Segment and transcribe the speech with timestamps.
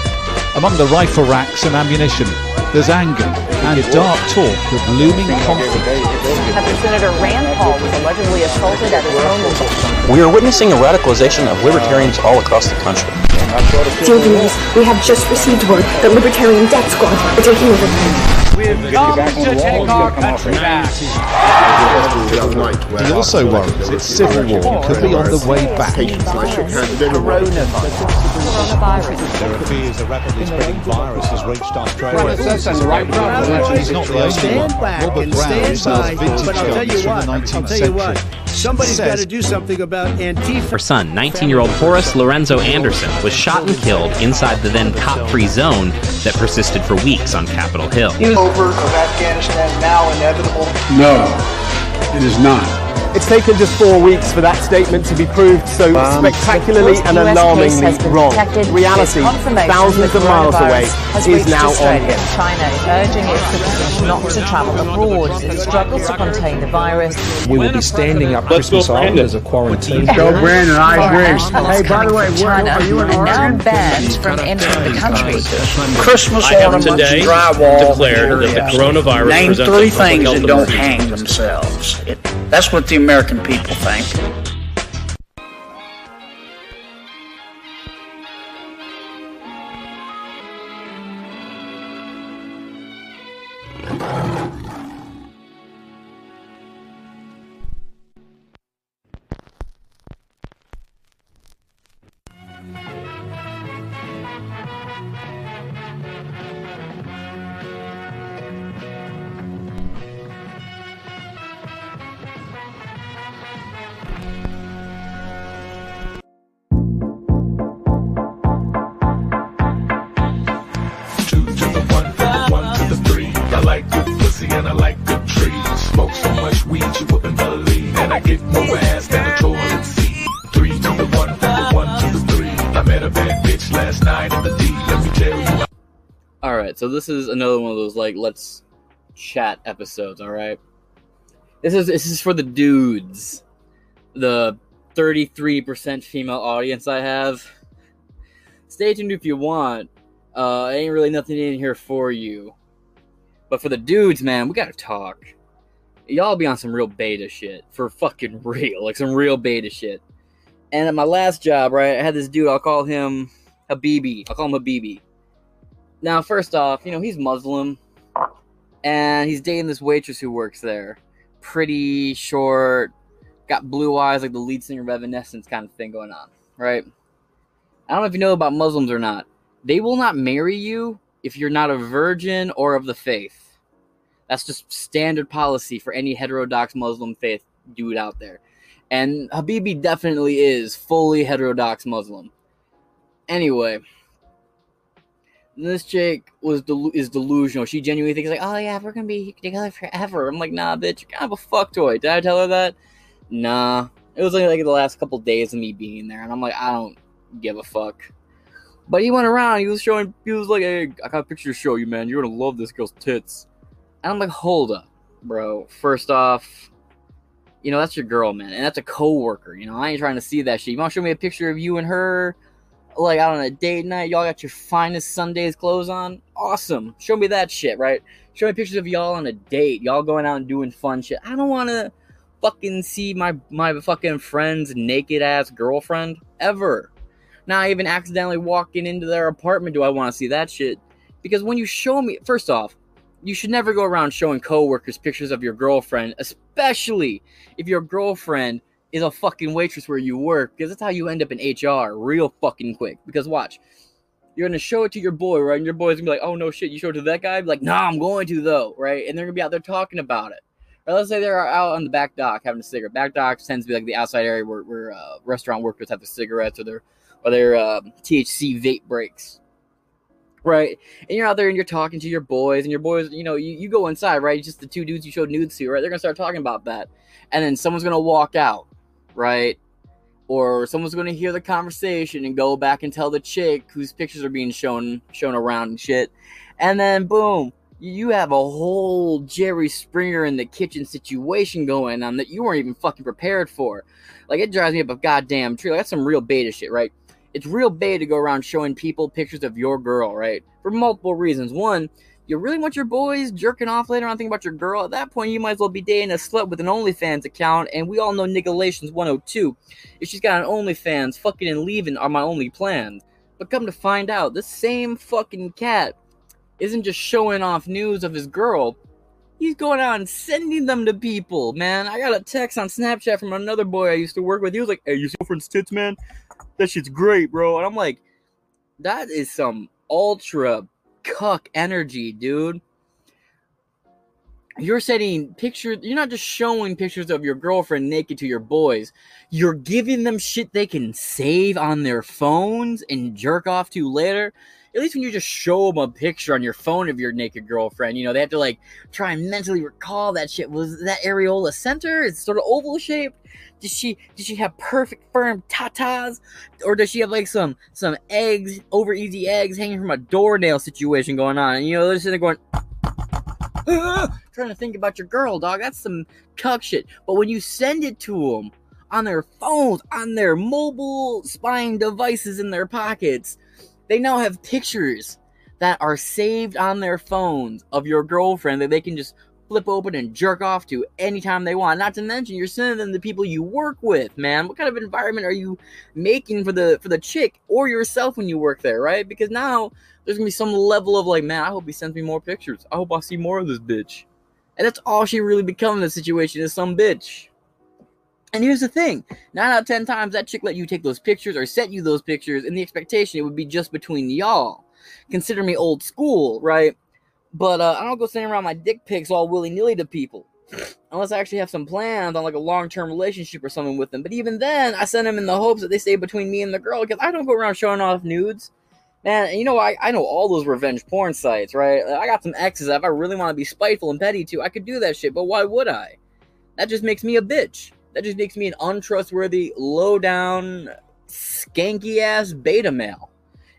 [0.56, 2.24] Among the rifle racks and ammunition,
[2.72, 3.28] there's anger
[3.68, 5.76] and dark talk of looming conflict.
[6.56, 10.80] After Senator Rand Paul was allegedly assaulted at his home in We are witnessing a
[10.80, 13.12] radicalization of libertarians all across the country.
[14.08, 18.43] Dear viewers, we have just received word that Libertarian Death Squad are taking over.
[18.56, 20.94] We've come to take our country back.
[23.04, 24.84] He also worries its civil war.
[24.84, 25.98] Could be on the way back.
[28.44, 32.36] There are fears a rapidly spreading virus has reached Australia.
[33.78, 34.72] He's not the only one.
[34.80, 38.44] Robert Brown sells vintage guns from the 19th century.
[38.48, 40.70] Somebody's got to do something about Antifa.
[40.70, 44.94] Her son, 19 year old Horace Lorenzo Anderson, was shot and killed inside the then
[44.94, 45.90] cop free zone
[46.24, 48.12] that persisted for weeks on Capitol Hill.
[48.12, 50.66] over of Afghanistan now inevitable?
[50.98, 51.26] No,
[52.16, 52.83] it is not.
[53.16, 57.18] It's taken just four weeks for that statement to be proved so Um, spectacularly and
[57.18, 58.34] alarmingly wrong.
[58.74, 60.84] Reality, thousands of miles away,
[61.18, 62.06] is reached now on Australia.
[62.08, 62.18] here.
[62.36, 66.68] China is urging its citizens not to travel abroad as it struggles to contain the
[66.68, 67.16] virus.
[67.48, 70.06] We will be standing up Christmas Island as a quarantine.
[70.16, 71.40] Go, Brandon, I agree.
[71.74, 74.40] Hey, by the way, coming from where- China are you in are now banned from
[74.40, 75.42] entering the country.
[75.98, 80.48] Christmas I have today declared that the coronavirus Name presents a three things health that
[80.48, 82.02] don't hang themselves.
[82.08, 82.18] It,
[82.50, 84.43] that's what the American people think.
[136.84, 138.64] So this is another one of those like let's
[139.16, 140.20] chat episodes.
[140.20, 140.60] All right,
[141.62, 143.46] this is this is for the dudes,
[144.16, 144.58] the
[144.94, 147.42] thirty three percent female audience I have.
[148.68, 149.90] Stay tuned if you want.
[150.36, 152.54] Uh, ain't really nothing in here for you,
[153.50, 155.24] but for the dudes, man, we gotta talk.
[156.10, 160.02] Y'all be on some real beta shit for fucking real, like some real beta shit.
[160.74, 162.50] And at my last job, right, I had this dude.
[162.50, 163.32] I'll call him
[163.70, 164.26] Habibi.
[164.28, 165.00] I'll call him Habibi.
[166.04, 167.78] Now, first off, you know, he's Muslim
[168.84, 170.98] and he's dating this waitress who works there.
[171.40, 172.92] Pretty short,
[173.48, 176.84] got blue eyes like the lead singer of Evanescence kind of thing going on, right?
[177.88, 179.26] I don't know if you know about Muslims or not.
[179.64, 183.58] They will not marry you if you're not a virgin or of the faith.
[184.28, 187.46] That's just standard policy for any heterodox Muslim faith
[187.76, 188.42] dude out there.
[188.92, 192.30] And Habibi definitely is fully heterodox Muslim.
[193.30, 193.80] Anyway,
[195.56, 197.66] this chick was del- is delusional.
[197.66, 200.28] She genuinely thinks like, oh yeah, we're gonna be together forever.
[200.28, 201.98] I'm like, nah, bitch, you're kind of a fuck toy.
[201.98, 202.76] Did I tell her that?
[203.30, 203.90] Nah.
[204.16, 206.54] It was like, like the last couple days of me being there, and I'm like,
[206.56, 206.98] I don't
[207.42, 208.04] give a fuck.
[208.88, 211.50] But he went around, he was showing, he was like, hey, I got a picture
[211.50, 212.10] to show you, man.
[212.10, 213.48] You're gonna love this girl's tits.
[214.04, 214.88] And I'm like, hold up,
[215.24, 215.66] bro.
[215.66, 216.70] First off,
[217.62, 218.52] you know, that's your girl, man.
[218.52, 219.56] And that's a coworker.
[219.56, 220.74] You know, I ain't trying to see that shit.
[220.74, 222.36] You wanna show me a picture of you and her,
[222.98, 226.22] like out on a date night, y'all got your finest Sunday's clothes on?
[226.36, 226.96] Awesome.
[227.00, 228.02] Show me that shit, right?
[228.34, 231.20] Show me pictures of y'all on a date, y'all going out and doing fun shit.
[231.24, 231.92] I don't wanna
[232.42, 236.92] fucking see my my fucking friend's naked ass girlfriend ever.
[237.48, 240.80] Not even accidentally walking into their apartment do I want to see that shit.
[241.22, 242.76] Because when you show me, first off,
[243.24, 247.22] you should never go around showing coworkers pictures of your girlfriend, especially
[247.58, 248.62] if your girlfriend
[248.94, 251.98] is a fucking waitress where you work, because that's how you end up in HR
[251.98, 253.00] real fucking quick.
[253.06, 253.60] Because watch,
[254.36, 255.58] you're gonna show it to your boy, right?
[255.58, 257.40] And your boy's gonna be like, "Oh no, shit, you showed it to that guy."
[257.42, 259.08] Like, "Nah, I'm going to though," right?
[259.08, 260.40] And they're gonna be out there talking about it.
[260.86, 262.94] Or let's say they're out on the back dock having a cigarette.
[262.94, 266.00] Back dock tends to be like the outside area where, where uh, restaurant workers have
[266.00, 266.84] their cigarettes or their
[267.24, 269.40] or their uh, THC vape breaks.
[270.46, 273.24] Right, and you're out there and you're talking to your boys, and your boys, you
[273.24, 274.44] know, you, you go inside, right?
[274.44, 275.80] Just the two dudes you showed nudes to, right?
[275.80, 276.90] They're gonna start talking about that,
[277.32, 278.68] and then someone's gonna walk out,
[279.16, 279.58] right?
[280.28, 284.24] Or someone's gonna hear the conversation and go back and tell the chick whose pictures
[284.24, 286.12] are being shown shown around and shit,
[286.60, 292.16] and then boom, you have a whole Jerry Springer in the kitchen situation going on
[292.18, 293.84] that you weren't even fucking prepared for.
[294.30, 295.72] Like it drives me up a goddamn tree.
[295.72, 296.94] Like that's some real beta shit, right?
[297.34, 300.44] It's real beta to go around showing people pictures of your girl, right?
[300.62, 301.52] For multiple reasons.
[301.52, 301.90] One,
[302.28, 304.86] you really want your boys jerking off later on thinking about your girl.
[304.86, 307.70] At that point, you might as well be dating a slut with an OnlyFans account.
[307.74, 309.56] And we all know Niggalations 102.
[310.00, 313.04] If she's got an OnlyFans, fucking and leaving are my only plans.
[313.38, 315.98] But come to find out, this same fucking cat
[316.60, 318.78] isn't just showing off news of his girl.
[319.40, 321.88] He's going and sending them to people, man.
[321.88, 324.54] I got a text on Snapchat from another boy I used to work with.
[324.54, 325.98] He was like, "Hey, you see friend's tits, man?
[326.56, 328.00] That shit's great, bro." And I'm like,
[328.80, 330.66] "That is some ultra
[331.04, 332.62] cuck energy, dude."
[334.60, 335.80] You're sending pictures.
[335.82, 338.94] You're not just showing pictures of your girlfriend naked to your boys.
[339.32, 344.32] You're giving them shit they can save on their phones and jerk off to later
[344.76, 347.48] at least when you just show them a picture on your phone of your naked
[347.48, 348.60] girlfriend, you know, they have to like
[348.92, 350.50] try and mentally recall that shit.
[350.50, 352.04] Was that areola center?
[352.04, 353.16] It's sort of oval shaped.
[353.60, 356.22] Did she did she have perfect firm tatas,
[356.66, 360.60] or does she have like some some eggs over easy eggs hanging from a doornail
[360.60, 361.58] situation going on?
[361.58, 365.62] And you know they're sitting there going, trying to think about your girl, dog.
[365.62, 366.88] That's some cuck shit.
[367.06, 368.52] But when you send it to them
[368.92, 373.38] on their phones, on their mobile spying devices in their pockets,
[373.94, 375.20] they now have pictures
[375.60, 379.14] that are saved on their phones of your girlfriend that they can just
[379.48, 381.78] flip open and jerk off to anytime they want.
[381.78, 384.48] Not to mention you're sending them the people you work with, man.
[384.48, 385.60] What kind of environment are you
[385.94, 389.08] making for the for the chick or yourself when you work there, right?
[389.08, 389.72] Because now
[390.06, 392.66] there's gonna be some level of like, man, I hope he sends me more pictures.
[392.72, 394.06] I hope I see more of this bitch.
[394.58, 397.28] And that's all she really become in the situation is some bitch.
[398.34, 401.00] And here's the thing: nine out of ten times that chick let you take those
[401.00, 404.66] pictures or sent you those pictures in the expectation it would be just between y'all.
[405.12, 406.76] Consider me old school, right?
[407.36, 410.26] But uh, I don't go sending around my dick pics all willy nilly to people,
[410.92, 413.92] unless I actually have some plans on like a long term relationship or something with
[413.92, 414.02] them.
[414.02, 416.52] But even then, I send them in the hopes that they stay between me and
[416.52, 418.52] the girl because I don't go around showing off nudes.
[419.06, 421.84] Man, you know, I, I know all those revenge porn sites, right?
[421.86, 422.70] I got some exes.
[422.70, 425.14] If I really want to be spiteful and petty too, I could do that shit.
[425.14, 425.98] But why would I?
[426.58, 430.70] That just makes me a bitch that just makes me an untrustworthy, low down,
[431.08, 433.10] skanky ass beta male.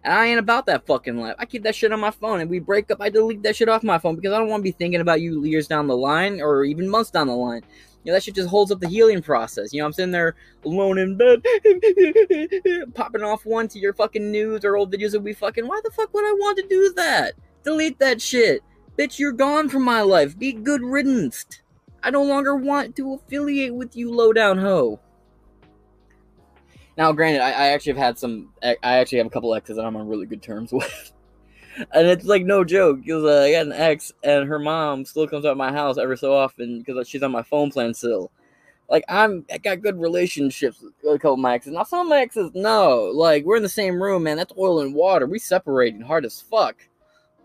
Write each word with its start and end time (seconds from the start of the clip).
And 0.03 0.13
I 0.13 0.27
ain't 0.27 0.39
about 0.39 0.67
that 0.67 0.87
fucking 0.87 1.17
life. 1.17 1.35
I 1.39 1.47
keep 1.47 1.63
that 1.63 1.75
shit 1.75 1.93
on 1.93 2.01
my 2.01 2.11
phone. 2.11 2.41
And 2.41 2.51
we 2.51 2.59
break 2.59 2.91
up, 2.91 3.01
I 3.01 3.09
delete 3.09 3.43
that 3.43 3.57
shit 3.57 3.71
off 3.71 3.83
my 3.83 3.99
phone 3.99 4.17
because 4.17 4.33
I 4.35 4.39
don't 4.39 4.49
want 4.49 4.61
to 4.61 4.65
be 4.65 4.73
thinking 4.73 5.01
about 5.01 5.23
you 5.23 5.43
years 5.45 5.67
down 5.67 5.87
the 5.87 5.97
line 5.97 6.43
or 6.43 6.65
even 6.65 6.91
months 6.91 7.11
down 7.11 7.27
the 7.27 7.35
line. 7.35 7.63
You 8.03 8.13
know, 8.13 8.17
that 8.17 8.23
shit 8.23 8.35
just 8.35 8.51
holds 8.51 8.71
up 8.71 8.81
the 8.81 8.89
healing 8.89 9.23
process. 9.23 9.73
You 9.73 9.81
know, 9.81 9.87
I'm 9.87 9.95
sitting 9.95 10.11
there 10.11 10.37
alone 10.63 10.99
in 10.99 11.17
bed, 11.17 11.43
popping 12.95 13.23
off 13.23 13.47
one 13.47 13.67
to 13.69 13.79
your 13.79 13.95
fucking 13.95 14.31
news 14.31 14.63
or 14.63 14.77
old 14.77 14.93
videos 14.93 15.13
that 15.13 15.21
we 15.21 15.33
fucking. 15.33 15.67
Why 15.67 15.81
the 15.83 15.91
fuck 15.91 16.13
would 16.13 16.27
I 16.27 16.33
want 16.33 16.59
to 16.59 16.67
do 16.69 16.93
that? 16.97 17.33
Delete 17.63 17.99
that 18.01 18.21
shit. 18.21 18.63
Bitch, 18.99 19.19
you're 19.19 19.33
gone 19.33 19.71
from 19.71 19.85
my 19.85 20.03
life. 20.03 20.39
Be 20.39 20.53
good 20.53 20.83
riddance. 20.83 21.47
I 22.05 22.11
no 22.11 22.23
longer 22.23 22.55
want 22.55 22.95
to 22.97 23.15
affiliate 23.15 23.75
with 23.75 23.97
you, 23.97 24.13
low 24.13 24.35
down 24.35 24.59
hoe. 24.59 25.01
Now, 26.99 27.13
granted, 27.13 27.41
I, 27.41 27.51
I, 27.51 27.67
actually 27.69 27.93
have 27.93 28.03
had 28.03 28.19
some. 28.19 28.51
I 28.63 28.77
actually 28.83 29.19
have 29.19 29.27
a 29.27 29.31
couple 29.31 29.55
exes 29.55 29.77
that 29.77 29.85
I'm 29.85 29.97
on 29.97 30.07
really 30.07 30.27
good 30.27 30.43
terms 30.43 30.71
with, 30.73 31.13
and 31.93 32.07
it's 32.07 32.27
like 32.27 32.45
no 32.45 32.63
joke 32.63 33.01
because 33.01 33.25
uh, 33.25 33.45
I 33.45 33.53
got 33.53 33.67
an 33.67 33.73
ex, 33.73 34.13
and 34.23 34.47
her 34.47 34.59
mom 34.59 35.07
still 35.07 35.27
comes 35.27 35.47
out 35.47 35.53
of 35.53 35.57
my 35.57 35.73
house 35.73 35.97
every 35.97 36.19
so 36.19 36.35
often 36.35 36.83
because 36.83 37.09
she's 37.09 37.23
on 37.23 37.33
my 37.33 37.43
phone 37.43 37.71
plan 37.71 37.95
still. 37.95 38.31
Like 38.91 39.05
I'm, 39.09 39.47
I 39.51 39.57
got 39.57 39.81
good 39.81 39.99
relationships 39.99 40.83
with 40.83 41.15
a 41.15 41.19
couple 41.19 41.35
of 41.35 41.41
my 41.41 41.55
exes. 41.55 41.73
Now 41.73 41.85
some 41.85 42.01
of 42.01 42.11
my 42.11 42.21
exes, 42.21 42.51
no, 42.55 43.11
like 43.15 43.45
we're 43.45 43.57
in 43.57 43.63
the 43.63 43.69
same 43.69 44.01
room, 44.01 44.25
man. 44.25 44.37
That's 44.37 44.53
oil 44.59 44.81
and 44.81 44.95
water. 44.95 45.27
We 45.27 45.39
separating 45.39 46.03
hard 46.03 46.27
as 46.27 46.43
fuck. 46.43 46.77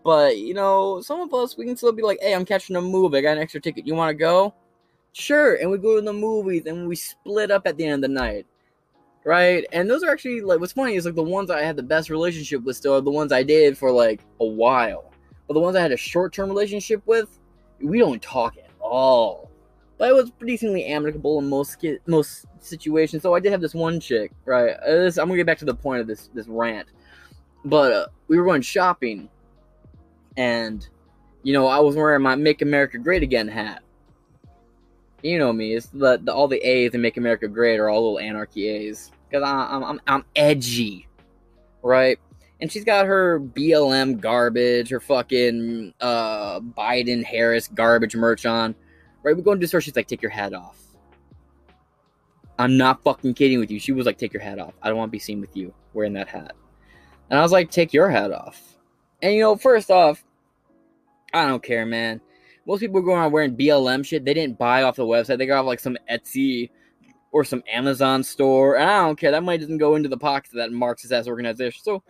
But 0.04 0.38
you 0.38 0.54
know, 0.54 1.00
some 1.02 1.20
of 1.20 1.32
us 1.34 1.56
we 1.56 1.66
can 1.66 1.76
still 1.76 1.92
be 1.92 2.02
like, 2.02 2.18
"Hey, 2.20 2.34
I'm 2.34 2.44
catching 2.44 2.76
a 2.76 2.80
movie. 2.80 3.18
I 3.18 3.20
got 3.20 3.36
an 3.36 3.42
extra 3.42 3.60
ticket. 3.60 3.86
You 3.86 3.94
want 3.94 4.10
to 4.10 4.14
go?" 4.14 4.54
Sure, 5.12 5.56
and 5.56 5.70
we 5.70 5.78
go 5.78 5.96
to 5.96 6.02
the 6.02 6.12
movies 6.12 6.66
and 6.66 6.88
we 6.88 6.96
split 6.96 7.50
up 7.50 7.66
at 7.66 7.76
the 7.76 7.84
end 7.84 8.04
of 8.04 8.10
the 8.10 8.14
night, 8.14 8.46
right? 9.24 9.66
And 9.72 9.90
those 9.90 10.02
are 10.02 10.10
actually 10.10 10.40
like 10.40 10.60
what's 10.60 10.72
funny 10.72 10.94
is 10.94 11.04
like 11.04 11.16
the 11.16 11.22
ones 11.22 11.50
I 11.50 11.62
had 11.62 11.76
the 11.76 11.82
best 11.82 12.10
relationship 12.10 12.62
with 12.64 12.76
still 12.76 12.94
are 12.94 13.00
the 13.00 13.10
ones 13.10 13.32
I 13.32 13.42
dated 13.42 13.76
for 13.78 13.90
like 13.92 14.20
a 14.40 14.46
while. 14.46 15.12
But 15.48 15.54
the 15.54 15.60
ones 15.60 15.76
I 15.76 15.80
had 15.82 15.92
a 15.92 15.96
short 15.96 16.32
term 16.32 16.48
relationship 16.48 17.02
with, 17.06 17.38
we 17.80 17.98
don't 17.98 18.22
talk 18.22 18.56
at 18.56 18.70
all. 18.80 19.50
but 19.98 20.08
it 20.08 20.14
was 20.14 20.30
pretty 20.30 20.54
decently 20.54 20.86
amicable 20.86 21.38
in 21.40 21.48
most 21.48 21.84
most 22.06 22.46
situations. 22.60 23.22
So 23.22 23.34
I 23.34 23.40
did 23.40 23.52
have 23.52 23.60
this 23.60 23.74
one 23.74 24.00
chick, 24.00 24.32
right? 24.46 24.70
Uh, 24.70 24.94
this, 25.04 25.18
I'm 25.18 25.26
gonna 25.28 25.36
get 25.36 25.46
back 25.46 25.58
to 25.58 25.64
the 25.66 25.74
point 25.74 26.00
of 26.00 26.06
this 26.06 26.30
this 26.34 26.46
rant, 26.48 26.88
but 27.64 27.92
uh, 27.92 28.06
we 28.28 28.38
were 28.38 28.44
going 28.44 28.62
shopping, 28.62 29.28
and 30.40 30.88
you 31.42 31.52
know 31.52 31.66
I 31.66 31.78
was 31.78 31.94
wearing 31.94 32.22
my 32.22 32.34
"Make 32.34 32.62
America 32.62 32.98
Great 32.98 33.22
Again" 33.22 33.46
hat. 33.46 33.82
You 35.22 35.38
know 35.38 35.52
me, 35.52 35.74
it's 35.74 35.86
the, 35.88 36.18
the 36.22 36.32
all 36.32 36.48
the 36.48 36.58
A's 36.66 36.94
in 36.94 37.02
"Make 37.02 37.18
America 37.18 37.46
Great" 37.46 37.78
are 37.78 37.90
all 37.90 38.02
little 38.02 38.18
anarchy 38.18 38.66
A's 38.66 39.12
because 39.28 39.42
I'm 39.44 39.84
I'm 39.84 40.00
I'm 40.06 40.24
edgy, 40.34 41.06
right? 41.82 42.18
and 42.60 42.70
she's 42.70 42.84
got 42.84 43.06
her 43.06 43.40
BLM 43.40 44.20
garbage, 44.20 44.90
her 44.90 45.00
fucking 45.00 45.94
uh, 46.00 46.60
Biden 46.60 47.24
Harris 47.24 47.68
garbage 47.68 48.14
merch 48.14 48.44
on. 48.44 48.74
Right, 49.22 49.36
we 49.36 49.42
go 49.42 49.52
into 49.52 49.64
the 49.64 49.68
store. 49.68 49.80
She's 49.80 49.96
like, 49.96 50.06
"Take 50.06 50.22
your 50.22 50.30
hat 50.30 50.54
off." 50.54 50.78
I'm 52.58 52.76
not 52.76 53.02
fucking 53.02 53.34
kidding 53.34 53.58
with 53.58 53.70
you. 53.70 53.78
She 53.78 53.92
was 53.92 54.06
like, 54.06 54.18
"Take 54.18 54.32
your 54.32 54.42
hat 54.42 54.58
off. 54.58 54.74
I 54.82 54.88
don't 54.88 54.98
want 54.98 55.08
to 55.08 55.12
be 55.12 55.18
seen 55.18 55.40
with 55.40 55.56
you 55.56 55.74
wearing 55.94 56.14
that 56.14 56.28
hat." 56.28 56.54
And 57.28 57.38
I 57.38 57.42
was 57.42 57.52
like, 57.52 57.70
"Take 57.70 57.92
your 57.92 58.08
hat 58.08 58.32
off." 58.32 58.76
And 59.22 59.34
you 59.34 59.40
know, 59.40 59.56
first 59.56 59.90
off, 59.90 60.24
I 61.32 61.46
don't 61.46 61.62
care, 61.62 61.86
man. 61.86 62.20
Most 62.66 62.80
people 62.80 63.02
going 63.02 63.18
around 63.18 63.32
wearing 63.32 63.56
BLM 63.56 64.04
shit. 64.04 64.24
They 64.24 64.34
didn't 64.34 64.58
buy 64.58 64.82
off 64.82 64.96
the 64.96 65.04
website. 65.04 65.38
They 65.38 65.46
got 65.46 65.60
off 65.60 65.66
like 65.66 65.80
some 65.80 65.96
Etsy 66.10 66.70
or 67.32 67.44
some 67.44 67.62
Amazon 67.72 68.22
store. 68.22 68.76
And 68.76 68.88
I 68.88 69.06
don't 69.06 69.18
care. 69.18 69.30
That 69.30 69.42
money 69.42 69.58
doesn't 69.58 69.78
go 69.78 69.94
into 69.94 70.08
the 70.08 70.18
pockets 70.18 70.52
of 70.52 70.58
that 70.58 70.72
Marxist 70.72 71.12
ass 71.12 71.26
organization. 71.26 71.82
So, 71.82 72.02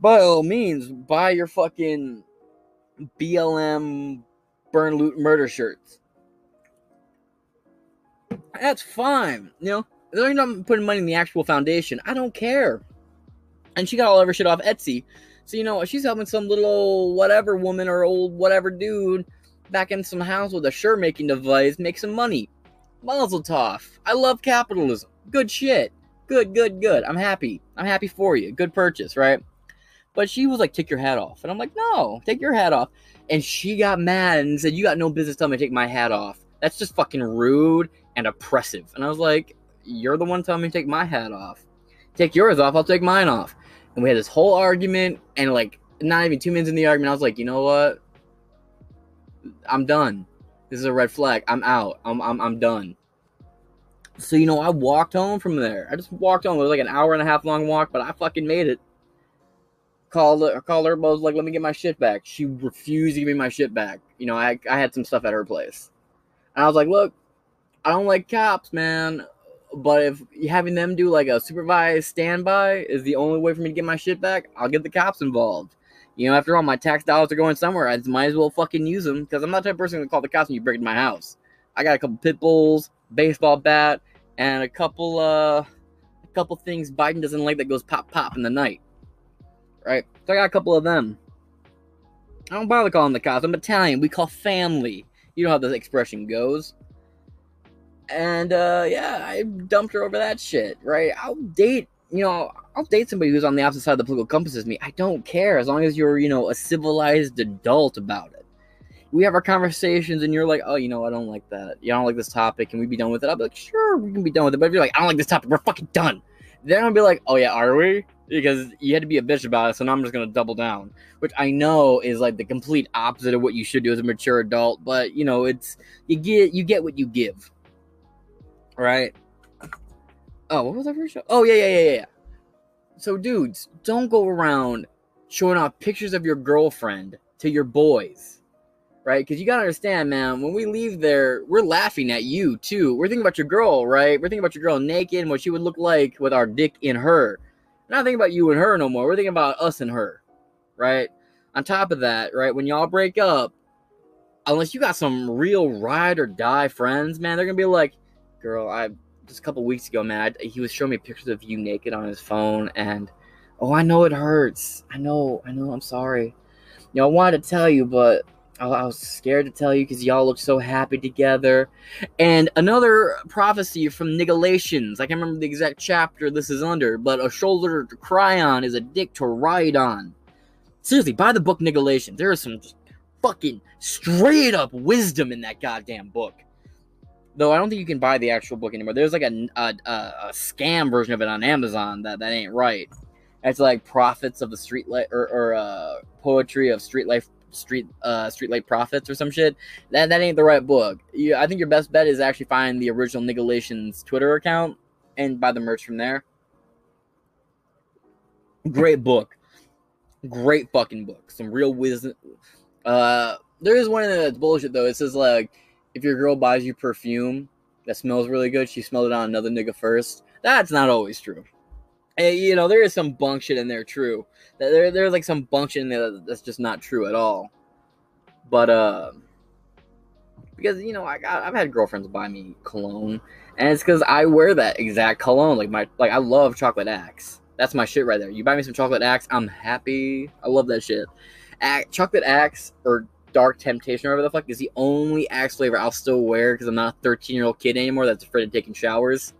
by 0.00 0.20
all 0.20 0.42
means, 0.42 0.88
buy 0.88 1.30
your 1.30 1.46
fucking 1.46 2.24
BLM 3.20 4.22
burn, 4.72 4.96
loot, 4.96 5.18
murder 5.18 5.48
shirts. 5.48 6.00
That's 8.60 8.82
fine. 8.82 9.50
You 9.60 9.70
know, 9.70 9.86
they're 10.12 10.34
not 10.34 10.66
putting 10.66 10.84
money 10.84 10.98
in 10.98 11.06
the 11.06 11.14
actual 11.14 11.44
foundation. 11.44 12.00
I 12.04 12.14
don't 12.14 12.34
care. 12.34 12.82
And 13.76 13.88
she 13.88 13.96
got 13.96 14.08
all 14.08 14.20
of 14.20 14.26
her 14.26 14.34
shit 14.34 14.46
off 14.46 14.60
Etsy. 14.62 15.04
So, 15.46 15.56
you 15.56 15.64
know, 15.64 15.84
she's 15.84 16.04
helping 16.04 16.26
some 16.26 16.48
little 16.48 17.14
whatever 17.14 17.56
woman 17.56 17.88
or 17.88 18.04
old 18.04 18.32
whatever 18.32 18.70
dude 18.70 19.26
back 19.70 19.90
in 19.90 20.02
some 20.02 20.20
house 20.20 20.52
with 20.52 20.66
a 20.66 20.70
shirt 20.70 21.00
making 21.00 21.26
device 21.26 21.78
make 21.78 21.98
some 21.98 22.12
money. 22.12 22.48
Mazel 23.02 23.42
tov. 23.42 23.86
I 24.06 24.14
love 24.14 24.40
capitalism. 24.40 25.10
Good 25.30 25.50
shit. 25.50 25.92
Good, 26.26 26.54
good, 26.54 26.80
good. 26.80 27.04
I'm 27.04 27.16
happy. 27.16 27.60
I'm 27.76 27.84
happy 27.84 28.08
for 28.08 28.36
you. 28.36 28.52
Good 28.52 28.72
purchase, 28.72 29.16
right? 29.16 29.42
But 30.14 30.30
she 30.30 30.46
was 30.46 30.58
like, 30.58 30.72
take 30.72 30.88
your 30.88 30.98
hat 30.98 31.18
off. 31.18 31.42
And 31.42 31.50
I'm 31.50 31.58
like, 31.58 31.72
no, 31.76 32.22
take 32.24 32.40
your 32.40 32.54
hat 32.54 32.72
off. 32.72 32.88
And 33.28 33.44
she 33.44 33.76
got 33.76 33.98
mad 33.98 34.38
and 34.38 34.58
said, 34.58 34.72
you 34.74 34.84
got 34.84 34.96
no 34.96 35.10
business 35.10 35.36
telling 35.36 35.50
me 35.50 35.56
to 35.58 35.64
take 35.64 35.72
my 35.72 35.86
hat 35.86 36.12
off. 36.12 36.38
That's 36.60 36.78
just 36.78 36.94
fucking 36.94 37.22
rude 37.22 37.90
and 38.16 38.26
oppressive. 38.26 38.90
And 38.94 39.04
I 39.04 39.08
was 39.08 39.18
like, 39.18 39.56
you're 39.84 40.16
the 40.16 40.24
one 40.24 40.42
telling 40.42 40.62
me 40.62 40.68
to 40.68 40.72
take 40.72 40.86
my 40.86 41.04
hat 41.04 41.32
off. 41.32 41.64
Take 42.16 42.34
yours 42.34 42.58
off, 42.58 42.74
I'll 42.76 42.84
take 42.84 43.02
mine 43.02 43.28
off. 43.28 43.54
And 43.94 44.02
we 44.02 44.08
had 44.08 44.18
this 44.18 44.28
whole 44.28 44.54
argument, 44.54 45.20
and 45.36 45.52
like, 45.52 45.78
not 46.00 46.24
even 46.24 46.38
two 46.38 46.50
minutes 46.50 46.68
in 46.68 46.74
the 46.74 46.86
argument, 46.86 47.10
I 47.10 47.12
was 47.12 47.22
like, 47.22 47.38
you 47.38 47.44
know 47.44 47.62
what? 47.62 48.00
I'm 49.68 49.86
done. 49.86 50.26
This 50.70 50.80
is 50.80 50.86
a 50.86 50.92
red 50.92 51.10
flag. 51.10 51.44
I'm 51.46 51.62
out. 51.62 52.00
I'm 52.04 52.20
I'm 52.20 52.40
I'm 52.40 52.58
done. 52.58 52.96
So 54.18 54.36
you 54.36 54.46
know, 54.46 54.60
I 54.60 54.70
walked 54.70 55.12
home 55.12 55.38
from 55.38 55.56
there. 55.56 55.88
I 55.90 55.96
just 55.96 56.12
walked 56.12 56.46
home. 56.46 56.58
It 56.58 56.62
was 56.62 56.70
like 56.70 56.80
an 56.80 56.88
hour 56.88 57.12
and 57.12 57.22
a 57.22 57.24
half 57.24 57.44
long 57.44 57.66
walk, 57.66 57.90
but 57.92 58.00
I 58.00 58.12
fucking 58.12 58.46
made 58.46 58.66
it. 58.66 58.80
Called 60.10 60.42
her, 60.42 60.60
called 60.60 60.86
her, 60.86 60.96
but 60.96 61.08
I 61.08 61.10
was 61.10 61.20
like, 61.20 61.34
"Let 61.34 61.44
me 61.44 61.50
get 61.50 61.62
my 61.62 61.72
shit 61.72 61.98
back." 61.98 62.22
She 62.24 62.46
refused 62.46 63.14
to 63.14 63.20
give 63.20 63.26
me 63.26 63.34
my 63.34 63.48
shit 63.48 63.74
back. 63.74 64.00
You 64.18 64.26
know, 64.26 64.36
I 64.36 64.58
I 64.70 64.78
had 64.78 64.94
some 64.94 65.04
stuff 65.04 65.24
at 65.24 65.32
her 65.32 65.44
place, 65.44 65.90
and 66.54 66.64
I 66.64 66.66
was 66.66 66.76
like, 66.76 66.88
"Look, 66.88 67.12
I 67.84 67.90
don't 67.90 68.06
like 68.06 68.28
cops, 68.28 68.72
man, 68.72 69.26
but 69.76 70.02
if 70.02 70.22
having 70.48 70.74
them 70.74 70.96
do 70.96 71.08
like 71.08 71.28
a 71.28 71.40
supervised 71.40 72.08
standby 72.08 72.86
is 72.88 73.02
the 73.02 73.16
only 73.16 73.38
way 73.38 73.54
for 73.54 73.60
me 73.60 73.70
to 73.70 73.74
get 73.74 73.84
my 73.84 73.96
shit 73.96 74.20
back, 74.20 74.48
I'll 74.56 74.68
get 74.68 74.82
the 74.82 74.90
cops 74.90 75.20
involved." 75.20 75.74
You 76.16 76.30
know, 76.30 76.36
after 76.36 76.56
all, 76.56 76.62
my 76.62 76.76
tax 76.76 77.02
dollars 77.02 77.32
are 77.32 77.36
going 77.36 77.56
somewhere. 77.56 77.88
I 77.88 77.96
might 78.04 78.26
as 78.26 78.36
well 78.36 78.50
fucking 78.50 78.86
use 78.86 79.04
them 79.04 79.24
because 79.24 79.42
I'm 79.42 79.50
not 79.50 79.64
the 79.64 79.70
type 79.70 79.74
of 79.74 79.78
person 79.78 80.00
to 80.00 80.06
call 80.06 80.20
the 80.20 80.28
cops 80.28 80.48
when 80.48 80.54
you 80.54 80.60
break 80.60 80.76
into 80.76 80.84
my 80.84 80.94
house. 80.94 81.36
I 81.76 81.82
got 81.82 81.96
a 81.96 81.98
couple 81.98 82.18
pit 82.18 82.38
bulls, 82.38 82.90
baseball 83.14 83.56
bat, 83.56 84.00
and 84.38 84.62
a 84.62 84.68
couple 84.68 85.18
uh, 85.18 85.60
a 85.62 86.34
couple 86.34 86.56
things 86.56 86.90
Biden 86.90 87.20
doesn't 87.20 87.44
like 87.44 87.56
that 87.58 87.68
goes 87.68 87.82
pop 87.82 88.10
pop 88.10 88.36
in 88.36 88.42
the 88.42 88.50
night. 88.50 88.80
Right? 89.84 90.04
So 90.26 90.32
I 90.32 90.36
got 90.36 90.44
a 90.44 90.50
couple 90.50 90.74
of 90.74 90.84
them. 90.84 91.18
I 92.50 92.54
don't 92.54 92.68
bother 92.68 92.90
calling 92.90 93.12
the 93.12 93.20
cops. 93.20 93.44
I'm 93.44 93.54
Italian. 93.54 94.00
We 94.00 94.08
call 94.08 94.26
family. 94.26 95.04
You 95.34 95.44
know 95.44 95.50
how 95.50 95.58
the 95.58 95.72
expression 95.72 96.26
goes. 96.26 96.74
And 98.08 98.52
uh, 98.52 98.84
yeah, 98.88 99.24
I 99.26 99.42
dumped 99.42 99.92
her 99.94 100.02
over 100.02 100.18
that 100.18 100.38
shit. 100.40 100.78
Right? 100.82 101.12
I'll 101.16 101.34
date 101.34 101.88
you 102.14 102.22
know, 102.22 102.52
I'll 102.76 102.84
date 102.84 103.10
somebody 103.10 103.32
who's 103.32 103.42
on 103.42 103.56
the 103.56 103.62
opposite 103.62 103.80
side 103.80 103.92
of 103.92 103.98
the 103.98 104.04
political 104.04 104.26
compass 104.26 104.54
as 104.54 104.66
me. 104.66 104.78
I 104.80 104.92
don't 104.92 105.24
care 105.24 105.58
as 105.58 105.66
long 105.66 105.84
as 105.84 105.96
you're, 105.96 106.18
you 106.18 106.28
know, 106.28 106.48
a 106.48 106.54
civilized 106.54 107.40
adult 107.40 107.96
about 107.96 108.32
it. 108.34 108.46
We 109.10 109.24
have 109.24 109.34
our 109.34 109.42
conversations, 109.42 110.22
and 110.22 110.32
you're 110.32 110.46
like, 110.46 110.60
oh, 110.64 110.76
you 110.76 110.88
know, 110.88 111.04
I 111.04 111.10
don't 111.10 111.26
like 111.26 111.48
that. 111.50 111.78
You 111.80 111.92
don't 111.92 112.04
like 112.04 112.14
this 112.14 112.28
topic, 112.28 112.72
and 112.72 112.80
we 112.80 112.86
be 112.86 112.96
done 112.96 113.10
with 113.10 113.24
it. 113.24 113.28
I'll 113.28 113.36
be 113.36 113.42
like, 113.42 113.56
sure, 113.56 113.96
we 113.96 114.12
can 114.12 114.22
be 114.22 114.30
done 114.30 114.44
with 114.44 114.54
it. 114.54 114.58
But 114.58 114.66
if 114.66 114.72
you're 114.72 114.82
like, 114.82 114.92
I 114.94 115.00
don't 115.00 115.08
like 115.08 115.16
this 115.16 115.26
topic, 115.26 115.50
we're 115.50 115.58
fucking 115.58 115.88
done. 115.92 116.22
Then 116.62 116.84
I'll 116.84 116.92
be 116.92 117.00
like, 117.00 117.20
oh 117.26 117.34
yeah, 117.34 117.52
are 117.52 117.74
we? 117.74 118.04
Because 118.28 118.70
you 118.78 118.94
had 118.94 119.02
to 119.02 119.08
be 119.08 119.18
a 119.18 119.22
bitch 119.22 119.44
about 119.44 119.70
it, 119.70 119.76
so 119.76 119.84
now 119.84 119.92
I'm 119.92 120.02
just 120.02 120.12
gonna 120.12 120.26
double 120.26 120.54
down. 120.54 120.92
Which 121.18 121.32
I 121.36 121.50
know 121.50 122.00
is 122.00 122.20
like 122.20 122.36
the 122.36 122.44
complete 122.44 122.88
opposite 122.94 123.34
of 123.34 123.42
what 123.42 123.54
you 123.54 123.64
should 123.64 123.82
do 123.82 123.92
as 123.92 123.98
a 123.98 124.02
mature 124.02 124.40
adult. 124.40 124.82
But 124.84 125.14
you 125.14 125.24
know, 125.24 125.44
it's 125.44 125.76
you 126.06 126.16
get 126.16 126.54
you 126.54 126.64
get 126.64 126.82
what 126.82 126.96
you 126.96 127.06
give, 127.06 127.50
right? 128.76 129.14
Oh, 130.50 130.62
what 130.64 130.74
was 130.74 130.84
that 130.86 130.94
first 130.94 131.14
show? 131.14 131.22
Oh 131.28 131.44
yeah, 131.44 131.54
yeah, 131.54 131.78
yeah, 131.78 131.92
yeah. 131.92 132.04
So 132.96 133.16
dudes, 133.16 133.68
don't 133.82 134.08
go 134.08 134.28
around 134.28 134.86
showing 135.28 135.58
off 135.58 135.78
pictures 135.80 136.14
of 136.14 136.24
your 136.24 136.36
girlfriend 136.36 137.16
to 137.38 137.50
your 137.50 137.64
boys. 137.64 138.40
Right? 139.04 139.26
Because 139.26 139.38
you 139.38 139.46
gotta 139.46 139.60
understand, 139.60 140.08
man, 140.08 140.40
when 140.40 140.54
we 140.54 140.64
leave 140.64 141.00
there, 141.00 141.42
we're 141.46 141.62
laughing 141.62 142.10
at 142.10 142.24
you 142.24 142.56
too. 142.58 142.96
We're 142.96 143.08
thinking 143.08 143.20
about 143.20 143.36
your 143.36 143.46
girl, 143.46 143.86
right? 143.86 144.18
We're 144.18 144.28
thinking 144.28 144.38
about 144.38 144.54
your 144.54 144.62
girl 144.62 144.78
naked 144.78 145.20
and 145.20 145.30
what 145.30 145.42
she 145.42 145.50
would 145.50 145.60
look 145.60 145.76
like 145.76 146.18
with 146.20 146.32
our 146.32 146.46
dick 146.46 146.76
in 146.80 146.96
her. 146.96 147.38
We're 147.88 147.96
not 147.96 148.04
thinking 148.04 148.20
about 148.20 148.32
you 148.32 148.50
and 148.50 148.58
her 148.58 148.78
no 148.78 148.88
more. 148.88 149.06
We're 149.06 149.16
thinking 149.16 149.28
about 149.28 149.60
us 149.60 149.82
and 149.82 149.90
her. 149.90 150.22
Right? 150.76 151.10
On 151.54 151.62
top 151.62 151.92
of 151.92 152.00
that, 152.00 152.34
right, 152.34 152.54
when 152.54 152.66
y'all 152.66 152.86
break 152.86 153.18
up, 153.18 153.52
unless 154.46 154.74
you 154.74 154.80
got 154.80 154.96
some 154.96 155.30
real 155.30 155.70
ride 155.70 156.18
or 156.18 156.26
die 156.26 156.68
friends, 156.68 157.20
man, 157.20 157.36
they're 157.36 157.46
gonna 157.46 157.56
be 157.56 157.64
like, 157.64 157.94
girl, 158.44 158.68
I 158.68 158.90
just 159.26 159.40
a 159.40 159.42
couple 159.42 159.64
weeks 159.64 159.88
ago, 159.88 160.04
man, 160.04 160.20
I, 160.20 160.44
he 160.44 160.60
was 160.60 160.70
showing 160.70 160.90
me 160.90 160.98
pictures 160.98 161.28
of 161.28 161.42
you 161.42 161.56
naked 161.56 161.94
on 161.94 162.06
his 162.06 162.20
phone, 162.20 162.70
and 162.76 163.10
oh, 163.58 163.72
I 163.72 163.82
know 163.82 164.04
it 164.04 164.12
hurts. 164.12 164.84
I 164.92 164.98
know, 164.98 165.42
I 165.46 165.52
know. 165.52 165.72
I'm 165.72 165.80
sorry. 165.80 166.34
You 166.92 167.00
know, 167.00 167.06
I 167.06 167.10
wanted 167.10 167.42
to 167.42 167.48
tell 167.48 167.70
you, 167.70 167.86
but 167.86 168.22
I, 168.60 168.66
I 168.66 168.84
was 168.84 168.98
scared 168.98 169.46
to 169.46 169.50
tell 169.50 169.74
you 169.74 169.86
because 169.86 170.04
y'all 170.04 170.26
look 170.26 170.36
so 170.36 170.58
happy 170.58 170.98
together. 170.98 171.70
And 172.18 172.50
another 172.56 173.16
prophecy 173.30 173.88
from 173.88 174.18
Nigalations. 174.18 175.00
I 175.00 175.06
can't 175.06 175.18
remember 175.20 175.40
the 175.40 175.46
exact 175.46 175.80
chapter 175.80 176.30
this 176.30 176.50
is 176.50 176.62
under, 176.62 176.98
but 176.98 177.24
a 177.24 177.30
shoulder 177.30 177.84
to 177.84 177.96
cry 177.96 178.42
on 178.42 178.62
is 178.62 178.74
a 178.74 178.80
dick 178.80 179.14
to 179.14 179.26
ride 179.26 179.74
on. 179.74 180.14
Seriously, 180.82 181.12
buy 181.12 181.32
the 181.32 181.40
book 181.40 181.60
Nigalations. 181.60 182.18
There 182.18 182.30
is 182.30 182.42
some 182.42 182.60
fucking 183.22 183.62
straight 183.78 184.54
up 184.54 184.70
wisdom 184.74 185.32
in 185.32 185.40
that 185.40 185.62
goddamn 185.62 186.08
book. 186.08 186.34
Though 187.36 187.52
I 187.52 187.58
don't 187.58 187.68
think 187.68 187.80
you 187.80 187.86
can 187.86 187.98
buy 187.98 188.18
the 188.18 188.30
actual 188.30 188.56
book 188.56 188.74
anymore. 188.74 188.94
There's 188.94 189.12
like 189.12 189.22
a, 189.22 189.48
a, 189.56 189.74
a 189.86 190.28
scam 190.30 190.90
version 190.90 191.14
of 191.14 191.20
it 191.20 191.28
on 191.28 191.42
Amazon 191.42 192.02
that, 192.02 192.20
that 192.20 192.32
ain't 192.32 192.52
right. 192.52 192.88
It's 193.42 193.58
like 193.58 193.84
prophets 193.84 194.40
of 194.40 194.50
the 194.50 194.56
street 194.56 194.88
light 194.88 195.08
or, 195.10 195.28
or 195.28 195.54
uh, 195.54 195.96
poetry 196.22 196.70
of 196.70 196.80
street 196.80 197.06
life 197.06 197.28
street 197.50 197.86
uh 198.02 198.28
street 198.30 198.50
light 198.50 198.66
prophets 198.66 199.08
or 199.08 199.14
some 199.14 199.30
shit. 199.30 199.56
That 199.90 200.08
that 200.08 200.20
ain't 200.20 200.36
the 200.36 200.44
right 200.44 200.64
book. 200.66 201.00
You, 201.12 201.36
I 201.36 201.46
think 201.46 201.58
your 201.58 201.68
best 201.68 201.92
bet 201.92 202.06
is 202.06 202.20
actually 202.20 202.46
find 202.46 202.80
the 202.80 202.90
original 202.90 203.22
Nigalations 203.22 204.04
Twitter 204.04 204.34
account 204.34 204.76
and 205.16 205.40
buy 205.40 205.52
the 205.52 205.60
merch 205.60 205.84
from 205.84 205.96
there. 205.96 206.24
Great 208.70 209.04
book. 209.04 209.36
Great 210.28 210.70
fucking 210.72 211.04
book. 211.04 211.30
Some 211.30 211.52
real 211.52 211.74
wisdom. 211.74 212.14
Uh, 212.84 213.36
there 213.60 213.76
is 213.76 213.88
one 213.88 214.04
that's 214.04 214.38
bullshit 214.38 214.72
though. 214.72 214.86
It 214.86 214.96
says 214.96 215.14
like 215.14 215.50
if 215.94 216.04
your 216.04 216.16
girl 216.16 216.36
buys 216.36 216.64
you 216.64 216.74
perfume 216.74 217.48
that 217.86 217.96
smells 217.96 218.28
really 218.28 218.50
good, 218.50 218.68
she 218.68 218.82
smelled 218.82 219.06
it 219.06 219.12
on 219.12 219.28
another 219.28 219.50
nigga 219.50 219.74
first. 219.74 220.24
That's 220.42 220.70
not 220.70 220.88
always 220.88 221.20
true. 221.20 221.44
And, 222.16 222.36
you 222.36 222.54
know, 222.54 222.68
there 222.68 222.82
is 222.82 222.92
some 222.92 223.12
bunk 223.12 223.42
shit 223.42 223.58
in 223.58 223.66
there, 223.66 223.84
true. 223.84 224.26
There, 224.58 224.90
there's 224.90 225.12
like 225.12 225.24
some 225.24 225.42
bunk 225.42 225.72
shit 225.72 225.82
in 225.82 225.88
there 225.88 226.20
that's 226.26 226.42
just 226.42 226.60
not 226.60 226.80
true 226.80 227.08
at 227.08 227.14
all. 227.14 227.50
But, 228.50 228.70
uh, 228.70 229.12
because, 230.56 230.80
you 230.80 230.92
know, 230.92 231.04
I 231.04 231.18
got, 231.18 231.42
I've 231.42 231.54
had 231.54 231.72
girlfriends 231.72 232.06
buy 232.06 232.28
me 232.28 232.54
cologne, 232.62 233.20
and 233.58 233.68
it's 233.68 233.82
because 233.82 234.02
I 234.02 234.26
wear 234.26 234.54
that 234.54 234.78
exact 234.78 235.20
cologne. 235.20 235.58
Like, 235.58 235.70
my, 235.70 235.88
like, 235.98 236.12
I 236.12 236.18
love 236.18 236.54
chocolate 236.54 236.86
axe. 236.86 237.40
That's 237.56 237.74
my 237.74 237.84
shit 237.84 238.06
right 238.06 238.20
there. 238.20 238.30
You 238.30 238.44
buy 238.44 238.54
me 238.54 238.62
some 238.62 238.74
chocolate 238.74 239.02
axe, 239.02 239.26
I'm 239.30 239.48
happy. 239.48 240.30
I 240.42 240.48
love 240.48 240.66
that 240.68 240.82
shit. 240.82 241.06
Axe, 241.60 241.88
chocolate 241.90 242.24
axe 242.24 242.72
or 242.84 243.06
Dark 243.34 243.58
Temptation 243.58 244.08
or 244.08 244.12
whatever 244.12 244.22
the 244.22 244.30
fuck 244.30 244.48
is 244.48 244.58
the 244.58 244.70
only 244.76 245.28
Axe 245.28 245.56
flavor 245.56 245.78
I'll 245.78 245.90
still 245.90 246.22
wear 246.22 246.54
because 246.54 246.68
I'm 246.68 246.74
not 246.74 246.94
a 246.94 247.02
13 247.02 247.36
year 247.36 247.44
old 247.44 247.58
kid 247.58 247.76
anymore 247.76 248.06
that's 248.06 248.24
afraid 248.24 248.44
of 248.44 248.52
taking 248.52 248.72
showers. 248.72 249.34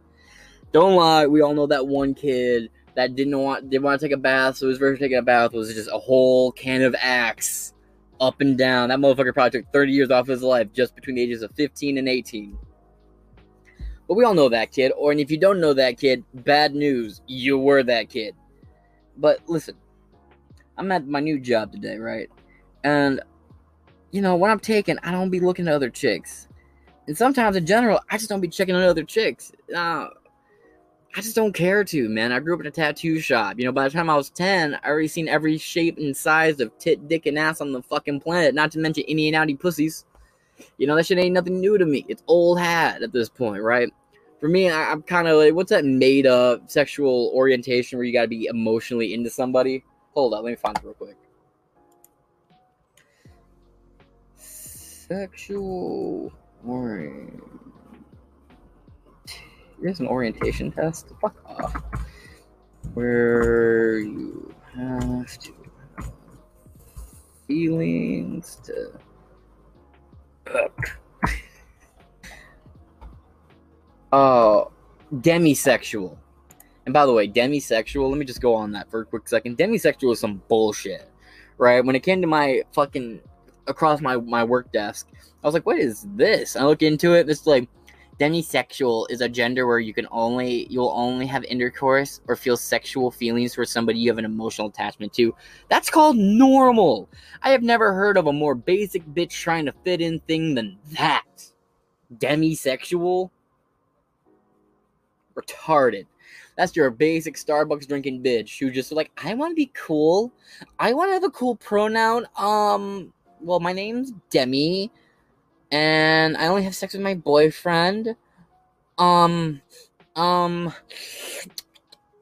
Don't 0.72 0.96
lie, 0.96 1.26
we 1.26 1.40
all 1.40 1.54
know 1.54 1.68
that 1.68 1.86
one 1.86 2.12
kid 2.12 2.70
that 2.96 3.14
didn't 3.16 3.38
want 3.38 3.70
didn't 3.70 3.84
want 3.84 4.00
to 4.00 4.06
take 4.06 4.14
a 4.14 4.20
bath, 4.20 4.56
so 4.56 4.68
his 4.68 4.78
version 4.78 4.96
of 4.96 5.00
taking 5.00 5.18
a 5.18 5.22
bath 5.22 5.52
was 5.52 5.72
just 5.72 5.88
a 5.90 5.98
whole 5.98 6.52
can 6.52 6.82
of 6.82 6.94
Axe 7.00 7.72
up 8.20 8.40
and 8.40 8.58
down. 8.58 8.88
That 8.88 8.98
motherfucker 8.98 9.32
probably 9.32 9.60
took 9.60 9.72
30 9.72 9.92
years 9.92 10.10
off 10.10 10.26
his 10.26 10.42
life 10.42 10.72
just 10.72 10.94
between 10.94 11.16
the 11.16 11.22
ages 11.22 11.42
of 11.42 11.52
15 11.54 11.98
and 11.98 12.08
18. 12.08 12.58
But 14.06 14.14
we 14.14 14.24
all 14.24 14.34
know 14.34 14.48
that 14.48 14.70
kid, 14.70 14.92
or 14.96 15.12
and 15.12 15.20
if 15.20 15.30
you 15.30 15.38
don't 15.38 15.60
know 15.60 15.72
that 15.74 15.98
kid, 15.98 16.24
bad 16.34 16.74
news, 16.74 17.22
you 17.26 17.58
were 17.58 17.82
that 17.84 18.10
kid. 18.10 18.34
But 19.16 19.40
listen, 19.48 19.76
I'm 20.76 20.90
at 20.92 21.06
my 21.06 21.20
new 21.20 21.38
job 21.38 21.72
today, 21.72 21.96
right? 21.96 22.28
And 22.82 23.22
you 24.14 24.20
know, 24.20 24.36
when 24.36 24.48
I'm 24.48 24.60
taking, 24.60 24.96
I 25.02 25.10
don't 25.10 25.28
be 25.28 25.40
looking 25.40 25.66
at 25.66 25.74
other 25.74 25.90
chicks. 25.90 26.46
And 27.08 27.18
sometimes 27.18 27.56
in 27.56 27.66
general, 27.66 27.98
I 28.08 28.16
just 28.16 28.28
don't 28.28 28.40
be 28.40 28.46
checking 28.46 28.76
on 28.76 28.82
other 28.84 29.02
chicks. 29.02 29.50
Uh, 29.74 30.06
I 31.16 31.20
just 31.20 31.34
don't 31.34 31.52
care 31.52 31.82
to, 31.82 32.08
man. 32.08 32.30
I 32.30 32.38
grew 32.38 32.54
up 32.54 32.60
in 32.60 32.66
a 32.68 32.70
tattoo 32.70 33.18
shop. 33.18 33.58
You 33.58 33.64
know, 33.64 33.72
by 33.72 33.88
the 33.88 33.90
time 33.90 34.08
I 34.08 34.16
was 34.16 34.30
10, 34.30 34.78
I 34.84 34.88
already 34.88 35.08
seen 35.08 35.26
every 35.26 35.58
shape 35.58 35.98
and 35.98 36.16
size 36.16 36.60
of 36.60 36.70
tit, 36.78 37.08
dick, 37.08 37.26
and 37.26 37.36
ass 37.36 37.60
on 37.60 37.72
the 37.72 37.82
fucking 37.82 38.20
planet, 38.20 38.54
not 38.54 38.70
to 38.72 38.78
mention 38.78 39.02
any 39.08 39.34
and 39.34 39.36
outy 39.36 39.58
pussies. 39.58 40.04
You 40.78 40.86
know, 40.86 40.94
that 40.94 41.06
shit 41.06 41.18
ain't 41.18 41.34
nothing 41.34 41.58
new 41.58 41.76
to 41.76 41.84
me. 41.84 42.06
It's 42.08 42.22
old 42.28 42.60
hat 42.60 43.02
at 43.02 43.12
this 43.12 43.28
point, 43.28 43.64
right? 43.64 43.92
For 44.38 44.48
me, 44.48 44.70
I, 44.70 44.92
am 44.92 45.02
kind 45.02 45.26
of 45.26 45.38
like, 45.38 45.54
what's 45.54 45.70
that 45.70 45.84
made 45.84 46.28
up 46.28 46.70
sexual 46.70 47.32
orientation 47.34 47.98
where 47.98 48.06
you 48.06 48.12
gotta 48.12 48.28
be 48.28 48.46
emotionally 48.46 49.12
into 49.12 49.28
somebody? 49.28 49.82
Hold 50.12 50.34
up, 50.34 50.44
let 50.44 50.50
me 50.50 50.56
find 50.56 50.78
it 50.78 50.84
real 50.84 50.94
quick. 50.94 51.16
Sexual 55.08 56.32
orientation. 56.66 57.60
Here's 59.80 60.00
an 60.00 60.06
orientation 60.06 60.72
test. 60.72 61.08
Fuck 61.20 61.36
off. 61.44 61.82
Where 62.94 63.98
you 63.98 64.54
have 64.74 65.38
to 65.38 65.52
have 65.96 66.12
feelings 67.46 68.60
to. 68.64 68.92
Oh, 74.16 74.70
demisexual. 75.12 76.16
And 76.86 76.92
by 76.92 77.04
the 77.04 77.12
way, 77.12 77.26
demisexual, 77.26 78.08
let 78.08 78.16
me 78.16 78.24
just 78.24 78.40
go 78.40 78.54
on 78.54 78.70
that 78.70 78.88
for 78.88 79.00
a 79.00 79.04
quick 79.04 79.28
second. 79.28 79.58
Demisexual 79.58 80.12
is 80.12 80.20
some 80.20 80.40
bullshit, 80.46 81.10
right? 81.58 81.84
When 81.84 81.96
it 81.96 82.04
came 82.04 82.20
to 82.20 82.28
my 82.28 82.62
fucking 82.70 83.20
across 83.66 84.00
my 84.00 84.16
my 84.16 84.44
work 84.44 84.70
desk, 84.72 85.08
I 85.42 85.46
was 85.46 85.54
like, 85.54 85.66
"What 85.66 85.78
is 85.78 86.06
this?" 86.14 86.56
I 86.56 86.64
look 86.64 86.82
into 86.82 87.14
it. 87.14 87.28
It's 87.28 87.46
like 87.46 87.68
demisexual 88.20 89.10
is 89.10 89.20
a 89.20 89.28
gender 89.28 89.66
where 89.66 89.80
you 89.80 89.92
can 89.92 90.06
only 90.10 90.66
you'll 90.70 90.92
only 90.94 91.26
have 91.26 91.44
intercourse 91.44 92.20
or 92.28 92.36
feel 92.36 92.56
sexual 92.56 93.10
feelings 93.10 93.54
for 93.54 93.64
somebody 93.64 93.98
you 93.98 94.10
have 94.10 94.18
an 94.18 94.24
emotional 94.24 94.68
attachment 94.68 95.12
to. 95.14 95.34
That's 95.68 95.90
called 95.90 96.16
normal. 96.16 97.08
I 97.42 97.50
have 97.50 97.62
never 97.62 97.92
heard 97.92 98.16
of 98.16 98.26
a 98.26 98.32
more 98.32 98.54
basic 98.54 99.04
bitch 99.06 99.30
trying 99.30 99.66
to 99.66 99.74
fit 99.84 100.00
in 100.00 100.20
thing 100.20 100.54
than 100.54 100.78
that. 100.92 101.24
Demisexual? 102.18 103.30
Retarded. 105.34 106.06
That's 106.56 106.76
your 106.76 106.90
basic 106.90 107.34
Starbucks 107.34 107.88
drinking 107.88 108.22
bitch 108.22 108.58
who 108.58 108.70
just 108.70 108.92
like, 108.92 109.10
I 109.22 109.34
want 109.34 109.50
to 109.50 109.56
be 109.56 109.72
cool. 109.74 110.32
I 110.78 110.92
want 110.92 111.08
to 111.08 111.14
have 111.14 111.24
a 111.24 111.30
cool 111.30 111.56
pronoun. 111.56 112.26
Um, 112.36 113.12
well, 113.44 113.60
my 113.60 113.72
name's 113.72 114.12
Demi 114.30 114.90
and 115.70 116.36
I 116.36 116.46
only 116.46 116.62
have 116.62 116.74
sex 116.74 116.94
with 116.94 117.02
my 117.02 117.14
boyfriend. 117.14 118.16
Um, 118.96 119.60
um, 120.16 120.72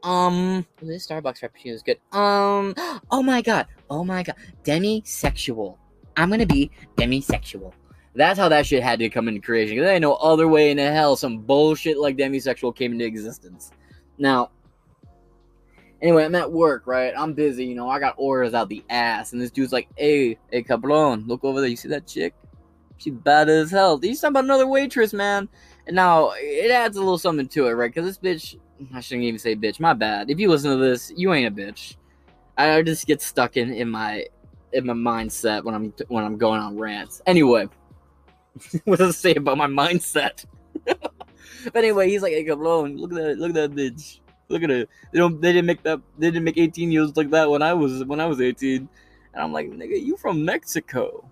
um, 0.03 0.67
this 0.81 1.07
Starbucks 1.07 1.41
frappuccino 1.41 1.73
is 1.73 1.83
good. 1.83 1.99
Um, 2.17 2.75
oh 3.11 3.23
my 3.23 3.43
god, 3.43 3.67
oh 3.91 4.05
my 4.05 4.23
god, 4.23 4.37
demisexual. 4.65 5.77
I'm 6.17 6.31
gonna 6.31 6.47
be 6.47 6.71
demisexual. 6.97 7.73
That's 8.15 8.39
how 8.39 8.49
that 8.49 8.67
shit 8.67 8.83
had 8.83 8.99
to 8.99 9.09
come 9.09 9.29
into 9.29 9.41
creation. 9.41 9.79
There 9.79 9.93
ain't 9.93 10.03
no 10.03 10.15
other 10.15 10.49
way 10.49 10.71
in 10.71 10.79
hell 10.79 11.17
some 11.17 11.39
bullshit 11.39 11.99
like 11.99 12.17
demisexual 12.17 12.75
came 12.75 12.93
into 12.93 13.07
existence. 13.07 13.71
Now, 14.19 14.51
anyway, 16.03 16.25
I'm 16.25 16.35
at 16.35 16.51
work, 16.51 16.87
right? 16.87 17.15
I'm 17.17 17.33
busy, 17.33 17.65
you 17.65 17.75
know. 17.75 17.89
I 17.89 17.99
got 17.99 18.15
orders 18.19 18.55
out 18.55 18.69
the 18.69 18.85
ass, 18.91 19.33
and 19.33 19.41
this 19.41 19.51
dude's 19.51 19.73
like, 19.73 19.89
"Hey, 19.97 20.37
hey, 20.51 20.63
cabron, 20.63 21.25
look 21.27 21.45
over 21.45 21.61
there. 21.61 21.71
You 21.71 21.77
see 21.77 21.89
that 21.89 22.07
chick? 22.07 22.35
She's 22.99 23.15
bad 23.15 23.49
as 23.49 23.71
hell. 23.71 23.99
He's 23.99 24.21
talking 24.21 24.33
about 24.33 24.45
another 24.45 24.67
waitress, 24.67 25.13
man. 25.13 25.49
And 25.87 25.97
now 25.97 26.33
it 26.37 26.71
adds 26.71 26.97
a 26.97 27.01
little 27.01 27.19
something 27.19 27.49
to 27.49 27.67
it, 27.67 27.73
right? 27.73 27.93
Because 27.93 28.07
this 28.07 28.19
bitch, 28.19 28.61
I 28.95 29.01
shouldn't 29.01 29.25
even 29.25 29.39
say 29.39 29.57
bitch. 29.57 29.81
My 29.81 29.93
bad. 29.93 30.31
If 30.31 30.39
you 30.39 30.49
listen 30.49 30.71
to 30.71 30.77
this, 30.77 31.13
you 31.17 31.33
ain't 31.33 31.49
a 31.49 31.61
bitch. 31.61 31.97
I 32.57 32.83
just 32.83 33.07
get 33.07 33.23
stuck 33.23 33.57
in 33.57 33.73
in 33.73 33.89
my 33.89 34.27
in 34.73 34.87
my 34.87 34.93
mindset 34.93 35.65
when 35.65 35.75
I'm 35.75 35.93
when 36.09 36.25
I'm 36.25 36.39
going 36.39 36.61
on 36.61 36.79
rants. 36.79 37.23
Anyway, 37.27 37.69
what 38.85 38.99
does 38.99 39.17
it 39.17 39.19
say 39.19 39.35
about 39.35 39.59
my 39.59 39.67
mindset? 39.67 40.45
but 40.85 41.77
anyway, 41.77 42.09
he's 42.09 42.23
like, 42.23 42.33
"Hey, 42.33 42.45
cabrón, 42.45 42.99
look 42.99 43.13
at 43.13 43.17
that, 43.17 43.39
look 43.39 43.51
at 43.51 43.55
that 43.55 43.73
bitch. 43.73 44.21
Look 44.53 44.63
at 44.63 44.71
it. 44.71 44.89
They 45.13 45.19
don't, 45.19 45.41
they 45.41 45.53
didn't 45.53 45.67
make 45.67 45.83
that, 45.83 46.01
they 46.19 46.29
didn't 46.29 46.45
make 46.45 46.59
18 46.59 46.93
years 46.93 47.17
like 47.17 47.31
that 47.31 47.51
when 47.51 47.63
I 47.63 47.73
was 47.75 48.05
when 48.05 48.21
I 48.21 48.27
was 48.27 48.41
18." 48.41 48.89
And 49.35 49.43
I'm 49.43 49.53
like, 49.53 49.69
"Nigga, 49.71 50.01
you 50.01 50.17
from 50.17 50.45
Mexico?" 50.45 51.25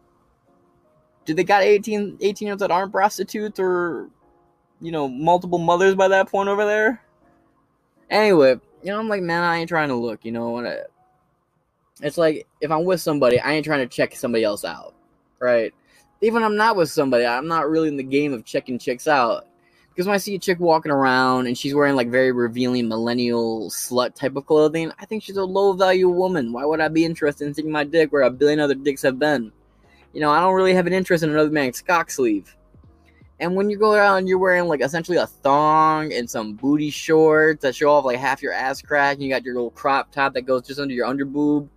do 1.31 1.35
they 1.35 1.45
got 1.45 1.63
18, 1.63 2.19
18 2.21 2.47
year 2.47 2.53
olds 2.53 2.61
that 2.61 2.71
aren't 2.71 2.93
prostitutes 2.93 3.61
or, 3.61 4.09
you 4.81 4.91
know, 4.91 5.09
multiple 5.09 5.59
mothers 5.59 5.95
by 5.95 6.09
that 6.09 6.29
point 6.29 6.49
over 6.49 6.65
there? 6.65 7.03
Anyway, 8.11 8.59
you 8.83 8.91
know, 8.91 8.99
I'm 8.99 9.09
like, 9.09 9.23
man, 9.23 9.43
I 9.43 9.59
ain't 9.59 9.69
trying 9.69 9.89
to 9.89 9.95
look, 9.95 10.25
you 10.25 10.33
know. 10.33 10.59
I, 10.59 10.79
it's 12.03 12.19
like 12.19 12.47
if 12.61 12.71
I'm 12.71 12.85
with 12.85 13.01
somebody, 13.01 13.39
I 13.39 13.53
ain't 13.53 13.65
trying 13.65 13.87
to 13.87 13.95
check 13.95 14.17
somebody 14.17 14.43
else 14.43 14.65
out, 14.65 14.95
right? 15.39 15.73
Even 16.21 16.43
I'm 16.43 16.57
not 16.57 16.77
with 16.77 16.91
somebody, 16.91 17.25
I'm 17.25 17.47
not 17.47 17.71
really 17.71 17.89
in 17.89 17.97
the 17.97 18.03
game 18.03 18.33
of 18.33 18.45
checking 18.45 18.79
chicks 18.79 19.07
out. 19.07 19.47
Because 19.91 20.07
when 20.07 20.15
I 20.15 20.19
see 20.19 20.35
a 20.37 20.39
chick 20.39 20.61
walking 20.61 20.93
around 20.93 21.47
and 21.47 21.59
she's 21.59 21.75
wearing 21.75 21.97
like 21.97 22.09
very 22.09 22.33
revealing 22.33 22.89
millennial 22.89 23.69
slut 23.71 24.15
type 24.15 24.37
of 24.37 24.47
clothing, 24.47 24.93
I 24.99 25.05
think 25.05 25.23
she's 25.23 25.37
a 25.37 25.45
low 25.45 25.73
value 25.73 26.09
woman. 26.09 26.53
Why 26.53 26.65
would 26.65 26.81
I 26.81 26.89
be 26.89 27.05
interested 27.05 27.47
in 27.47 27.55
seeing 27.55 27.71
my 27.71 27.85
dick 27.85 28.13
where 28.13 28.23
a 28.23 28.31
billion 28.31 28.61
other 28.61 28.75
dicks 28.75 29.03
have 29.03 29.19
been? 29.19 29.53
you 30.13 30.21
know, 30.21 30.31
I 30.31 30.41
don't 30.41 30.55
really 30.55 30.75
have 30.75 30.87
an 30.87 30.93
interest 30.93 31.23
in 31.23 31.31
another 31.31 31.51
man's 31.51 31.81
cock 31.81 32.11
sleeve. 32.11 32.57
And 33.39 33.55
when 33.55 33.71
you 33.71 33.79
go 33.79 33.93
around, 33.93 34.27
you're 34.27 34.39
wearing 34.39 34.69
like 34.69 34.83
essentially 34.83 35.17
a 35.17 35.27
thong 35.27 36.13
and 36.13 36.29
some 36.29 36.55
booty 36.55 36.91
shorts 36.91 37.63
that 37.63 37.75
show 37.75 37.91
off 37.91 38.05
like 38.05 38.19
half 38.19 38.43
your 38.43 38.53
ass 38.53 38.83
crack, 38.83 39.15
and 39.15 39.23
you 39.23 39.31
got 39.31 39.45
your 39.45 39.55
little 39.55 39.71
crop 39.71 40.13
top 40.13 40.35
that 40.35 40.43
goes 40.43 40.67
just 40.67 40.81
under 40.81 40.93
your 40.93 41.07
underboob. 41.07 41.69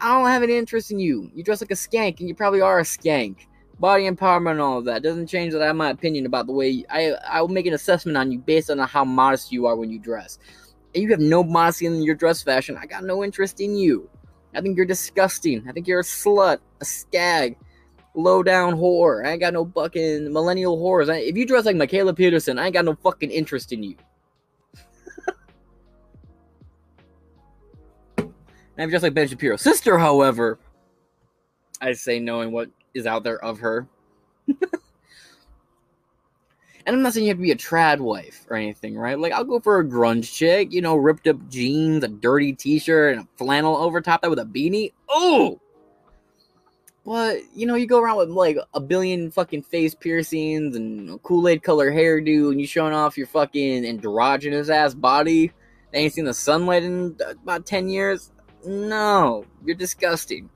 I 0.00 0.14
don't 0.14 0.30
have 0.30 0.42
any 0.42 0.56
interest 0.56 0.90
in 0.90 0.98
you. 0.98 1.30
You 1.34 1.44
dress 1.44 1.60
like 1.60 1.70
a 1.70 1.74
skank, 1.74 2.20
and 2.20 2.28
you 2.28 2.34
probably 2.34 2.62
are 2.62 2.80
a 2.80 2.84
skank. 2.84 3.46
Body 3.80 4.04
empowerment 4.04 4.52
and 4.52 4.60
all 4.60 4.78
of 4.78 4.84
that 4.84 5.02
doesn't 5.02 5.26
change 5.26 5.54
that 5.54 5.62
I 5.62 5.66
have 5.66 5.76
my 5.76 5.88
opinion 5.88 6.26
about 6.26 6.46
the 6.46 6.52
way 6.52 6.84
I 6.90 7.12
I 7.26 7.40
will 7.40 7.48
make 7.48 7.64
an 7.64 7.72
assessment 7.72 8.18
on 8.18 8.30
you 8.30 8.38
based 8.38 8.70
on 8.70 8.78
how 8.78 9.06
modest 9.06 9.50
you 9.50 9.64
are 9.66 9.74
when 9.74 9.90
you 9.90 9.98
dress. 9.98 10.38
And 10.94 11.02
you 11.02 11.10
have 11.10 11.20
no 11.20 11.42
modesty 11.42 11.86
in 11.86 12.02
your 12.02 12.14
dress 12.14 12.42
fashion. 12.42 12.76
I 12.76 12.84
got 12.84 13.04
no 13.04 13.24
interest 13.24 13.58
in 13.58 13.74
you. 13.74 14.10
I 14.54 14.60
think 14.60 14.76
you're 14.76 14.84
disgusting. 14.84 15.66
I 15.66 15.72
think 15.72 15.86
you're 15.86 16.00
a 16.00 16.04
slut, 16.04 16.58
a 16.82 16.84
skag, 16.84 17.56
low 18.14 18.42
down 18.42 18.74
whore. 18.74 19.26
I 19.26 19.30
ain't 19.30 19.40
got 19.40 19.54
no 19.54 19.64
fucking 19.64 20.30
millennial 20.30 20.76
whores. 20.76 21.10
I, 21.10 21.16
if 21.18 21.34
you 21.36 21.46
dress 21.46 21.64
like 21.64 21.76
Mikhaila 21.76 22.14
Peterson, 22.14 22.58
I 22.58 22.66
ain't 22.66 22.74
got 22.74 22.84
no 22.84 22.96
fucking 22.96 23.30
interest 23.30 23.72
in 23.72 23.82
you. 23.82 23.96
I'm 28.76 28.90
just 28.90 29.02
like 29.02 29.14
Ben 29.14 29.26
Shapiro. 29.26 29.56
Sister, 29.56 29.96
however, 29.96 30.58
I 31.80 31.94
say 31.94 32.18
knowing 32.18 32.52
what 32.52 32.68
is 32.94 33.06
out 33.06 33.24
there 33.24 33.42
of 33.42 33.60
her. 33.60 33.86
And 36.86 36.96
I'm 36.96 37.02
not 37.02 37.12
saying 37.12 37.26
you 37.26 37.30
have 37.30 37.38
to 37.38 37.42
be 37.42 37.50
a 37.50 37.56
trad 37.56 38.00
wife 38.00 38.46
or 38.48 38.56
anything, 38.56 38.96
right? 38.96 39.18
Like, 39.18 39.32
I'll 39.32 39.44
go 39.44 39.60
for 39.60 39.78
a 39.78 39.84
grunge 39.84 40.32
chick, 40.32 40.72
you 40.72 40.80
know, 40.80 40.96
ripped 40.96 41.28
up 41.28 41.48
jeans, 41.48 42.02
a 42.02 42.08
dirty 42.08 42.52
t 42.52 42.78
shirt, 42.78 43.16
and 43.16 43.24
a 43.24 43.28
flannel 43.36 43.76
over 43.76 44.00
top 44.00 44.22
that 44.22 44.30
with 44.30 44.38
a 44.38 44.44
beanie. 44.44 44.92
Oh! 45.08 45.60
But, 47.04 47.42
you 47.54 47.66
know, 47.66 47.74
you 47.74 47.86
go 47.86 48.00
around 48.00 48.16
with 48.16 48.30
like 48.30 48.56
a 48.74 48.80
billion 48.80 49.30
fucking 49.30 49.62
face 49.62 49.94
piercings 49.94 50.74
and 50.74 51.22
Kool 51.22 51.48
Aid 51.48 51.62
color 51.62 51.92
hairdo, 51.92 52.50
and 52.50 52.60
you 52.60 52.66
showing 52.66 52.94
off 52.94 53.18
your 53.18 53.26
fucking 53.26 53.84
androgynous 53.84 54.68
ass 54.68 54.94
body. 54.94 55.52
They 55.92 56.00
ain't 56.00 56.14
seen 56.14 56.24
the 56.24 56.34
sunlight 56.34 56.82
in 56.82 57.16
about 57.42 57.66
10 57.66 57.88
years. 57.88 58.32
No, 58.64 59.44
you're 59.64 59.76
disgusting 59.76 60.50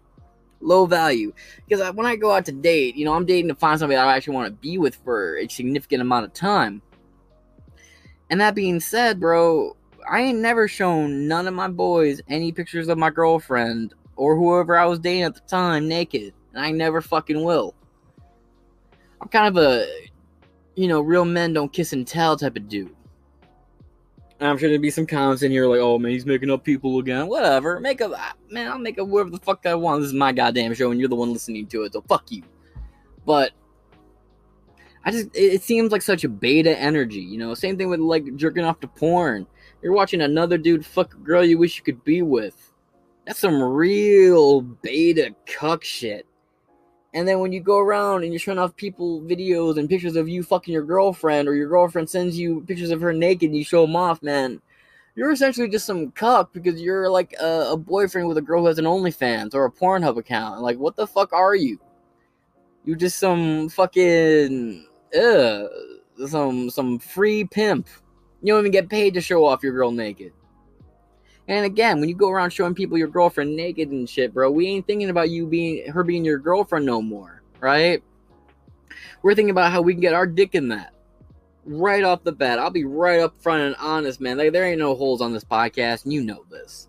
low 0.64 0.86
value. 0.86 1.32
Because 1.66 1.80
I, 1.80 1.90
when 1.90 2.06
I 2.06 2.16
go 2.16 2.32
out 2.32 2.46
to 2.46 2.52
date, 2.52 2.96
you 2.96 3.04
know, 3.04 3.14
I'm 3.14 3.26
dating 3.26 3.48
to 3.48 3.54
find 3.54 3.78
somebody 3.78 3.96
I 3.96 4.16
actually 4.16 4.34
want 4.34 4.48
to 4.48 4.52
be 4.52 4.78
with 4.78 4.96
for 4.96 5.38
a 5.38 5.48
significant 5.48 6.02
amount 6.02 6.24
of 6.24 6.32
time. 6.32 6.82
And 8.30 8.40
that 8.40 8.54
being 8.54 8.80
said, 8.80 9.20
bro, 9.20 9.76
I 10.10 10.20
ain't 10.20 10.38
never 10.38 10.68
shown 10.68 11.28
none 11.28 11.46
of 11.46 11.54
my 11.54 11.68
boys 11.68 12.20
any 12.28 12.52
pictures 12.52 12.88
of 12.88 12.98
my 12.98 13.10
girlfriend 13.10 13.94
or 14.16 14.36
whoever 14.36 14.76
I 14.76 14.86
was 14.86 14.98
dating 14.98 15.22
at 15.22 15.34
the 15.34 15.40
time 15.40 15.88
naked. 15.88 16.32
and 16.52 16.64
I 16.64 16.70
never 16.70 17.00
fucking 17.00 17.42
will. 17.42 17.74
I'm 19.20 19.28
kind 19.28 19.56
of 19.56 19.62
a, 19.62 19.86
you 20.74 20.88
know, 20.88 21.00
real 21.00 21.24
men 21.24 21.52
don't 21.52 21.72
kiss 21.72 21.92
and 21.92 22.06
tell 22.06 22.36
type 22.36 22.56
of 22.56 22.68
dude. 22.68 22.93
I'm 24.46 24.58
sure 24.58 24.68
there'd 24.68 24.82
be 24.82 24.90
some 24.90 25.06
comments 25.06 25.42
in 25.42 25.50
here 25.50 25.66
like, 25.66 25.80
oh 25.80 25.98
man, 25.98 26.12
he's 26.12 26.26
making 26.26 26.50
up 26.50 26.64
people 26.64 26.98
again. 26.98 27.28
Whatever. 27.28 27.80
Make 27.80 28.00
up, 28.00 28.12
man, 28.50 28.70
I'll 28.70 28.78
make 28.78 28.98
up 28.98 29.08
whatever 29.08 29.30
the 29.30 29.38
fuck 29.38 29.64
I 29.66 29.74
want. 29.74 30.00
This 30.00 30.08
is 30.08 30.14
my 30.14 30.32
goddamn 30.32 30.74
show, 30.74 30.90
and 30.90 30.98
you're 31.00 31.08
the 31.08 31.16
one 31.16 31.32
listening 31.32 31.66
to 31.68 31.82
it, 31.84 31.92
so 31.92 32.02
fuck 32.02 32.30
you. 32.30 32.42
But 33.24 33.52
I 35.04 35.10
just, 35.10 35.26
it, 35.34 35.54
it 35.54 35.62
seems 35.62 35.92
like 35.92 36.02
such 36.02 36.24
a 36.24 36.28
beta 36.28 36.78
energy, 36.78 37.20
you 37.20 37.38
know? 37.38 37.54
Same 37.54 37.76
thing 37.76 37.88
with 37.88 38.00
like 38.00 38.36
jerking 38.36 38.64
off 38.64 38.80
to 38.80 38.88
porn. 38.88 39.46
You're 39.82 39.92
watching 39.92 40.22
another 40.22 40.56
dude 40.56 40.84
fuck 40.84 41.14
a 41.14 41.18
girl 41.18 41.44
you 41.44 41.58
wish 41.58 41.76
you 41.76 41.84
could 41.84 42.02
be 42.04 42.22
with. 42.22 42.72
That's 43.26 43.38
some 43.38 43.62
real 43.62 44.62
beta 44.62 45.34
cuck 45.46 45.84
shit. 45.84 46.26
And 47.14 47.28
then 47.28 47.38
when 47.38 47.52
you 47.52 47.60
go 47.60 47.78
around 47.78 48.24
and 48.24 48.32
you're 48.32 48.40
showing 48.40 48.58
off 48.58 48.74
people 48.74 49.22
videos 49.22 49.78
and 49.78 49.88
pictures 49.88 50.16
of 50.16 50.28
you 50.28 50.42
fucking 50.42 50.74
your 50.74 50.82
girlfriend, 50.82 51.48
or 51.48 51.54
your 51.54 51.68
girlfriend 51.68 52.10
sends 52.10 52.36
you 52.36 52.62
pictures 52.62 52.90
of 52.90 53.00
her 53.00 53.12
naked 53.12 53.50
and 53.50 53.56
you 53.56 53.64
show 53.64 53.86
them 53.86 53.94
off, 53.94 54.20
man, 54.20 54.60
you're 55.14 55.30
essentially 55.30 55.68
just 55.68 55.86
some 55.86 56.10
cuck 56.10 56.52
because 56.52 56.80
you're 56.80 57.08
like 57.08 57.32
a, 57.40 57.68
a 57.70 57.76
boyfriend 57.76 58.26
with 58.26 58.36
a 58.36 58.42
girl 58.42 58.62
who 58.62 58.66
has 58.66 58.78
an 58.78 58.84
OnlyFans 58.84 59.54
or 59.54 59.64
a 59.64 59.70
Pornhub 59.70 60.18
account. 60.18 60.60
Like, 60.60 60.76
what 60.78 60.96
the 60.96 61.06
fuck 61.06 61.32
are 61.32 61.54
you? 61.54 61.78
You're 62.84 62.96
just 62.96 63.18
some 63.18 63.68
fucking 63.68 64.86
ugh, 65.16 65.68
some 66.26 66.68
some 66.68 66.98
free 66.98 67.44
pimp. 67.44 67.88
You 68.42 68.52
don't 68.52 68.60
even 68.60 68.72
get 68.72 68.90
paid 68.90 69.14
to 69.14 69.20
show 69.20 69.46
off 69.46 69.62
your 69.62 69.72
girl 69.72 69.92
naked. 69.92 70.32
And 71.46 71.66
again, 71.66 72.00
when 72.00 72.08
you 72.08 72.14
go 72.14 72.30
around 72.30 72.50
showing 72.50 72.74
people 72.74 72.96
your 72.96 73.08
girlfriend 73.08 73.54
naked 73.54 73.90
and 73.90 74.08
shit, 74.08 74.32
bro, 74.32 74.50
we 74.50 74.66
ain't 74.66 74.86
thinking 74.86 75.10
about 75.10 75.30
you 75.30 75.46
being 75.46 75.90
her 75.90 76.02
being 76.02 76.24
your 76.24 76.38
girlfriend 76.38 76.86
no 76.86 77.02
more, 77.02 77.42
right? 77.60 78.02
We're 79.22 79.34
thinking 79.34 79.50
about 79.50 79.72
how 79.72 79.82
we 79.82 79.92
can 79.92 80.00
get 80.00 80.14
our 80.14 80.26
dick 80.26 80.54
in 80.54 80.68
that. 80.68 80.92
Right 81.66 82.04
off 82.04 82.24
the 82.24 82.32
bat. 82.32 82.58
I'll 82.58 82.70
be 82.70 82.84
right 82.84 83.20
up 83.20 83.40
front 83.42 83.62
and 83.62 83.76
honest, 83.78 84.20
man. 84.20 84.38
Like 84.38 84.52
there 84.52 84.64
ain't 84.64 84.78
no 84.78 84.94
holes 84.94 85.20
on 85.20 85.32
this 85.32 85.44
podcast, 85.44 86.04
and 86.04 86.12
you 86.12 86.22
know 86.22 86.44
this. 86.50 86.88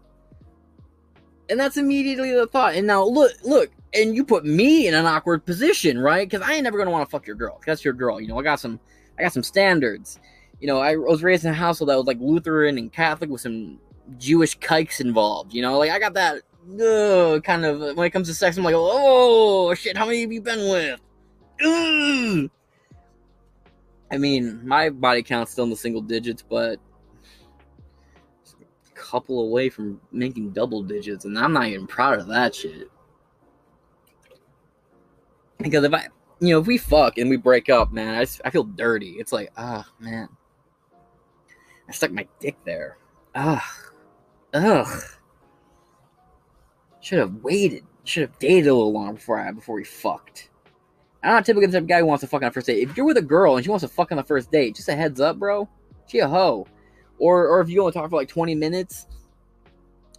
And 1.49 1.59
that's 1.59 1.77
immediately 1.77 2.33
the 2.33 2.47
thought. 2.47 2.75
And 2.75 2.87
now 2.87 3.05
look, 3.05 3.31
look, 3.43 3.71
and 3.93 4.15
you 4.15 4.25
put 4.25 4.45
me 4.45 4.87
in 4.87 4.93
an 4.93 5.05
awkward 5.05 5.45
position, 5.45 5.97
right? 5.99 6.29
Because 6.29 6.47
I 6.47 6.53
ain't 6.53 6.63
never 6.63 6.77
gonna 6.77 6.91
want 6.91 7.07
to 7.07 7.11
fuck 7.11 7.27
your 7.27 7.35
girl. 7.35 7.61
That's 7.65 7.85
your 7.85 7.93
girl. 7.93 8.19
You 8.19 8.27
know, 8.27 8.39
I 8.39 8.43
got 8.43 8.59
some 8.59 8.79
I 9.17 9.23
got 9.23 9.33
some 9.33 9.43
standards. 9.43 10.19
You 10.59 10.67
know, 10.67 10.79
I 10.79 10.95
was 10.95 11.23
raised 11.23 11.43
in 11.43 11.51
a 11.51 11.53
household 11.53 11.89
that 11.89 11.97
was 11.97 12.07
like 12.07 12.19
Lutheran 12.19 12.77
and 12.77 12.91
Catholic 12.91 13.29
with 13.29 13.41
some 13.41 13.79
Jewish 14.17 14.55
kikes 14.55 14.99
involved. 14.99 15.53
You 15.53 15.61
know, 15.61 15.77
like 15.77 15.91
I 15.91 15.99
got 15.99 16.13
that 16.13 16.41
uh, 16.79 17.39
kind 17.41 17.65
of 17.65 17.95
when 17.95 18.07
it 18.07 18.11
comes 18.11 18.27
to 18.27 18.33
sex. 18.33 18.57
I'm 18.57 18.63
like, 18.63 18.75
oh 18.75 19.73
shit, 19.75 19.97
how 19.97 20.05
many 20.05 20.21
have 20.21 20.31
you 20.31 20.41
been 20.41 20.69
with? 20.69 20.99
Ugh. 21.63 22.49
I 24.11 24.17
mean, 24.17 24.65
my 24.65 24.89
body 24.89 25.23
count's 25.23 25.51
still 25.51 25.63
in 25.63 25.69
the 25.69 25.75
single 25.75 26.01
digits, 26.01 26.43
but 26.47 26.79
a 28.55 28.93
couple 28.93 29.41
away 29.41 29.69
from 29.69 29.99
making 30.11 30.51
double 30.51 30.83
digits, 30.83 31.25
and 31.25 31.37
I'm 31.37 31.53
not 31.53 31.67
even 31.67 31.87
proud 31.87 32.19
of 32.19 32.27
that 32.27 32.53
shit. 32.53 32.89
Because 35.57 35.83
if 35.83 35.93
I, 35.93 36.07
you 36.39 36.49
know, 36.49 36.59
if 36.59 36.67
we 36.67 36.77
fuck 36.77 37.17
and 37.17 37.29
we 37.29 37.37
break 37.37 37.69
up, 37.69 37.91
man, 37.91 38.15
I, 38.15 38.25
I 38.45 38.49
feel 38.51 38.63
dirty. 38.63 39.11
It's 39.11 39.31
like, 39.31 39.51
ah, 39.57 39.85
oh, 39.87 40.03
man, 40.03 40.29
I 41.87 41.91
stuck 41.91 42.11
my 42.11 42.27
dick 42.39 42.57
there. 42.65 42.97
Ah. 43.33 43.65
Ugh. 44.55 45.03
Should 47.01 47.19
have 47.19 47.35
waited. 47.43 47.83
Should 48.05 48.21
have 48.21 48.39
dated 48.39 48.67
a 48.67 48.73
little 48.73 48.93
longer 48.93 49.13
before 49.13 49.37
I 49.37 49.51
before 49.51 49.75
we 49.75 49.83
fucked. 49.83 50.49
I'm 51.21 51.33
not 51.33 51.45
typically 51.45 51.67
the 51.67 51.73
type 51.73 51.83
of 51.83 51.87
guy 51.87 51.99
who 51.99 52.05
wants 52.05 52.21
to 52.21 52.27
fuck 52.27 52.41
on 52.41 52.47
the 52.47 52.53
first 52.53 52.67
date. 52.67 52.87
If 52.87 52.95
you're 52.95 53.05
with 53.05 53.17
a 53.17 53.21
girl 53.21 53.55
and 53.55 53.65
she 53.65 53.69
wants 53.69 53.83
to 53.83 53.89
fuck 53.89 54.11
on 54.11 54.17
the 54.17 54.23
first 54.23 54.51
date, 54.51 54.75
just 54.75 54.87
a 54.87 54.95
heads 54.95 55.19
up, 55.19 55.37
bro. 55.37 55.67
She 56.07 56.19
a 56.19 56.27
hoe. 56.27 56.67
Or 57.19 57.47
or 57.47 57.59
if 57.59 57.69
you 57.69 57.83
to 57.83 57.91
talk 57.91 58.09
for 58.09 58.15
like 58.15 58.29
20 58.29 58.55
minutes 58.55 59.07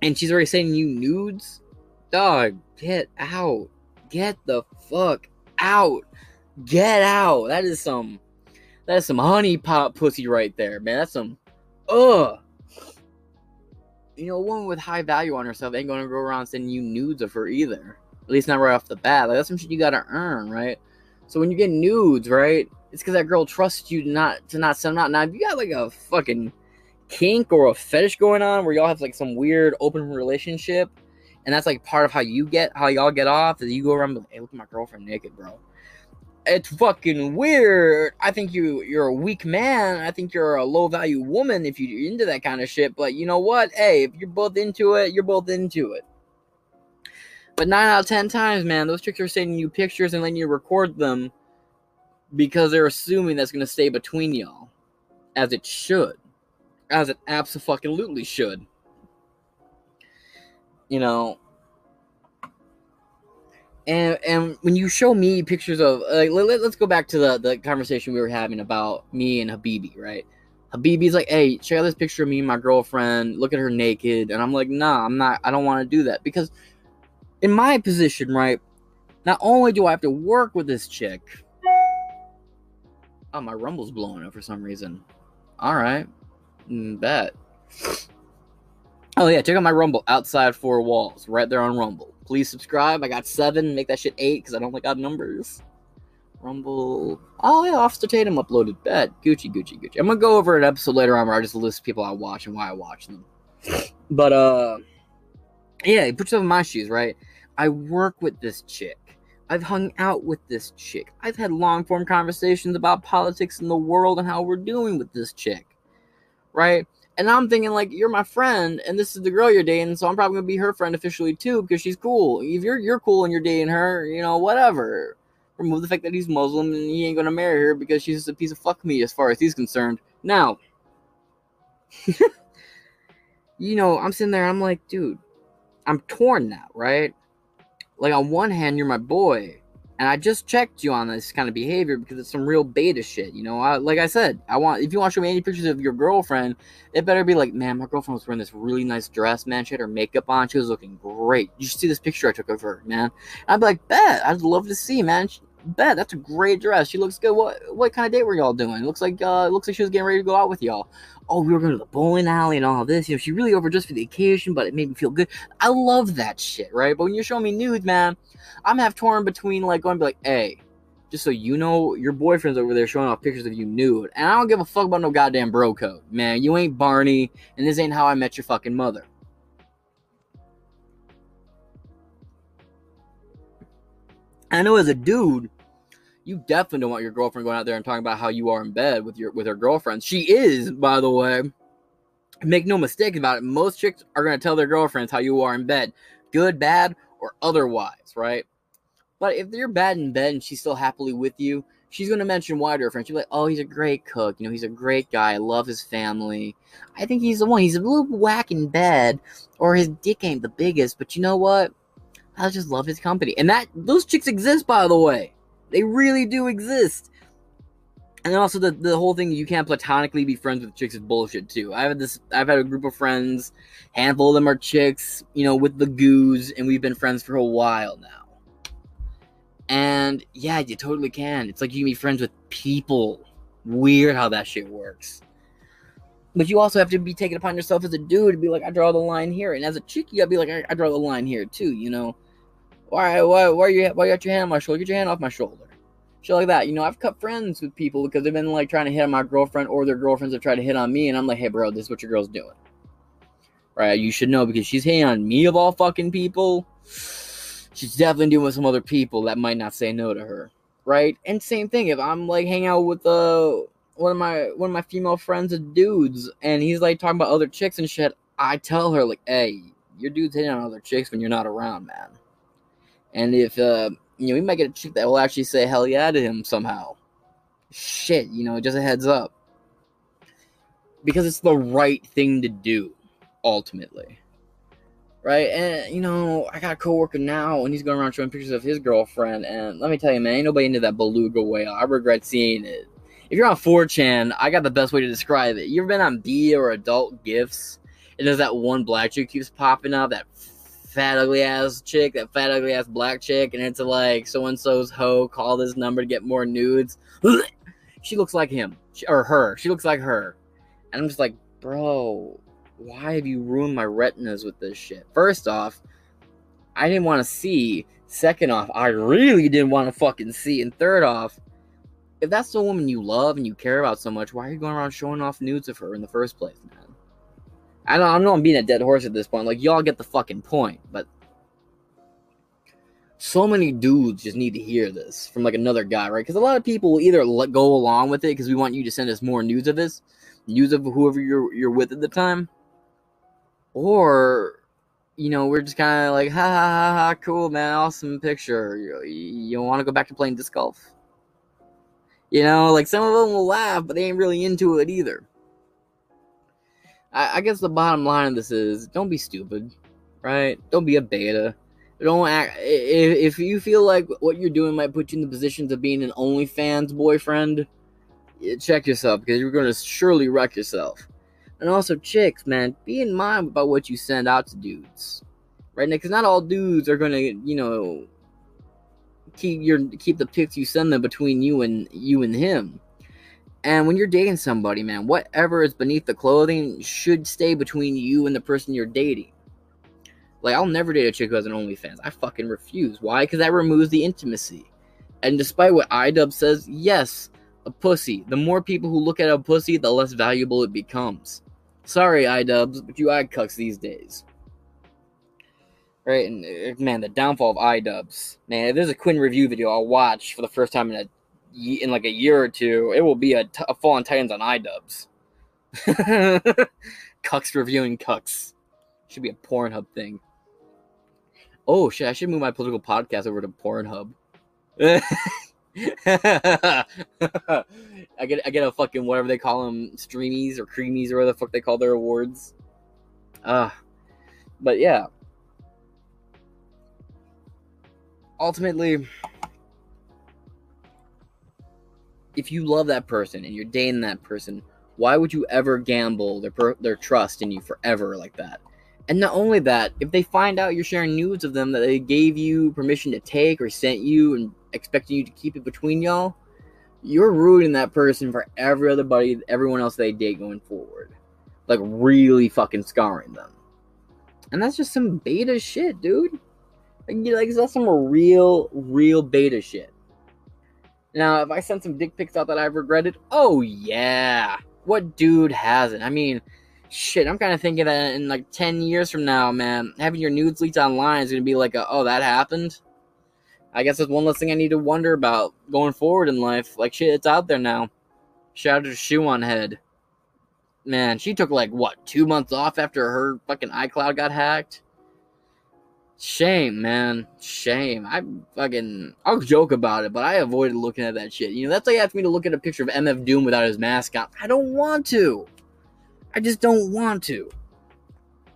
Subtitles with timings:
[0.02, 1.62] and she's already sending you nudes,
[2.10, 3.68] dog, get out.
[4.10, 6.04] Get the fuck out.
[6.66, 7.48] Get out.
[7.48, 8.20] That is some
[8.84, 10.98] that is some honey pot pussy right there, man.
[10.98, 11.38] That's some
[11.88, 12.40] ugh
[14.16, 16.80] you know, a woman with high value on herself ain't gonna go around sending you
[16.80, 17.98] nudes of her either.
[18.22, 19.28] At least not right off the bat.
[19.28, 20.78] Like that's some shit you gotta earn, right?
[21.26, 24.76] So when you get nudes, right, it's because that girl trusts you not to not
[24.76, 25.10] send them out.
[25.10, 26.52] Now, if you got like a fucking
[27.08, 30.90] kink or a fetish going on where y'all have like some weird open relationship,
[31.44, 33.92] and that's like part of how you get how y'all get off, is you go
[33.92, 35.58] around, like, hey, look at my girlfriend naked, bro
[36.46, 38.14] it's fucking weird.
[38.20, 39.98] I think you you're a weak man.
[39.98, 42.94] I think you're a low value woman if you're into that kind of shit.
[42.94, 43.72] But you know what?
[43.72, 46.04] Hey, if you're both into it, you're both into it.
[47.56, 50.36] But nine out of ten times, man, those chicks are sending you pictures and letting
[50.36, 51.32] you record them
[52.36, 54.68] because they're assuming that's gonna stay between y'all,
[55.34, 56.16] as it should,
[56.90, 58.64] as it absolutely should.
[60.88, 61.38] You know,
[63.86, 67.38] and and when you show me pictures of like let, us go back to the
[67.38, 70.26] the conversation we were having about me and Habibi, right?
[70.72, 73.38] Habibi's like, "Hey, check out this picture of me and my girlfriend.
[73.38, 75.40] Look at her naked." And I'm like, "Nah, I'm not.
[75.44, 76.50] I don't want to do that because
[77.42, 78.60] in my position, right?
[79.24, 81.20] Not only do I have to work with this chick.
[83.34, 85.02] Oh, my rumble's blowing up for some reason.
[85.58, 86.06] All right,
[86.70, 87.34] mm, bet.
[89.16, 92.15] Oh yeah, check out my rumble outside four walls, right there on Rumble.
[92.26, 93.04] Please subscribe.
[93.04, 93.74] I got seven.
[93.74, 95.62] Make that shit eight because I don't like odd numbers.
[96.40, 97.20] Rumble.
[97.40, 98.76] Oh yeah, Officer Tatum uploaded.
[98.84, 99.10] Bet.
[99.22, 99.98] Gucci, Gucci, Gucci.
[99.98, 102.46] I'm gonna go over an episode later on where I just list people I watch
[102.46, 103.24] and why I watch them.
[104.10, 104.78] But uh,
[105.84, 107.16] yeah, put yourself in my shoes, right?
[107.58, 108.98] I work with this chick.
[109.48, 111.12] I've hung out with this chick.
[111.20, 115.12] I've had long form conversations about politics in the world and how we're doing with
[115.12, 115.66] this chick,
[116.52, 116.86] right?
[117.18, 120.06] And I'm thinking, like, you're my friend, and this is the girl you're dating, so
[120.06, 122.42] I'm probably gonna be her friend officially too, because she's cool.
[122.42, 125.16] If you're you're cool and you're dating her, you know, whatever.
[125.56, 128.28] Remove the fact that he's Muslim and he ain't gonna marry her because she's just
[128.28, 129.98] a piece of fuck me as far as he's concerned.
[130.22, 130.58] Now,
[133.58, 135.18] you know, I'm sitting there, I'm like, dude,
[135.86, 137.14] I'm torn now, right?
[137.98, 139.60] Like on one hand, you're my boy,
[139.98, 143.02] and I just checked you on this kind of behavior because it's some real beta
[143.02, 143.32] shit.
[143.32, 145.40] You know, I, like I said, I want if you want to show me any
[145.40, 146.56] pictures of your girlfriend,
[146.92, 149.64] it better be like, man, my girlfriend was wearing this really nice dress, man.
[149.64, 151.50] She had her makeup on, she was looking great.
[151.58, 153.10] You should see this picture I took of her, man.
[153.48, 155.28] I'd be like, bet, I'd love to see, man.
[155.66, 156.88] Bet that's a great dress.
[156.88, 157.32] She looks good.
[157.32, 158.82] What what kind of date were y'all doing?
[158.82, 160.88] It Looks like uh looks like she was getting ready to go out with y'all.
[161.28, 163.08] Oh, we were going to the bowling alley and all this.
[163.08, 165.26] You know, she really overdressed for the occasion, but it made me feel good.
[165.58, 166.96] I love that shit, right?
[166.96, 168.16] But when you're showing me nudes, man,
[168.64, 170.58] I'm half torn between like going to be like, hey,
[171.10, 174.26] just so you know, your boyfriend's over there showing off pictures of you nude, and
[174.26, 176.44] I don't give a fuck about no goddamn bro code, man.
[176.44, 179.04] You ain't Barney, and this ain't how I met your fucking mother.
[184.50, 185.50] I know as a dude,
[186.26, 188.60] you definitely don't want your girlfriend going out there and talking about how you are
[188.60, 190.04] in bed with your with her girlfriends.
[190.04, 191.42] She is, by the way.
[192.42, 193.44] Make no mistake about it.
[193.44, 195.92] Most chicks are gonna tell their girlfriends how you are in bed,
[196.32, 198.44] good, bad, or otherwise, right?
[199.20, 202.58] But if you're bad in bed and she's still happily with you, she's gonna mention
[202.58, 203.06] why to her friend.
[203.06, 204.34] She'll be like, "Oh, he's a great cook.
[204.40, 205.34] You know, he's a great guy.
[205.34, 206.56] I love his family.
[206.98, 207.62] I think he's the one.
[207.62, 209.20] He's a little whack in bed,
[209.60, 210.98] or his dick ain't the biggest.
[210.98, 211.72] But you know what?
[212.36, 213.38] I just love his company.
[213.38, 215.32] And that those chicks exist, by the way.
[215.76, 217.10] They really do exist.
[218.24, 221.00] And then also the, the whole thing you can't platonically be friends with chicks is
[221.00, 221.74] bullshit too.
[221.74, 223.52] I've had this I've had a group of friends,
[223.92, 227.36] handful of them are chicks, you know, with the goos, and we've been friends for
[227.36, 228.24] a while now.
[229.68, 231.50] And yeah, you totally can.
[231.50, 233.20] It's like you can be friends with people.
[233.66, 235.20] Weird how that shit works.
[236.34, 238.62] But you also have to be taking upon yourself as a dude to be like,
[238.62, 239.52] I draw the line here.
[239.52, 241.74] And as a chick, you gotta be like, I, I draw the line here too,
[241.74, 242.16] you know?
[242.88, 244.78] Why, why, why you, why you got your hand on my shoulder?
[244.78, 245.66] Get your hand off my shoulder.
[246.22, 246.66] Shit like that.
[246.66, 249.10] You know, I've cut friends with people because they've been like trying to hit on
[249.10, 251.08] my girlfriend or their girlfriends have tried to hit on me.
[251.08, 252.54] And I'm like, hey, bro, this is what your girl's doing.
[253.74, 253.98] Right?
[253.98, 256.66] You should know because she's hitting on me of all fucking people.
[256.84, 260.50] She's definitely doing with some other people that might not say no to her.
[260.84, 261.16] Right?
[261.26, 263.62] And same thing, if I'm like hanging out with uh
[263.96, 267.28] one of my one of my female friends of dudes and he's like talking about
[267.28, 269.62] other chicks and shit, I tell her like, hey,
[269.98, 272.08] your dude's hitting on other chicks when you're not around, man.
[273.16, 275.86] And if uh, you know, we might get a chick that will actually say hell
[275.86, 276.96] yeah to him somehow.
[277.72, 279.32] Shit, you know, just a heads up.
[281.02, 282.92] Because it's the right thing to do,
[283.42, 284.18] ultimately.
[285.22, 285.48] Right?
[285.48, 288.62] And you know, I got a coworker now and he's going around showing pictures of
[288.62, 291.72] his girlfriend, and let me tell you, man, ain't nobody into that beluga whale.
[291.72, 292.86] I regret seeing it.
[293.30, 295.68] If you're on 4chan, I got the best way to describe it.
[295.68, 297.80] You ever been on B or adult gifs?
[298.18, 300.26] And there's that one black chick keeps popping up, that
[300.96, 304.58] fat ugly ass chick, that fat ugly ass black chick, and it's like so and
[304.58, 305.28] so's hoe.
[305.28, 306.96] Call this number to get more nudes.
[308.02, 309.58] she looks like him she, or her.
[309.58, 310.36] She looks like her,
[310.92, 312.40] and I'm just like, bro,
[312.78, 315.06] why have you ruined my retinas with this shit?
[315.12, 315.82] First off,
[316.74, 317.86] I didn't want to see.
[318.06, 320.62] Second off, I really didn't want to fucking see.
[320.62, 321.38] And third off,
[322.22, 324.58] if that's the woman you love and you care about so much, why are you
[324.58, 326.85] going around showing off nudes of her in the first place, man?
[327.88, 329.46] I know, I'm being a dead horse at this point.
[329.46, 331.06] Like, y'all get the fucking point, but
[333.18, 336.20] so many dudes just need to hear this from like another guy, right?
[336.20, 338.74] Because a lot of people will either let go along with it because we want
[338.74, 340.02] you to send us more news of this,
[340.46, 342.48] news of whoever you're you're with at the time,
[343.72, 344.60] or
[345.16, 348.76] you know we're just kind of like ha, ha ha ha cool man awesome picture
[348.76, 350.90] you, you want to go back to playing disc golf
[352.30, 355.22] you know like some of them will laugh but they ain't really into it either
[357.16, 359.74] I, I guess the bottom line of this is don't be stupid,
[360.20, 360.60] right?
[360.70, 361.54] Don't be a beta.
[361.98, 362.58] Don't act.
[362.58, 365.80] If, if you feel like what you're doing might put you in the positions of
[365.80, 367.66] being an OnlyFans boyfriend,
[368.60, 371.00] check yourself because you're going to surely wreck yourself.
[371.58, 375.22] And also, chicks, man, be in mind about what you send out to dudes,
[375.74, 375.88] right?
[375.88, 378.06] Because not all dudes are going to, you know,
[379.38, 382.78] keep your keep the pics you send them between you and you and him.
[383.66, 388.28] And when you're dating somebody, man, whatever is beneath the clothing should stay between you
[388.28, 389.32] and the person you're dating.
[390.40, 391.96] Like, I'll never date a chick who has an OnlyFans.
[392.04, 393.02] I fucking refuse.
[393.02, 393.24] Why?
[393.24, 394.66] Because that removes the intimacy.
[395.24, 397.28] And despite what iDub says, yes,
[397.64, 398.24] a pussy.
[398.28, 401.42] The more people who look at a pussy, the less valuable it becomes.
[401.82, 404.22] Sorry, iDubbbz, but you iCucks these days.
[406.04, 406.28] Right?
[406.28, 408.36] And uh, man, the downfall of iDubbbz.
[408.46, 411.08] Man, if there's a Quinn review video I'll watch for the first time in a
[411.56, 414.40] in like a year or two, it will be a, t- a Fallen Titans on
[414.40, 415.06] iDubbbz.
[417.24, 418.52] Cucks reviewing Cucks.
[419.08, 420.20] Should be a Pornhub thing.
[421.68, 422.06] Oh shit!
[422.06, 424.12] I should move my political podcast over to Pornhub.
[428.18, 431.32] I get I get a fucking whatever they call them streamies or creamies or whatever
[431.32, 432.54] the fuck they call their awards.
[433.44, 433.70] Uh,
[434.60, 435.06] but yeah.
[438.38, 439.06] Ultimately,
[442.36, 444.62] if you love that person and you're dating that person,
[444.96, 448.60] why would you ever gamble their per- their trust in you forever like that?
[449.08, 451.98] And not only that, if they find out you're sharing nudes of them that they
[451.98, 456.02] gave you permission to take or sent you and expecting you to keep it between
[456.02, 456.34] y'all,
[457.02, 461.12] you're ruining that person for every other buddy, everyone else they date going forward.
[461.68, 463.52] Like really fucking scarring them.
[464.50, 466.38] And that's just some beta shit, dude.
[467.08, 469.92] Like, like that's some real, real beta shit.
[471.16, 474.58] Now, if I sent some dick pics out that I've regretted, oh yeah.
[474.84, 476.02] What dude hasn't?
[476.02, 476.42] I mean,
[476.90, 480.30] shit, I'm kind of thinking that in like 10 years from now, man, having your
[480.30, 482.80] nudes leaked online is going to be like, a, oh, that happened?
[483.72, 486.76] I guess that's one less thing I need to wonder about going forward in life.
[486.76, 487.88] Like, shit, it's out there now.
[488.52, 489.78] Shout out to Shoe on Head.
[490.84, 494.82] Man, she took like, what, two months off after her fucking iCloud got hacked?
[496.18, 497.26] Shame, man.
[497.40, 498.06] Shame.
[498.06, 498.22] I
[498.54, 501.50] fucking I'll joke about it, but I avoided looking at that shit.
[501.50, 503.66] You know, that's like asking me to look at a picture of MF Doom without
[503.66, 504.28] his mask on.
[504.40, 505.46] I don't want to.
[506.34, 507.50] I just don't want to.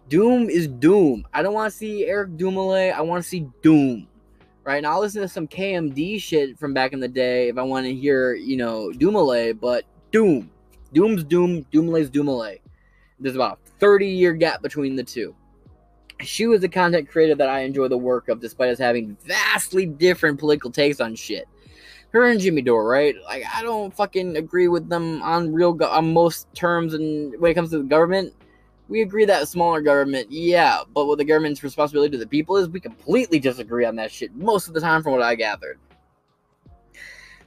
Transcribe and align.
Doom 0.09 0.49
is 0.49 0.69
Doom. 0.69 1.27
I 1.35 1.43
don't 1.43 1.53
want 1.53 1.71
to 1.71 1.77
see 1.77 2.07
Eric 2.07 2.31
Dumile. 2.37 2.95
I 2.95 3.01
want 3.03 3.23
to 3.23 3.29
see 3.29 3.47
Doom. 3.63 4.09
Right 4.65 4.83
now, 4.83 4.93
I'll 4.93 5.01
listen 5.01 5.23
to 5.23 5.29
some 5.29 5.47
KMD 5.47 6.21
shit 6.21 6.59
from 6.59 6.73
back 6.75 6.93
in 6.93 7.01
the 7.01 7.09
day 7.09 7.49
if 7.49 7.59
I 7.59 7.63
want 7.63 7.87
to 7.87 7.95
hear, 7.95 8.35
you 8.35 8.57
know, 8.57 8.91
Dumile, 8.95 9.59
but 9.59 9.85
Doom. 10.13 10.51
Doom's 10.93 11.25
Doom, 11.25 11.65
Dumile's 11.73 12.11
Dumile. 12.11 12.59
There's 13.19 13.37
about 13.37 13.59
a 13.67 13.71
30 13.79 14.07
year 14.07 14.33
gap 14.33 14.63
between 14.63 14.97
the 14.97 15.05
two 15.05 15.35
she 16.23 16.47
was 16.47 16.63
a 16.63 16.69
content 16.69 17.09
creator 17.09 17.35
that 17.35 17.49
I 17.49 17.61
enjoy 17.61 17.89
the 17.89 17.99
work 17.99 18.29
of, 18.29 18.41
despite 18.41 18.71
us 18.71 18.79
having 18.79 19.17
vastly 19.25 19.87
different 19.87 20.39
political 20.39 20.71
takes 20.71 21.01
on 21.01 21.15
shit. 21.15 21.49
Her 22.13 22.29
and 22.29 22.41
Jimmy 22.41 22.63
Dore, 22.63 22.89
right? 22.89 23.15
Like, 23.25 23.45
I 23.55 23.63
don't 23.63 23.95
fucking 23.95 24.37
agree 24.37 24.69
with 24.69 24.89
them 24.89 25.23
on 25.23 25.53
real 25.53 25.73
go- 25.73 25.89
on 25.89 26.13
most 26.13 26.53
terms, 26.55 26.95
and 26.95 27.39
when 27.41 27.51
it 27.51 27.55
comes 27.55 27.71
to 27.71 27.79
the 27.79 27.85
government, 27.85 28.35
we 28.89 29.03
agree 29.03 29.25
that 29.25 29.47
smaller 29.47 29.81
government, 29.81 30.31
yeah, 30.31 30.81
but 30.93 31.07
what 31.07 31.19
the 31.19 31.25
government's 31.25 31.63
responsibility 31.63 32.11
to 32.11 32.19
the 32.19 32.27
people 32.27 32.57
is, 32.57 32.69
we 32.69 32.81
completely 32.81 33.39
disagree 33.39 33.85
on 33.85 33.95
that 33.97 34.11
shit 34.11 34.35
most 34.35 34.67
of 34.67 34.75
the 34.75 34.81
time, 34.81 35.03
from 35.03 35.13
what 35.13 35.23
I 35.23 35.37
gathered. 35.37 35.79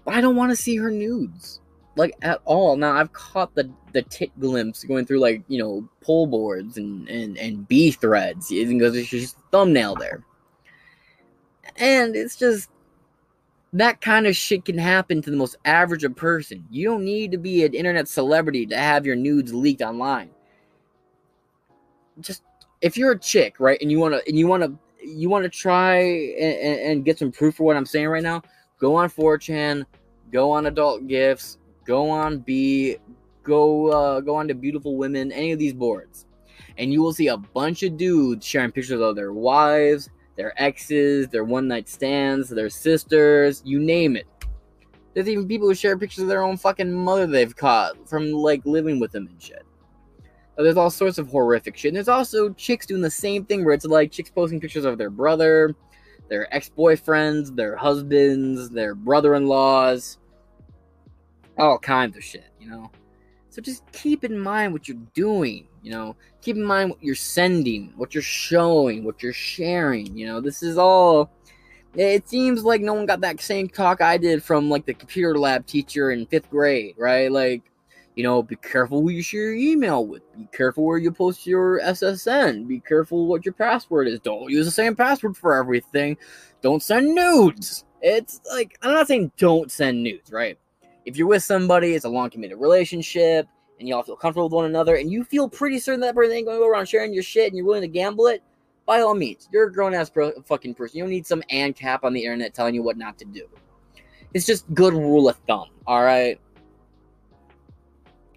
But 0.06 0.16
I 0.16 0.22
don't 0.22 0.38
want 0.38 0.52
to 0.52 0.56
see 0.56 0.78
her 0.78 0.92
nudes 0.92 1.60
like 1.96 2.16
at 2.22 2.42
all. 2.46 2.76
Now 2.76 2.94
I've 2.94 3.14
caught 3.14 3.54
the 3.56 3.70
the 3.94 4.02
tit 4.04 4.32
glimpse 4.40 4.84
going 4.84 5.06
through 5.06 5.20
like 5.20 5.44
you 5.48 5.58
know 5.58 5.88
pull 6.02 6.28
boards 6.28 6.78
and 6.78 7.08
and 7.08 7.38
and 7.38 7.68
B 7.68 7.92
threads 7.92 8.50
because 8.50 8.96
it's 8.96 9.10
just 9.10 9.38
thumbnail 9.52 9.96
there, 9.96 10.24
and 11.78 12.16
it's 12.16 12.36
just 12.36 12.70
that 13.74 14.02
kind 14.02 14.28
of 14.28 14.36
shit 14.36 14.66
can 14.66 14.78
happen 14.78 15.22
to 15.22 15.32
the 15.32 15.38
most 15.38 15.56
average 15.66 16.04
of 16.04 16.16
person. 16.16 16.64
You 16.70 16.90
don't 16.90 17.04
need 17.04 17.32
to 17.32 17.38
be 17.38 17.66
an 17.66 17.74
internet 17.74 18.08
celebrity 18.08 18.66
to 18.68 18.78
have 18.78 19.06
your 19.06 19.16
nudes 19.16 19.54
leaked 19.54 19.82
online. 19.82 20.30
Just 22.20 22.44
if 22.82 22.98
you're 22.98 23.12
a 23.12 23.20
chick, 23.20 23.60
right, 23.60 23.80
and 23.82 23.90
you 23.90 24.00
wanna 24.00 24.20
and 24.28 24.38
you 24.38 24.48
wanna 24.48 24.74
you 25.04 25.30
wanna 25.30 25.50
try 25.50 25.98
and, 25.98 26.80
and 26.80 27.06
get 27.06 27.18
some 27.18 27.32
proof 27.32 27.56
for 27.56 27.64
what 27.64 27.76
I'm 27.76 27.86
saying 27.86 28.08
right 28.08 28.24
now, 28.24 28.44
go 28.80 28.96
on 28.96 29.10
4chan, 29.10 29.86
go 30.32 30.52
on 30.52 30.68
Adult 30.68 31.08
Gifs, 31.08 31.58
go 31.86 32.10
on 32.10 32.40
B, 32.40 32.98
go 33.44 33.88
uh, 33.88 34.20
go 34.22 34.36
on 34.36 34.48
to 34.48 34.54
Beautiful 34.54 34.98
Women, 34.98 35.32
any 35.32 35.52
of 35.52 35.60
these 35.60 35.74
boards, 35.74 36.26
and 36.78 36.92
you 36.92 37.02
will 37.02 37.14
see 37.14 37.28
a 37.28 37.38
bunch 37.38 37.84
of 37.84 37.98
dudes 37.98 38.46
sharing 38.46 38.72
pictures 38.72 39.02
of 39.02 39.16
their 39.16 39.34
wives, 39.34 40.10
their 40.36 40.60
exes, 40.62 41.28
their 41.28 41.44
one 41.44 41.68
night 41.68 41.88
stands, 41.90 42.50
their 42.50 42.70
sisters, 42.70 43.62
you 43.66 43.80
name 43.80 44.16
it. 44.16 44.28
There's 45.14 45.30
even 45.30 45.48
people 45.48 45.68
who 45.68 45.76
share 45.76 45.98
pictures 45.98 46.24
of 46.24 46.28
their 46.28 46.44
own 46.44 46.58
fucking 46.58 46.92
mother 46.92 47.28
they've 47.28 47.56
caught 47.56 48.10
from 48.10 48.32
like 48.32 48.66
living 48.66 49.00
with 49.00 49.12
them 49.12 49.28
and 49.28 49.42
shit. 49.42 49.64
There's 50.58 50.78
all 50.78 50.90
sorts 50.90 51.18
of 51.18 51.28
horrific 51.28 51.78
shit. 51.78 51.90
And 51.90 51.96
there's 51.96 52.08
also 52.08 52.50
chicks 52.54 52.86
doing 52.86 53.02
the 53.02 53.12
same 53.12 53.46
thing 53.46 53.64
where 53.64 53.74
it's 53.74 53.86
like 53.86 54.12
chicks 54.12 54.30
posting 54.30 54.60
pictures 54.60 54.86
of 54.86 54.98
their 54.98 55.10
brother, 55.10 55.76
their 56.30 56.54
ex 56.54 56.70
boyfriends, 56.76 57.56
their 57.56 57.76
husbands, 57.76 58.70
their 58.70 58.96
brother 58.96 59.36
in 59.36 59.48
laws 59.48 60.18
all 61.58 61.78
kinds 61.78 62.18
of 62.18 62.24
shit, 62.24 62.52
you 62.60 62.70
know. 62.70 62.92
So 63.54 63.62
just 63.62 63.84
keep 63.92 64.24
in 64.24 64.40
mind 64.40 64.74
what 64.74 64.88
you're 64.88 64.98
doing, 65.14 65.68
you 65.84 65.92
know. 65.92 66.16
Keep 66.42 66.56
in 66.56 66.64
mind 66.64 66.90
what 66.90 67.04
you're 67.04 67.14
sending, 67.14 67.94
what 67.96 68.16
you're 68.16 68.24
showing, 68.24 69.04
what 69.04 69.22
you're 69.22 69.32
sharing, 69.32 70.18
you 70.18 70.26
know. 70.26 70.42
This 70.42 70.64
is 70.64 70.76
all 70.76 71.30
it 71.94 72.28
seems 72.28 72.64
like 72.64 72.82
no 72.82 72.96
one 72.96 73.06
got 73.06 73.22
that 73.22 73.40
same 73.40 73.70
talk 73.70 74.02
I 74.02 74.18
did 74.18 74.44
from 74.44 74.72
like 74.72 74.88
the 74.88 74.96
computer 74.96 75.38
lab 75.38 75.68
teacher 75.68 76.10
in 76.10 76.26
5th 76.26 76.50
grade, 76.50 76.96
right? 76.98 77.32
Like, 77.32 77.62
you 78.16 78.24
know, 78.24 78.42
be 78.42 78.56
careful 78.56 79.02
who 79.02 79.10
you 79.12 79.22
share 79.22 79.54
your 79.54 79.74
email 79.74 80.04
with. 80.08 80.24
Be 80.36 80.48
careful 80.52 80.84
where 80.84 80.98
you 80.98 81.12
post 81.12 81.46
your 81.46 81.80
SSN. 81.82 82.68
Be 82.68 82.80
careful 82.80 83.28
what 83.28 83.46
your 83.46 83.54
password 83.54 84.08
is. 84.08 84.20
Don't 84.20 84.50
use 84.50 84.66
the 84.66 84.72
same 84.72 84.96
password 84.96 85.38
for 85.38 85.54
everything. 85.54 86.18
Don't 86.64 86.82
send 86.82 87.14
nudes. 87.14 87.86
It's 88.02 88.42
like 88.52 88.80
I'm 88.82 88.94
not 88.94 89.08
saying 89.08 89.32
don't 89.38 89.72
send 89.72 90.02
nudes, 90.02 90.32
right? 90.32 90.58
If 91.06 91.18
you're 91.18 91.28
with 91.28 91.44
somebody, 91.44 91.94
it's 91.94 92.06
a 92.06 92.10
long 92.10 92.30
committed 92.30 92.60
relationship, 92.60 93.48
and 93.80 93.88
y'all 93.88 94.04
feel 94.04 94.16
comfortable 94.16 94.46
with 94.46 94.54
one 94.54 94.66
another, 94.66 94.96
and 94.96 95.12
you 95.12 95.24
feel 95.24 95.50
pretty 95.50 95.80
certain 95.80 96.02
that 96.02 96.16
person 96.16 96.36
ain't 96.36 96.46
going 96.46 96.58
to 96.58 96.62
go 96.62 96.70
around 96.70 96.88
sharing 96.88 97.14
your 97.14 97.24
shit, 97.24 97.48
and 97.48 97.58
you're 97.58 97.66
willing 97.66 97.82
to 97.82 97.88
gamble 97.88 98.28
it, 98.28 98.44
by 98.86 99.00
all 99.00 99.16
means, 99.16 99.48
you're 99.52 99.68
a 99.68 99.72
grown 99.72 99.94
ass 99.94 100.10
pro- 100.10 100.34
fucking 100.42 100.76
person. 100.76 100.98
You 100.98 101.04
don't 101.04 101.12
need 101.12 101.26
some 101.26 101.42
ANCAP 101.52 102.00
on 102.04 102.14
the 102.14 102.22
internet 102.22 102.54
telling 102.54 102.76
you 102.76 102.84
what 102.84 102.98
not 102.98 103.18
to 103.20 103.26
do. 103.26 103.48
It's 104.34 104.46
just 104.46 104.72
good 104.74 104.94
rule 104.94 105.30
of 105.30 105.38
thumb. 105.48 105.70
All 105.88 106.04
right. 106.04 106.40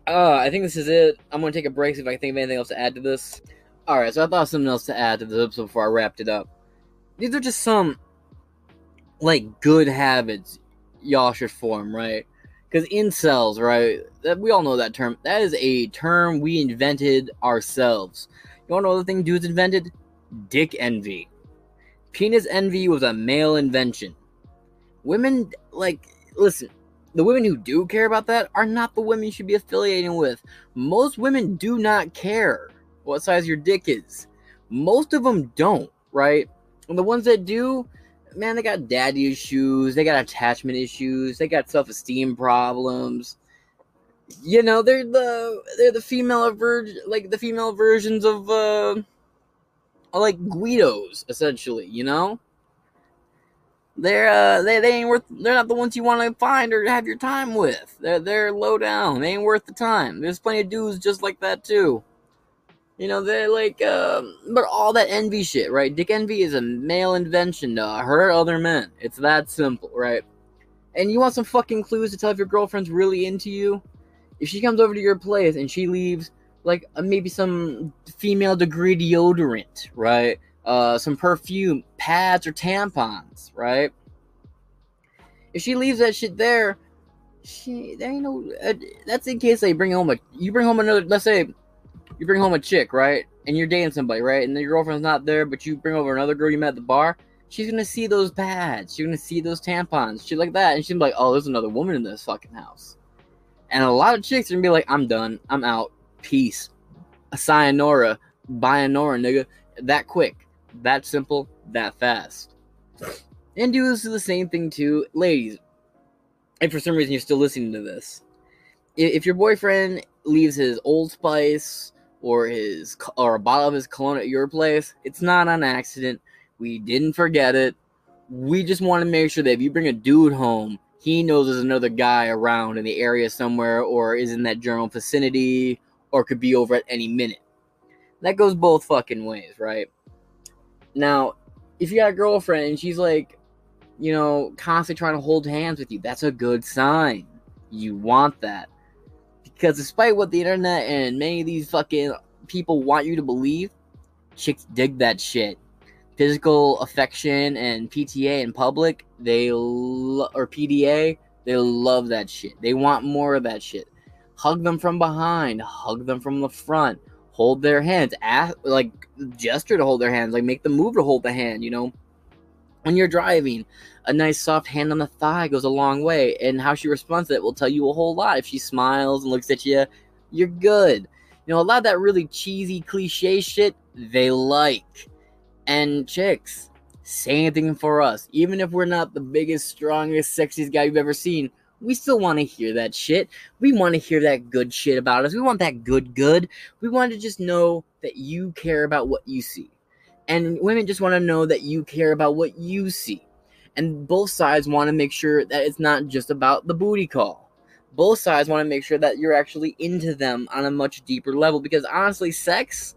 Uh, 0.07 0.35
I 0.35 0.51
think 0.51 0.63
this 0.63 0.77
is 0.77 0.87
it. 0.87 1.19
I'm 1.33 1.41
gonna 1.41 1.53
take 1.53 1.65
a 1.65 1.71
break 1.71 1.97
see 1.97 2.03
if 2.03 2.07
I 2.07 2.13
can 2.13 2.21
think 2.21 2.31
of 2.33 2.37
anything 2.37 2.59
else 2.59 2.69
to 2.69 2.79
add 2.79 2.95
to 2.95 3.01
this. 3.01 3.43
All 3.89 3.99
right, 3.99 4.15
so 4.15 4.23
I 4.23 4.27
thought 4.27 4.43
of 4.43 4.49
something 4.49 4.69
else 4.69 4.87
to 4.87 4.97
add 4.97 5.19
to 5.21 5.27
this 5.27 5.43
episode 5.43 5.67
before 5.67 5.85
I 5.85 5.87
wrapped 5.87 6.21
it 6.21 6.29
up. 6.29 6.49
These 7.19 7.35
are 7.35 7.41
just 7.41 7.63
some 7.63 7.99
like 9.21 9.61
good 9.61 9.89
habits 9.89 10.61
y'all 11.03 11.33
should 11.33 11.51
form, 11.51 11.95
right? 11.95 12.27
Because 12.69 12.89
incels, 12.89 13.61
right? 13.61 14.01
That 14.23 14.39
we 14.39 14.51
all 14.51 14.63
know 14.63 14.77
that 14.77 14.95
term. 14.95 15.17
That 15.23 15.43
is 15.43 15.55
a 15.55 15.87
term 15.89 16.41
we 16.41 16.61
invented 16.61 17.31
ourselves. 17.43 18.29
You 18.69 18.73
want 18.73 18.85
to 18.85 18.89
know 18.89 18.95
other 18.95 19.05
thing 19.05 19.23
dudes 19.23 19.45
invented? 19.45 19.93
Dick 20.49 20.75
envy. 20.79 21.29
Penis 22.13 22.47
envy 22.51 22.89
was 22.89 23.03
a 23.03 23.13
male 23.13 23.57
invention. 23.57 24.15
Women 25.05 25.51
like 25.71 26.09
listen. 26.37 26.71
The 27.15 27.25
women 27.25 27.45
who 27.45 27.57
do 27.57 27.87
care 27.87 28.05
about 28.05 28.27
that 28.27 28.51
are 28.55 28.67
not 28.67 28.95
the 28.95 29.01
women 29.01 29.25
you 29.25 29.33
should 29.33 29.47
be 29.47 29.55
affiliating 29.55 30.17
with. 30.17 30.43
Most 30.75 31.17
women 31.17 31.57
do 31.57 31.79
not 31.79 32.13
care 32.13 32.71
what 33.05 33.23
size 33.23 33.47
your 33.49 33.57
dick 33.57 33.85
is. 33.87 34.27
Most 34.69 35.15
of 35.15 35.23
them 35.23 35.51
don't, 35.57 35.91
right? 36.13 36.51
And 36.89 36.99
the 36.99 37.03
ones 37.03 37.25
that 37.25 37.47
do, 37.47 37.89
man, 38.37 38.57
they 38.57 38.63
got 38.63 38.89
daddy 38.89 39.31
issues, 39.31 39.95
they 39.95 40.05
got 40.05 40.21
attachment 40.23 40.79
issues, 40.79 41.39
they 41.39 41.49
got 41.49 41.71
self 41.71 41.89
esteem 41.89 42.37
problems. 42.37 43.37
You 44.43 44.63
know, 44.63 44.83
they're 44.83 45.05
the 45.05 45.63
they're 45.79 45.93
the 45.93 46.01
female 46.01 46.53
version, 46.53 46.99
like 47.07 47.31
the 47.31 47.39
female 47.39 47.73
versions 47.73 48.25
of 48.25 48.51
uh, 48.51 48.97
like 50.13 50.39
Guidos, 50.49 51.25
essentially. 51.29 51.87
You 51.87 52.05
know, 52.05 52.41
they're 53.97 54.29
uh, 54.29 54.63
they 54.63 54.81
they 54.81 54.93
ain't 54.93 55.09
worth. 55.09 55.25
They're 55.31 55.55
not 55.55 55.69
the 55.69 55.75
ones 55.75 55.97
you 55.97 56.03
want 56.03 56.23
to 56.23 56.39
find 56.39 56.73
or 56.73 56.87
have 56.89 57.07
your 57.07 57.19
time 57.19 57.55
with. 57.55 57.97
They're 58.01 58.19
they're 58.19 58.53
low 58.53 58.79
down. 58.79 59.21
They 59.21 59.33
ain't 59.33 59.43
worth 59.43 59.67
the 59.67 59.73
time. 59.73 60.21
There's 60.21 60.39
plenty 60.39 60.61
of 60.61 60.71
dudes 60.71 60.99
just 60.99 61.23
like 61.23 61.41
that 61.41 61.65
too. 61.65 62.03
You 62.99 63.09
know, 63.09 63.23
they're 63.23 63.51
like, 63.51 63.83
um, 63.83 64.39
but 64.55 64.65
all 64.65 64.93
that 64.95 65.11
envy 65.11 65.43
shit, 65.43 65.71
right? 65.71 65.95
Dick 65.95 66.11
envy 66.11 66.41
is 66.41 66.55
a 66.55 66.63
male 66.63 67.15
invention 67.15 67.77
to 67.77 67.87
hurt 67.87 68.33
other 68.33 68.59
men. 68.59 68.91
It's 69.01 69.19
that 69.19 69.51
simple, 69.51 69.91
right? 69.95 70.23
And 70.95 71.13
you 71.13 71.21
want 71.21 71.35
some 71.35 71.45
fucking 71.45 71.83
clues 71.83 72.11
to 72.13 72.17
tell 72.17 72.31
if 72.31 72.39
your 72.39 72.47
girlfriend's 72.47 72.89
really 72.89 73.27
into 73.27 73.51
you? 73.51 73.83
If 74.41 74.49
she 74.49 74.63
comes 74.63 74.81
over 74.81 74.95
to 74.95 75.01
your 75.01 75.19
place 75.19 75.57
and 75.57 75.71
she 75.71 75.87
leaves, 75.87 76.31
like, 76.65 76.87
uh, 76.97 77.03
maybe 77.03 77.29
some 77.29 77.93
female 78.17 78.57
degree 78.57 78.97
deodorant, 78.97 79.91
right? 79.95 80.41
Uh, 80.65 80.97
some 80.97 81.19
perfume, 81.19 81.85
pads, 81.99 82.47
or 82.47 82.53
tampons, 82.53 83.51
right? 83.55 83.93
If 85.53 85.61
she 85.63 85.75
leaves 85.75 85.99
that 85.99 86.17
shit 86.17 86.39
there, 86.39 86.79
she, 87.45 87.95
there 87.97 88.11
ain't 88.11 88.23
no, 88.23 88.51
uh, 88.65 88.73
that's 89.07 89.27
in 89.27 89.39
case 89.39 89.61
they 89.61 89.75
bring 89.75 89.93
home 89.93 90.11
a, 90.11 90.17
you 90.33 90.51
bring 90.51 90.67
home 90.67 90.81
another, 90.81 91.05
let's 91.05 91.25
say, 91.25 91.47
you 92.19 92.27
bring 92.27 92.41
home 92.41 92.55
a 92.55 92.59
chick, 92.59 92.93
right? 92.93 93.25
And 93.47 93.57
you're 93.57 93.67
dating 93.67 93.93
somebody, 93.93 94.21
right? 94.23 94.47
And 94.47 94.59
your 94.59 94.71
girlfriend's 94.71 95.03
not 95.03 95.25
there, 95.25 95.47
but 95.47 95.67
you 95.67 95.77
bring 95.77 95.95
over 95.95 96.15
another 96.15 96.35
girl 96.35 96.51
you 96.51 96.59
met 96.59 96.69
at 96.69 96.75
the 96.75 96.81
bar. 96.81 97.17
she's 97.49 97.71
gonna 97.71 97.85
see 97.85 98.07
those 98.07 98.31
pads, 98.31 98.95
she's 98.95 99.07
gonna 99.07 99.17
see 99.17 99.41
those 99.41 99.61
tampons, 99.61 100.27
shit 100.27 100.39
like 100.39 100.53
that, 100.53 100.75
and 100.75 100.85
she's 100.85 100.95
be 100.95 101.01
like, 101.01 101.15
oh, 101.17 101.33
there's 101.33 101.47
another 101.47 101.69
woman 101.69 101.95
in 101.95 102.03
this 102.03 102.25
fucking 102.25 102.53
house. 102.53 102.97
And 103.71 103.85
a 103.85 103.91
lot 103.91 104.17
of 104.17 104.25
chicks 104.25 104.51
are 104.51 104.55
gonna 104.55 104.63
be 104.63 104.69
like, 104.69 104.87
I'm 104.89 105.07
done, 105.07 105.39
I'm 105.49 105.65
out, 105.65 105.93
peace. 106.23 106.71
A 107.33 107.39
sayonara, 107.39 108.19
bayonara, 108.51 109.21
nigga. 109.21 109.47
That 109.83 110.07
quick, 110.07 110.47
that 110.83 111.05
simple, 111.05 111.49
that 111.73 111.99
fast. 111.99 112.55
And 113.57 113.73
do 113.73 113.95
the 113.97 114.21
same 114.21 114.49
thing 114.49 114.71
too. 114.71 115.07
Ladies, 115.13 115.59
if 116.61 116.73
for 116.73 116.81
some 116.81 116.97
reason 116.97 117.13
you're 117.13 117.21
still 117.21 117.37
listening 117.37 117.73
to 117.73 117.83
this, 117.83 118.23
if 118.97 119.27
your 119.27 119.35
boyfriend 119.35 120.05
leaves 120.25 120.57
his 120.57 120.81
Old 120.85 121.13
Spice 121.13 121.93
or 122.27 122.49
his 122.49 122.97
or 123.17 123.37
a 123.37 123.39
bottle 123.39 123.69
of 123.69 123.75
his 123.75 123.87
cologne 123.87 124.19
at 124.19 124.27
your 124.27 124.49
place, 124.49 124.95
it's 125.05 125.23
not 125.23 125.47
an 125.47 125.63
accident. 125.63 126.21
We 126.59 126.81
didn't 126.81 127.13
forget 127.13 127.55
it. 127.55 127.77
We 128.29 128.65
just 128.65 128.81
want 128.81 129.03
to 129.03 129.09
make 129.09 129.31
sure 129.31 129.45
that 129.45 129.53
if 129.53 129.61
you 129.61 129.71
bring 129.71 129.87
a 129.87 129.93
dude 129.93 130.33
home, 130.33 130.81
he 131.01 131.23
knows 131.23 131.47
there's 131.47 131.61
another 131.61 131.89
guy 131.89 132.27
around 132.27 132.79
in 132.79 132.85
the 132.85 133.01
area 133.01 133.31
somewhere 133.31 133.83
or 133.83 134.17
is 134.17 134.33
in 134.33 134.43
that 134.43 134.59
general 134.59 134.89
vicinity 134.89 135.81
or 136.11 136.25
could 136.25 136.41
be 136.41 136.57
over 136.57 136.75
at 136.75 136.83
any 136.89 137.07
minute. 137.07 137.39
That 138.23 138.35
goes 138.35 138.57
both 138.57 138.85
fucking 138.87 139.25
ways, 139.25 139.53
right? 139.61 139.89
Now, 140.97 141.35
if 141.79 141.93
you 141.93 141.99
got 141.99 142.11
a 142.11 142.13
girlfriend 142.13 142.67
and 142.67 142.81
she's 142.81 142.99
like, 142.99 143.39
you 144.01 144.13
know, 144.13 144.53
constantly 144.57 144.99
trying 144.99 145.15
to 145.15 145.21
hold 145.21 145.47
hands 145.47 145.79
with 145.79 145.93
you, 145.93 146.01
that's 146.01 146.25
a 146.25 146.33
good 146.33 146.65
sign. 146.65 147.25
You 147.71 147.95
want 147.95 148.41
that. 148.41 148.69
Because 149.57 149.79
despite 149.79 150.15
what 150.15 150.31
the 150.31 150.39
internet 150.39 150.87
and 150.87 151.19
many 151.19 151.41
of 151.41 151.47
these 151.47 151.71
fucking 151.71 152.13
people 152.47 152.83
want 152.83 153.07
you 153.07 153.17
to 153.17 153.23
believe, 153.23 153.71
chicks 154.37 154.67
dig 154.75 154.99
that 154.99 155.19
shit. 155.19 155.59
Physical 156.17 156.79
affection 156.81 157.57
and 157.57 157.91
PTA 157.91 158.43
in 158.43 158.53
public, 158.53 159.07
they 159.19 159.51
lo- 159.53 160.29
or 160.35 160.47
PDA, 160.47 161.17
they 161.47 161.57
love 161.57 162.09
that 162.09 162.29
shit. 162.29 162.53
They 162.61 162.75
want 162.75 163.05
more 163.05 163.35
of 163.35 163.45
that 163.45 163.63
shit. 163.63 163.89
Hug 164.35 164.63
them 164.63 164.79
from 164.79 164.99
behind, 164.99 165.63
hug 165.63 166.05
them 166.05 166.21
from 166.21 166.43
the 166.43 166.51
front, 166.51 167.01
hold 167.31 167.63
their 167.63 167.81
hands, 167.81 168.13
ask, 168.21 168.55
like 168.63 168.91
gesture 169.37 169.79
to 169.79 169.85
hold 169.85 170.03
their 170.03 170.13
hands, 170.13 170.35
like 170.35 170.45
make 170.45 170.63
the 170.63 170.69
move 170.69 170.95
to 170.97 171.03
hold 171.03 171.23
the 171.23 171.33
hand, 171.33 171.65
you 171.65 171.71
know. 171.71 171.95
When 172.83 172.95
you're 172.95 173.09
driving, 173.09 173.65
a 174.07 174.13
nice 174.13 174.41
soft 174.41 174.67
hand 174.67 174.93
on 174.93 174.99
the 174.99 175.07
thigh 175.07 175.49
goes 175.49 175.65
a 175.65 175.69
long 175.69 176.03
way, 176.03 176.37
and 176.37 176.61
how 176.61 176.75
she 176.75 176.89
responds 176.89 177.29
to 177.29 177.35
it 177.35 177.43
will 177.43 177.53
tell 177.53 177.69
you 177.69 177.89
a 177.89 177.93
whole 177.93 178.15
lot. 178.15 178.39
If 178.39 178.47
she 178.47 178.59
smiles 178.59 179.23
and 179.23 179.33
looks 179.33 179.51
at 179.51 179.67
you, 179.67 179.87
you're 180.31 180.49
good. 180.49 181.09
You 181.47 181.55
know, 181.55 181.61
a 181.61 181.63
lot 181.63 181.79
of 181.79 181.85
that 181.85 181.99
really 181.99 182.27
cheesy 182.27 182.81
cliche 182.81 183.41
shit 183.41 183.77
they 183.95 184.31
like. 184.31 185.09
And 185.67 186.09
chicks, 186.09 186.71
same 187.03 187.53
thing 187.53 187.75
for 187.75 188.03
us. 188.03 188.29
Even 188.33 188.61
if 188.61 188.71
we're 188.71 188.85
not 188.85 189.15
the 189.15 189.21
biggest, 189.21 189.69
strongest, 189.69 190.37
sexiest 190.37 190.73
guy 190.73 190.85
you've 190.85 190.97
ever 190.97 191.15
seen, 191.15 191.51
we 191.81 191.95
still 191.95 192.19
want 192.19 192.39
to 192.39 192.45
hear 192.45 192.73
that 192.75 192.95
shit. 192.95 193.29
We 193.61 193.73
want 193.73 193.95
to 193.95 194.01
hear 194.01 194.21
that 194.23 194.51
good 194.51 194.73
shit 194.73 194.99
about 194.99 195.25
us. 195.25 195.35
We 195.35 195.41
want 195.41 195.59
that 195.59 195.85
good, 195.85 196.15
good. 196.15 196.49
We 196.81 196.89
want 196.89 197.13
to 197.13 197.19
just 197.19 197.41
know 197.41 197.85
that 198.03 198.17
you 198.17 198.53
care 198.53 198.85
about 198.85 199.09
what 199.09 199.27
you 199.27 199.43
see. 199.43 199.71
And 200.29 200.59
women 200.61 200.87
just 200.87 201.01
want 201.01 201.13
to 201.13 201.21
know 201.21 201.47
that 201.47 201.63
you 201.63 201.85
care 201.85 202.13
about 202.13 202.37
what 202.37 202.59
you 202.59 202.91
see. 202.91 203.26
And 203.77 204.09
both 204.09 204.31
sides 204.31 204.69
want 204.69 204.89
to 204.89 204.93
make 204.93 205.13
sure 205.13 205.45
that 205.45 205.65
it's 205.65 205.79
not 205.79 206.07
just 206.07 206.31
about 206.31 206.67
the 206.67 206.75
booty 206.75 207.07
call. 207.07 207.51
Both 207.93 208.19
sides 208.19 208.49
want 208.49 208.65
to 208.65 208.69
make 208.69 208.85
sure 208.85 208.99
that 208.99 209.19
you're 209.19 209.33
actually 209.33 209.77
into 209.79 210.15
them 210.15 210.49
on 210.53 210.67
a 210.67 210.71
much 210.71 211.03
deeper 211.03 211.35
level 211.35 211.61
because 211.61 211.85
honestly, 211.85 212.33
sex 212.33 212.97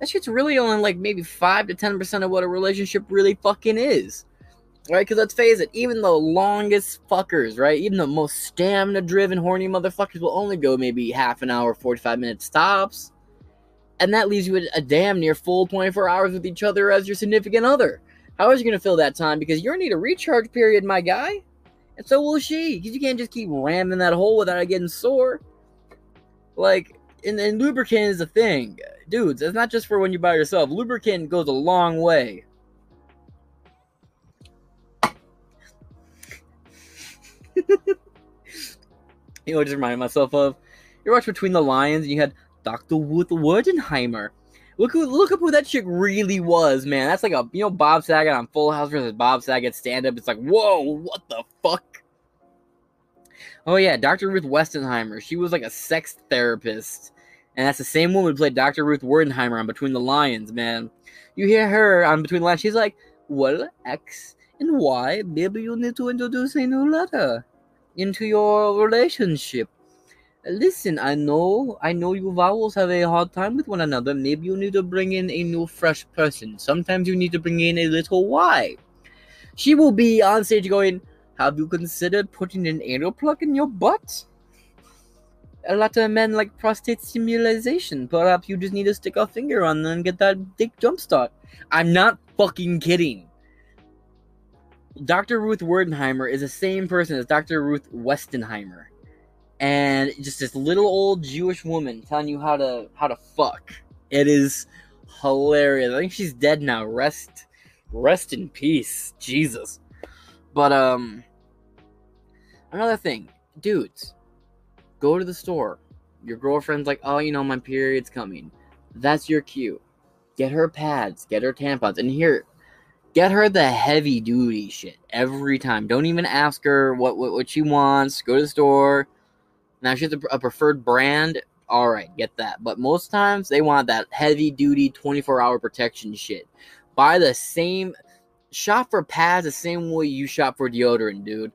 that 0.00 0.08
shit's 0.08 0.28
really 0.28 0.58
only 0.58 0.82
like 0.82 0.96
maybe 0.96 1.22
5 1.22 1.68
to 1.68 1.74
10% 1.74 2.24
of 2.24 2.30
what 2.30 2.42
a 2.42 2.48
relationship 2.48 3.04
really 3.10 3.34
fucking 3.42 3.78
is. 3.78 4.24
Right? 4.90 5.02
Because 5.02 5.18
let's 5.18 5.34
face 5.34 5.60
it, 5.60 5.68
even 5.72 6.00
the 6.00 6.10
longest 6.10 7.06
fuckers, 7.06 7.58
right? 7.58 7.78
Even 7.78 7.98
the 7.98 8.06
most 8.06 8.44
stamina 8.44 9.02
driven, 9.02 9.38
horny 9.38 9.68
motherfuckers 9.68 10.20
will 10.20 10.36
only 10.36 10.56
go 10.56 10.76
maybe 10.76 11.10
half 11.10 11.42
an 11.42 11.50
hour, 11.50 11.74
45 11.74 12.18
minutes 12.18 12.48
tops. 12.48 13.12
And 14.00 14.12
that 14.14 14.28
leaves 14.28 14.48
you 14.48 14.68
a 14.74 14.80
damn 14.80 15.20
near 15.20 15.34
full 15.34 15.66
24 15.66 16.08
hours 16.08 16.32
with 16.32 16.46
each 16.46 16.62
other 16.62 16.90
as 16.90 17.06
your 17.06 17.14
significant 17.14 17.66
other. 17.66 18.00
How 18.40 18.50
is 18.52 18.58
you 18.58 18.64
going 18.64 18.72
to 18.72 18.82
fill 18.82 18.96
that 18.96 19.14
time? 19.14 19.38
Because 19.38 19.60
you're 19.60 19.74
going 19.74 19.80
to 19.80 19.84
need 19.90 19.92
a 19.92 19.98
recharge 19.98 20.50
period, 20.50 20.82
my 20.82 21.02
guy. 21.02 21.42
And 21.98 22.06
so 22.08 22.22
will 22.22 22.38
she. 22.38 22.78
Because 22.78 22.94
you 22.94 23.00
can't 23.00 23.18
just 23.18 23.32
keep 23.32 23.50
ramming 23.52 23.98
that 23.98 24.14
hole 24.14 24.38
without 24.38 24.58
it 24.58 24.64
getting 24.64 24.88
sore. 24.88 25.42
Like, 26.56 26.98
and, 27.22 27.38
and 27.38 27.60
lubricant 27.60 28.00
is 28.00 28.22
a 28.22 28.26
thing 28.26 28.78
dudes, 29.10 29.42
it's 29.42 29.54
not 29.54 29.70
just 29.70 29.86
for 29.86 29.98
when 29.98 30.10
you're 30.10 30.20
by 30.22 30.34
yourself. 30.34 30.70
Lubricant 30.70 31.28
goes 31.28 31.48
a 31.48 31.52
long 31.52 32.00
way. 32.00 32.46
you 37.54 37.76
know, 39.48 39.60
I 39.60 39.64
just 39.64 39.74
reminded 39.74 39.98
myself 39.98 40.32
of. 40.32 40.56
You 41.04 41.12
watched 41.12 41.26
Between 41.26 41.52
the 41.52 41.62
Lions, 41.62 42.04
and 42.04 42.12
you 42.12 42.20
had 42.20 42.32
Dr. 42.64 42.96
Ruth 42.96 43.28
Werdenheimer. 43.28 44.30
Look 44.80 44.92
who, 44.92 45.04
look 45.04 45.30
up 45.30 45.40
who 45.40 45.50
that 45.50 45.66
chick 45.66 45.84
really 45.86 46.40
was, 46.40 46.86
man. 46.86 47.06
That's 47.06 47.22
like 47.22 47.32
a 47.32 47.48
you 47.52 47.60
know 47.60 47.70
Bob 47.70 48.02
Saget 48.02 48.32
on 48.32 48.46
Full 48.46 48.72
House 48.72 48.90
versus 48.90 49.12
Bob 49.12 49.42
Saget 49.42 49.74
stand 49.74 50.06
up. 50.06 50.16
It's 50.16 50.26
like 50.26 50.38
whoa, 50.38 50.80
what 50.80 51.20
the 51.28 51.44
fuck? 51.62 52.02
Oh 53.66 53.76
yeah, 53.76 53.96
Dr. 53.96 54.30
Ruth 54.30 54.44
Westenheimer. 54.44 55.22
She 55.22 55.36
was 55.36 55.52
like 55.52 55.62
a 55.62 55.70
sex 55.70 56.16
therapist 56.30 57.12
and 57.56 57.66
that's 57.66 57.78
the 57.78 57.84
same 57.84 58.14
woman 58.14 58.32
who 58.32 58.36
played 58.38 58.54
Dr. 58.54 58.84
Ruth 58.84 59.02
Werdenheimer 59.02 59.58
on 59.60 59.66
Between 59.66 59.92
the 59.92 60.00
Lions, 60.00 60.52
man. 60.52 60.90
You 61.36 61.46
hear 61.46 61.68
her 61.68 62.04
on 62.04 62.22
Between 62.22 62.40
the 62.40 62.46
Lions, 62.46 62.60
she's 62.60 62.74
like, 62.74 62.96
well, 63.28 63.68
X 63.84 64.36
and 64.60 64.78
Y, 64.78 65.22
maybe 65.26 65.62
you 65.62 65.76
need 65.76 65.96
to 65.96 66.08
introduce 66.08 66.54
a 66.54 66.66
new 66.66 66.90
letter 66.90 67.44
into 67.96 68.24
your 68.24 68.82
relationship. 68.82 69.68
Listen, 70.44 70.98
I 70.98 71.14
know, 71.14 71.78
I 71.82 71.92
know 71.92 72.14
you 72.14 72.32
vowels 72.32 72.74
have 72.74 72.90
a 72.90 73.02
hard 73.02 73.32
time 73.32 73.56
with 73.56 73.68
one 73.68 73.82
another. 73.82 74.14
Maybe 74.14 74.46
you 74.46 74.56
need 74.56 74.72
to 74.72 74.82
bring 74.82 75.12
in 75.12 75.30
a 75.30 75.42
new, 75.42 75.66
fresh 75.66 76.06
person. 76.16 76.58
Sometimes 76.58 77.06
you 77.06 77.14
need 77.14 77.32
to 77.32 77.38
bring 77.38 77.60
in 77.60 77.78
a 77.78 77.88
little 77.88 78.26
Y. 78.26 78.76
She 79.56 79.74
will 79.74 79.92
be 79.92 80.22
on 80.22 80.44
stage 80.44 80.68
going, 80.68 81.02
Have 81.38 81.58
you 81.58 81.66
considered 81.66 82.32
putting 82.32 82.66
an 82.68 82.82
anal 82.82 83.12
plug 83.12 83.42
in 83.42 83.54
your 83.54 83.66
butt? 83.66 84.24
a 85.68 85.76
lot 85.76 85.96
of 85.96 86.10
men 86.10 86.32
like 86.32 86.56
prostate 86.58 87.02
stimulation. 87.02 88.08
Perhaps 88.08 88.48
you 88.48 88.56
just 88.56 88.72
need 88.72 88.84
to 88.84 88.94
stick 88.94 89.16
a 89.16 89.26
finger 89.26 89.64
on 89.64 89.82
them 89.82 89.92
and 89.92 90.04
get 90.04 90.18
that 90.18 90.56
dick 90.56 90.76
jumpstart. 90.80 91.28
I'm 91.70 91.92
not 91.92 92.18
fucking 92.36 92.80
kidding. 92.80 93.28
Dr. 95.04 95.40
Ruth 95.40 95.60
Werdenheimer 95.60 96.30
is 96.30 96.40
the 96.40 96.48
same 96.48 96.88
person 96.88 97.18
as 97.18 97.26
Dr. 97.26 97.62
Ruth 97.62 97.90
Westenheimer. 97.92 98.86
And 99.60 100.12
just 100.20 100.40
this 100.40 100.54
little 100.54 100.86
old 100.86 101.22
Jewish 101.22 101.64
woman 101.64 102.02
telling 102.02 102.28
you 102.28 102.40
how 102.40 102.56
to 102.56 102.88
how 102.94 103.08
to 103.08 103.16
fuck. 103.16 103.72
It 104.10 104.26
is 104.26 104.66
hilarious. 105.20 105.92
I 105.92 105.98
think 105.98 106.12
she's 106.12 106.32
dead 106.32 106.62
now. 106.62 106.84
Rest 106.84 107.46
rest 107.92 108.32
in 108.32 108.48
peace. 108.48 109.14
Jesus. 109.18 109.80
But 110.54 110.72
um 110.72 111.22
another 112.72 112.96
thing, 112.96 113.28
dudes, 113.60 114.14
Go 115.00 115.18
to 115.18 115.24
the 115.24 115.34
store. 115.34 115.78
Your 116.24 116.36
girlfriend's 116.36 116.86
like, 116.86 117.00
oh, 117.02 117.18
you 117.18 117.32
know, 117.32 117.42
my 117.42 117.58
period's 117.58 118.10
coming. 118.10 118.50
That's 118.94 119.28
your 119.28 119.40
cue. 119.40 119.80
Get 120.36 120.52
her 120.52 120.68
pads, 120.68 121.26
get 121.28 121.42
her 121.42 121.54
tampons, 121.54 121.98
and 121.98 122.10
here, 122.10 122.44
get 123.14 123.32
her 123.32 123.48
the 123.48 123.68
heavy 123.70 124.20
duty 124.20 124.68
shit 124.68 124.98
every 125.10 125.58
time. 125.58 125.86
Don't 125.86 126.06
even 126.06 126.26
ask 126.26 126.62
her 126.64 126.94
what 126.94 127.16
what, 127.16 127.32
what 127.32 127.48
she 127.48 127.62
wants. 127.62 128.20
Go 128.22 128.36
to 128.36 128.42
the 128.42 128.48
store. 128.48 129.08
Now 129.82 129.94
she 129.94 130.04
has 130.04 130.12
a, 130.12 130.20
a 130.30 130.38
preferred 130.38 130.84
brand. 130.84 131.40
All 131.68 131.88
right, 131.88 132.14
get 132.16 132.36
that. 132.36 132.62
But 132.62 132.78
most 132.78 133.10
times 133.10 133.48
they 133.48 133.60
want 133.60 133.86
that 133.86 134.06
heavy 134.10 134.50
duty 134.50 134.90
24 134.90 135.40
hour 135.40 135.58
protection 135.58 136.14
shit. 136.14 136.48
Buy 136.96 137.18
the 137.18 137.34
same. 137.34 137.94
Shop 138.50 138.90
for 138.90 139.04
pads 139.04 139.44
the 139.44 139.52
same 139.52 139.92
way 139.92 140.06
you 140.06 140.26
shop 140.26 140.56
for 140.56 140.68
deodorant, 140.68 141.24
dude. 141.24 141.52